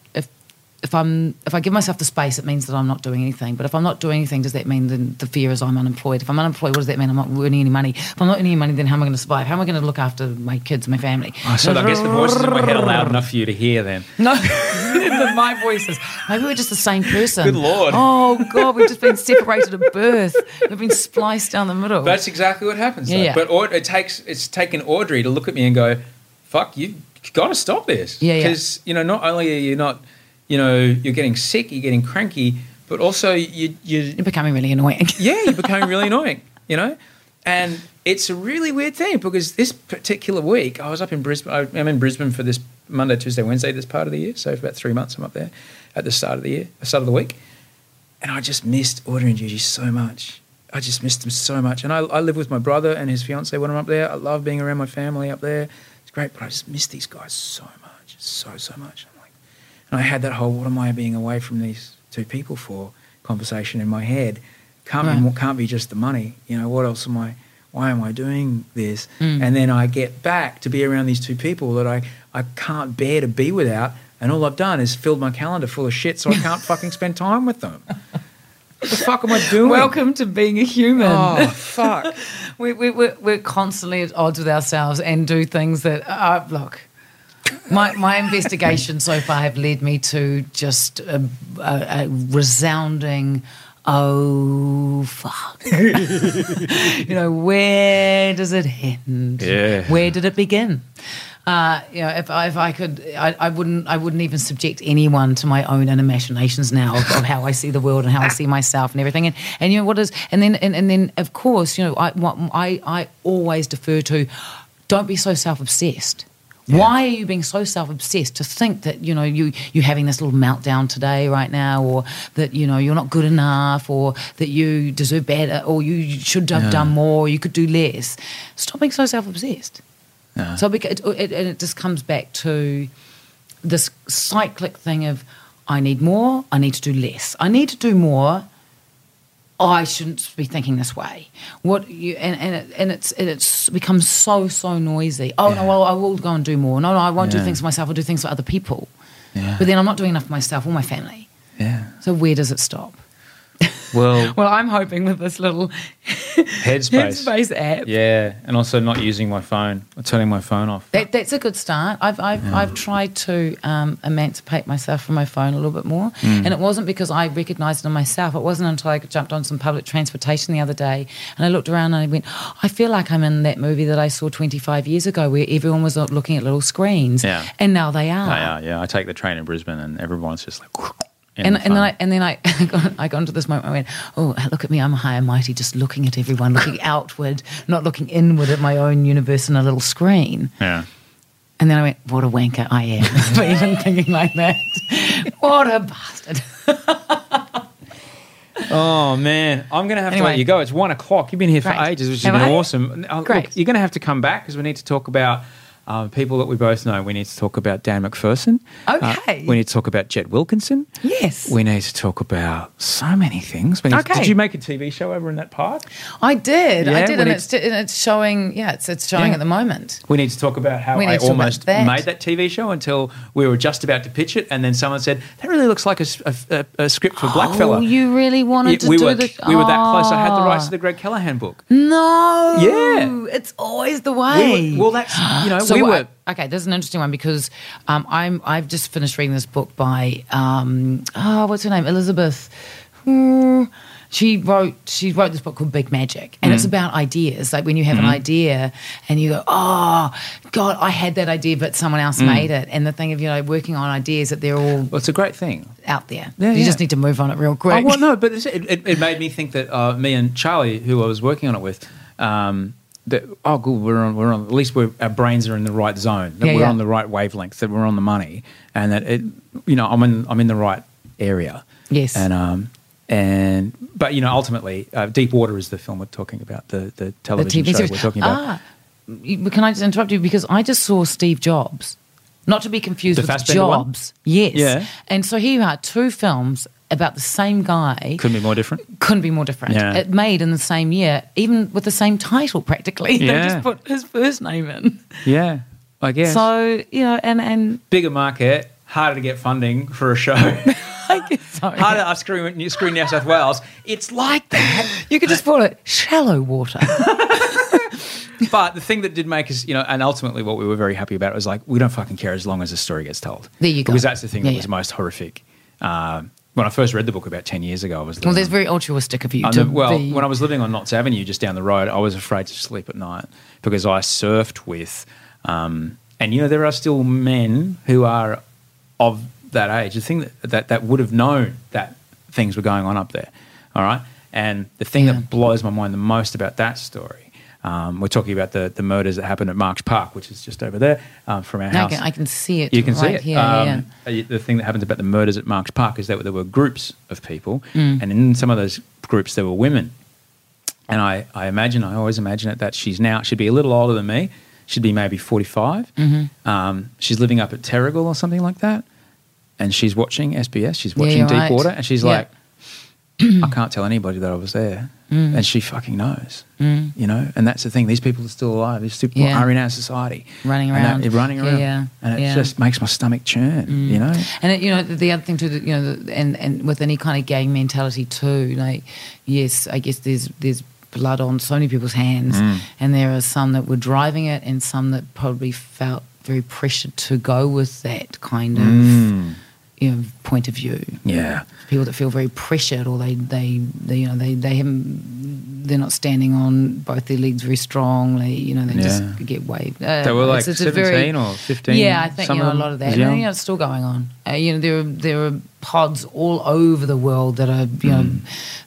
[0.81, 3.55] if I'm if I give myself the space, it means that I'm not doing anything.
[3.55, 6.21] But if I'm not doing anything, does that mean then the fear is I'm unemployed?
[6.21, 7.09] If I'm unemployed, what does that mean?
[7.09, 7.89] I'm not earning any money.
[7.91, 9.45] If I'm not earning any money, then how am I going to survive?
[9.45, 11.33] How am I going to look after my kids, my family?
[11.45, 13.53] Ah, so I guess the voices in my head are loud enough for you to
[13.53, 13.83] hear.
[13.83, 14.33] Then No,
[15.35, 15.99] my voices.
[16.29, 17.43] Maybe we're just the same person.
[17.45, 17.93] Good Lord.
[17.95, 20.35] Oh God, we've just been separated at birth.
[20.69, 22.03] We've been spliced down the middle.
[22.03, 23.09] that's exactly what happens.
[23.11, 23.33] Yeah, yeah.
[23.35, 25.97] But it takes it's taken Audrey to look at me and go,
[26.43, 26.95] "Fuck, you've
[27.33, 28.43] got to stop this." Yeah, yeah.
[28.43, 30.01] Because you know, not only are you not,
[30.49, 32.55] you know, you're getting sick, you're getting cranky,
[32.89, 35.07] but also you you You're becoming really annoying.
[35.17, 36.97] yeah, you're becoming really annoying, you know?
[37.45, 41.69] And it's a really weird thing because this particular week, I was up in Brisbane.
[41.73, 42.59] I'm in Brisbane for this
[42.89, 44.35] Monday, Tuesday, Wednesday, this part of the year.
[44.35, 45.51] So for about three months, I'm up there
[45.95, 47.37] at the start of the year, the start of the week.
[48.21, 50.41] And I just missed Audrey and Gigi so much.
[50.73, 51.83] I just missed them so much.
[51.83, 54.11] And I, I live with my brother and his fiance when I'm up there.
[54.11, 55.69] I love being around my family up there.
[56.01, 59.07] It's great, but I just miss these guys so much, so, so much.
[59.13, 59.18] I'm
[59.91, 62.91] and I had that whole "what am I being away from these two people for?"
[63.23, 64.39] conversation in my head.
[64.85, 65.21] Can't be Right.
[65.21, 66.33] more, can't be just the money.
[66.47, 67.35] You know what else am I?
[67.71, 69.07] Why am I doing this?
[69.19, 69.43] Mm.
[69.43, 72.01] And then I get back to be around these two people that I
[72.33, 75.85] I can't bear to be without, and all I've done is filled my calendar full
[75.85, 77.83] of shit, so I can't fucking spend time with them.
[77.87, 79.69] What the fuck am I doing?
[79.69, 81.05] Welcome to being a human.
[81.11, 82.15] Oh fuck!
[82.57, 86.79] we, we, we're, we're constantly at odds with ourselves and do things that, uh, look,
[87.71, 91.27] my, my investigation so far have led me to just a,
[91.59, 93.43] a, a resounding,
[93.85, 95.61] oh, fuck.
[95.71, 99.41] you know, where does it end?
[99.41, 99.83] Yeah.
[99.83, 100.81] Where did it begin?
[101.47, 104.81] Uh, you know, if I, if I could, I, I wouldn't, I wouldn't even subject
[104.85, 108.13] anyone to my own inner machinations now of, of how I see the world and
[108.13, 109.25] how I see myself and everything.
[109.25, 111.95] And, and you know what is, and then, and, and then of course, you know,
[111.95, 114.27] I, what, I, I always defer to,
[114.87, 115.33] don't be so
[116.69, 116.79] self-obsessed.
[116.79, 120.21] Why are you being so self-obsessed to think that you know you you're having this
[120.21, 122.03] little meltdown today, right now, or
[122.35, 126.49] that you know you're not good enough, or that you deserve better, or you should
[126.49, 128.17] have done more, you could do less.
[128.55, 129.81] Stop being so self-obsessed.
[130.55, 132.87] So beca- it, it, and it just comes back to
[133.61, 135.23] this cyclic thing of
[135.67, 137.35] I need more, I need to do less.
[137.39, 138.45] I need to do more.
[139.59, 141.27] I shouldn't be thinking this way.
[141.63, 145.33] What you and and, it, and it's and it's becomes so so noisy.
[145.37, 146.79] Oh no, well I will go and do more.
[146.79, 147.89] No, no, I won't do things for myself.
[147.89, 148.87] I'll do things for other people.
[149.33, 149.55] Yeah.
[149.57, 151.27] But then I'm not doing enough for myself or my family.
[151.59, 151.87] Yeah.
[151.99, 152.93] So where does it stop?
[153.91, 155.69] Well, Well, I'm hoping with this little
[156.05, 157.25] Headspace.
[157.25, 157.87] Headspace app.
[157.87, 160.89] Yeah, and also not using my phone, or turning my phone off.
[160.91, 161.97] That, that's a good start.
[161.99, 166.11] I've I've, I've tried to um, emancipate myself from my phone a little bit more,
[166.21, 166.45] Mm.
[166.45, 168.35] and it wasn't because I recognised it in myself.
[168.35, 171.07] It wasn't until I jumped on some public transportation the other day,
[171.37, 172.25] and I looked around and I went,
[172.63, 175.81] I feel like I'm in that movie that I saw 25 years ago, where everyone
[175.81, 177.43] was looking at little screens, Yeah.
[177.57, 178.29] and now they are.
[178.29, 180.91] I, uh, yeah, I take the train in Brisbane, and everyone's just like.
[181.39, 182.37] in And, and then I and then I
[182.67, 183.65] got, I got into this moment.
[183.67, 183.87] I went,
[184.17, 184.79] oh, look at me!
[184.79, 188.77] I'm high and mighty, just looking at everyone, looking outward, not looking inward at my
[188.77, 190.49] own universe in a little screen.
[190.61, 190.85] yeah.
[191.61, 193.03] And then I went, what a wanker I am
[193.35, 194.55] for even thinking like that.
[195.41, 196.41] What a bastard.
[198.71, 200.59] Oh man, I'm going to have to let you go.
[200.59, 201.31] It's one o'clock.
[201.31, 201.87] You've been here for Great.
[201.89, 202.51] ages, which has Have been I?
[202.53, 203.05] awesome.
[203.09, 203.45] Uh, Great.
[203.45, 205.43] Look, you're going to have to come back because we need to talk about
[205.89, 207.01] um, people that we both know.
[207.03, 208.59] We need to talk about Dan MacPherson.
[208.87, 209.43] Uh, Okay.
[209.45, 210.85] we need to talk about Jet Wilkinson.
[211.01, 211.49] Yes.
[211.51, 213.81] We need to talk about so many things.
[213.83, 214.13] Okay.
[214.13, 215.81] Did you make a TV show over in that park?
[216.21, 216.85] I did.
[216.87, 217.19] Yeah, I did.
[217.19, 219.33] And it's, and it's showing, yeah, it's, it's showing Yeah.
[219.33, 220.01] at the moment.
[220.07, 221.85] We need to talk about how I to almost that.
[221.87, 224.99] made that TV show until we were just about to pitch it, and then someone
[224.99, 227.77] said that really looks like a script for Blackfella.
[227.77, 229.33] Oh, you really wanted Yeah, to we do were the.
[229.47, 230.11] we were that close.
[230.11, 230.45] I had the Oh.
[230.45, 231.63] rights to the Greg Callaghan book.
[231.69, 232.57] No.
[232.59, 233.25] Yeah.
[233.35, 234.71] It's always the way.
[234.71, 236.07] We were, well, that's you know so we were.
[236.27, 236.47] okay.
[236.47, 237.49] there's an interesting one because
[237.87, 242.49] um, I'm I've just finished reading this book by um, oh, what's her name Elizabeth.
[243.05, 243.63] Hmm,
[244.11, 246.55] She wrote she wrote this book called Big Magic, and Mm.
[246.55, 247.53] it's about ideas.
[247.53, 248.05] Like when you have Mm-hmm.
[248.07, 248.73] an idea
[249.07, 250.11] and you go, "Oh
[250.51, 252.25] God, I had that idea, but someone else Mm.
[252.25, 254.97] made it." And the thing of you know working on ideas that they're all Well,
[254.97, 255.69] it's a great thing.
[255.87, 256.33] out there.
[256.39, 256.65] Yeah, you yeah.
[256.65, 257.83] just need to move on it real quick.
[257.83, 260.79] Oh, well, no, but it, it, it made me think that uh, me and Charlie,
[260.79, 261.87] who I was working on it with,
[262.17, 262.73] um,
[263.09, 264.45] that oh, good, we're on, we're on.
[264.45, 266.33] At least we're, our brains are in the right zone.
[266.39, 266.69] That Yeah, we're yeah.
[266.69, 267.59] on the right wavelength.
[267.59, 269.21] That we're on the money, and that it,
[269.65, 270.83] you know, I'm in I'm in the right
[271.19, 271.63] area.
[271.89, 272.15] Yes.
[272.15, 272.69] And um,
[273.07, 276.67] and but you know, ultimately, uh, Deep Water is the film we're talking about.
[276.69, 277.91] The the the television TV show series.
[277.91, 278.39] we're talking about.
[278.39, 278.61] Ah,
[279.07, 281.97] can I just interrupt you because I just saw Steve Jobs,
[282.49, 283.79] not to be confused The with Fassbender one?
[283.85, 284.13] Jobs.
[284.25, 284.53] Yes.
[284.55, 284.85] Yeah.
[285.07, 288.17] And so here you are, two films about the same guy.
[288.19, 288.99] Couldn't be more different.
[288.99, 289.75] couldn't be more different.
[289.75, 289.93] Yeah.
[289.95, 293.15] It made in the same year, even with the same title practically.
[293.19, 293.41] Yeah.
[293.43, 294.99] They just put his first name in.
[295.25, 295.59] Yeah,
[296.01, 296.33] I guess.
[296.33, 300.33] So, you know, and, and bigger market, harder to get funding for a show.
[301.09, 301.69] I guess so.
[301.77, 303.61] harder to screen screen New South Wales.
[303.85, 305.05] It's like that.
[305.09, 306.79] You could just call it shallow water.
[308.51, 310.93] But the thing that did make us, you know, and ultimately what we were very
[310.95, 313.49] happy about was like, we don't fucking care as long as the story gets told.
[313.59, 313.91] There you go.
[313.93, 314.69] Because that's the thing Yeah, that was yeah.
[314.71, 315.43] most horrific.
[315.81, 318.47] Um, when I first read the book about 10 years ago, I was well, that's
[318.47, 321.23] very altruistic of you to the- well, be- when I was living on Notts Avenue
[321.23, 323.25] just down the road, I was afraid to sleep at night
[323.61, 325.05] because I surfed with,
[325.45, 328.41] um, and you know, there are still men who are
[328.99, 329.93] of that age.
[329.93, 331.95] The thing that, that, that would have known that
[332.31, 333.29] things were going on up there.
[333.75, 334.01] All right.
[334.33, 335.13] And the thing Yeah.
[335.13, 337.28] that blows my mind the most about that story,
[337.63, 340.63] um, we're talking about the, the murders that happened at Marks Park, which is just
[340.63, 341.91] over there um, from our I house.
[341.91, 342.73] can, I can see it.
[342.73, 343.21] You can right see it.
[343.21, 343.81] Here, Um, yeah.
[344.21, 346.43] uh, The thing that happens about the murders at Marks Park is that there were
[346.45, 348.01] groups of people, Mm.
[348.01, 349.91] and in some of those groups there were women.
[350.87, 353.73] And I, I imagine, I always imagine it that she's now she'd be a little
[353.73, 354.29] older than me.
[354.65, 355.93] She'd be maybe 45.
[355.95, 356.47] Mm-hmm.
[356.49, 358.83] Um, she's living up at Terrigal or something like that,
[359.59, 360.75] and she's watching SBS.
[360.79, 361.51] She's watching you're Deep right.
[361.51, 362.09] Water, and she's Yeah.
[362.11, 362.31] like,
[363.21, 365.35] I can't tell anybody that I was there, Mm.
[365.35, 366.43] and she fucking knows.
[366.59, 367.87] You know, and that's the thing.
[367.87, 368.81] These people are still alive.
[368.81, 369.39] These people Yeah.
[369.39, 371.03] are in our society, Running around.
[371.03, 372.35] that- running around, yeah, and it yeah.
[372.35, 373.65] just makes my stomach churn.
[373.89, 376.63] You know, And it, you know, the, the other thing too, you know, and and
[376.63, 378.83] with any kind of gang mentality too, like
[379.25, 382.57] yes, I guess there's there's blood on so many people's hands, Mm.
[382.79, 386.95] and there are some that were driving it, and some that probably felt very pressured
[386.97, 389.33] to go with that kind of Mm.
[389.79, 390.77] you know point of view.
[391.05, 391.43] yeah.
[391.69, 393.47] People that feel very pressured, or they they,
[393.87, 394.87] they you know they they haven't.
[395.67, 398.33] They're not standing on both their legs very strongly.
[398.47, 398.87] You know, they Yeah.
[398.89, 399.01] just
[399.31, 399.79] get waved.
[399.83, 401.75] Uh, They were like it's- it's a very- 17 or 15.
[401.75, 402.93] yeah, I think you know a lot of that.
[402.93, 403.99] And, you know, it's still going on.
[404.27, 407.91] Uh, you know, there are there are pods all over the world that are you
[407.95, 408.19] know Mm.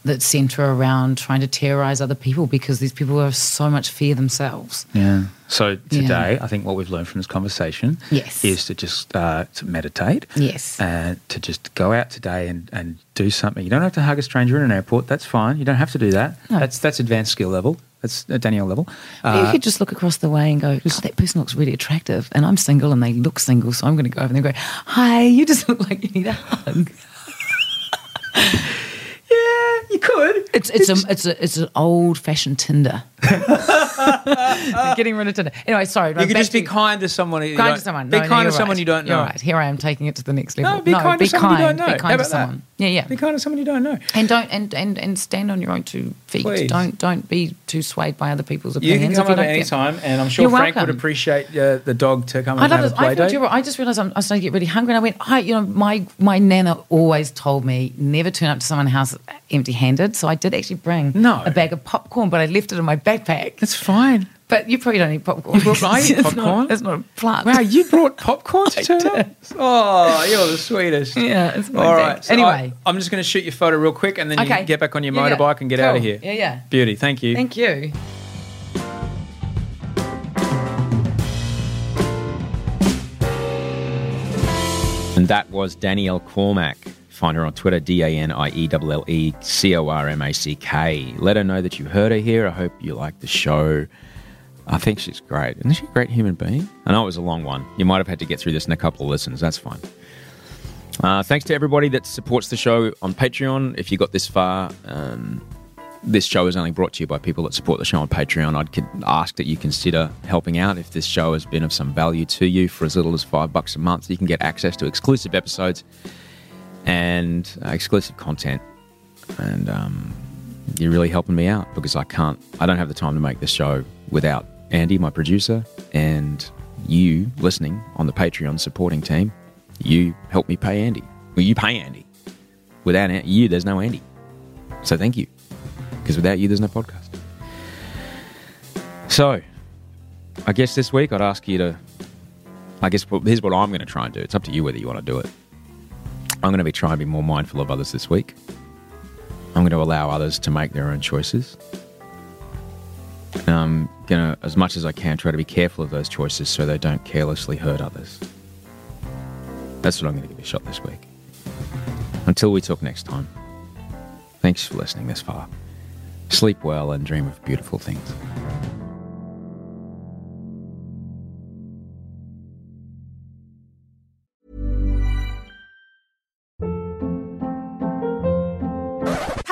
[0.04, 4.14] that centre around trying to terrorise other people because these people have so much fear
[4.14, 4.86] themselves.
[4.94, 5.22] Yeah.
[5.48, 6.00] So Yeah.
[6.00, 8.44] today, I think what we've learned from this conversation Yes.
[8.44, 10.22] is to just uh, to meditate.
[10.36, 10.78] Yes.
[10.80, 13.62] And to just go out today and, and do something.
[13.64, 15.06] You don't have to hug a stranger in an airport.
[15.06, 15.58] That's fine.
[15.58, 16.36] You don't have to do that.
[16.50, 16.58] No.
[16.58, 17.76] That's that's advanced skill level.
[18.00, 18.88] That's uh, Danielle level.
[19.22, 21.54] But you Uh, could just look across the way and go, oh, that person looks
[21.54, 24.32] really attractive, and I'm single, and they look single, so I'm going to go over
[24.34, 26.90] there and go, hi, you just look like you need a hug.
[29.30, 30.48] yeah, you could.
[30.54, 33.04] It's it's a it's a it's an old fashioned Tinder.
[34.96, 35.52] Getting rid of Tinder.
[35.66, 36.10] Anyway, sorry.
[36.10, 37.42] You could just be kind to someone.
[37.46, 38.08] you kind to someone.
[38.10, 38.78] Be No, no, kind to someone right.
[38.78, 39.16] you don't know.
[39.18, 39.40] You're right.
[39.40, 40.78] Here I am taking it to the next level.
[40.78, 41.86] No, be kind to someone you don't know.
[41.86, 42.50] Be How kind about to that?
[42.78, 43.06] Yeah, yeah.
[43.06, 43.98] Be kind to someone you don't know.
[44.14, 46.42] And don't and, and and stand on your own two feet.
[46.42, 46.68] Please.
[46.68, 49.00] Don't don't be too swayed by other people's opinions.
[49.02, 52.26] You can come over any time, and I'm sure Frank would appreciate uh, the dog
[52.28, 52.92] to come I and love have this.
[52.92, 53.32] a play I, thought date.
[53.32, 55.16] you were, I just realised I'm, I started to get really hungry, and I went,
[55.20, 59.16] I, you know, my my nana always told me never turn up to someone's house
[59.50, 60.16] empty-handed.
[60.16, 61.42] So I did actually bring No.
[61.44, 63.56] a bag of popcorn, but I left it in my backpack.
[63.58, 64.28] That's fine.
[64.48, 65.56] But you probably don't eat popcorn.
[65.58, 66.66] You brought- I eat It's not- popcorn.
[66.70, 67.46] It's not a plant.
[67.46, 69.26] Wow, you brought popcorn to turn up?
[69.58, 71.16] Oh, you're the sweetest.
[71.16, 72.24] Yeah, it's my All bag.
[72.24, 72.72] so Anyway.
[72.84, 74.78] I, am just going to shoot your photo real quick, and then you can get
[74.78, 75.36] back on your Yeah, yeah.
[75.36, 76.18] motorbike and get out of here.
[76.22, 76.60] Yeah, yeah.
[76.68, 76.96] Beauty.
[76.96, 77.34] Thank you.
[77.34, 77.92] Thank you.
[85.14, 86.78] And that was Danielle Cormack.
[87.12, 90.08] Find her on Twitter, D A N I E L L E C O R
[90.08, 91.14] M A C K.
[91.18, 92.46] Let her know that you heard her here.
[92.46, 93.86] I hope you like the show.
[94.66, 95.58] I think she's great.
[95.58, 96.66] Isn't she a great human being?
[96.86, 97.66] I know it was a long one.
[97.76, 99.40] You might have had to get through this in a couple of listens.
[99.40, 99.78] That's fine.
[101.02, 103.78] Uh, thanks to everybody that supports the show on Patreon.
[103.78, 105.46] If you got this far, um,
[106.02, 108.56] this show is only brought to you by people that support the show on Patreon.
[108.56, 112.24] I'd ask that you consider helping out if this show has been of some value
[112.26, 112.68] to you.
[112.68, 115.84] For as little as five bucks a month, you can get access to exclusive episodes
[116.86, 118.62] and uh, exclusive content.
[119.38, 120.12] And um,
[120.78, 123.40] you're really helping me out because I can't, I don't have the time to make
[123.40, 126.48] this show without Andy, my producer, and
[126.88, 129.32] you listening on the Patreon supporting team.
[129.82, 131.02] You help me pay Andy.
[131.34, 132.06] Well, you pay Andy.
[132.84, 134.02] Without you, there's no Andy.
[134.82, 135.26] So thank you.
[136.02, 137.08] Because without you, there's no podcast.
[139.08, 139.40] So,
[140.46, 141.76] I guess this week I'd ask you to.
[142.80, 144.20] I guess here's what I'm going to try and do.
[144.20, 145.26] It's up to you whether you want to do it.
[146.42, 148.34] I'm going to be trying to be more mindful of others this week.
[149.54, 151.56] I'm going to allow others to make their own choices.
[153.46, 156.08] And I'm going to, as much as I can, try to be careful of those
[156.08, 158.18] choices so they don't carelessly hurt others.
[159.82, 161.00] That's what I'm going to give a shot this week.
[162.26, 163.28] Until we talk next time,
[164.40, 165.48] thanks for listening this far.
[166.30, 168.12] Sleep well and dream of beautiful things.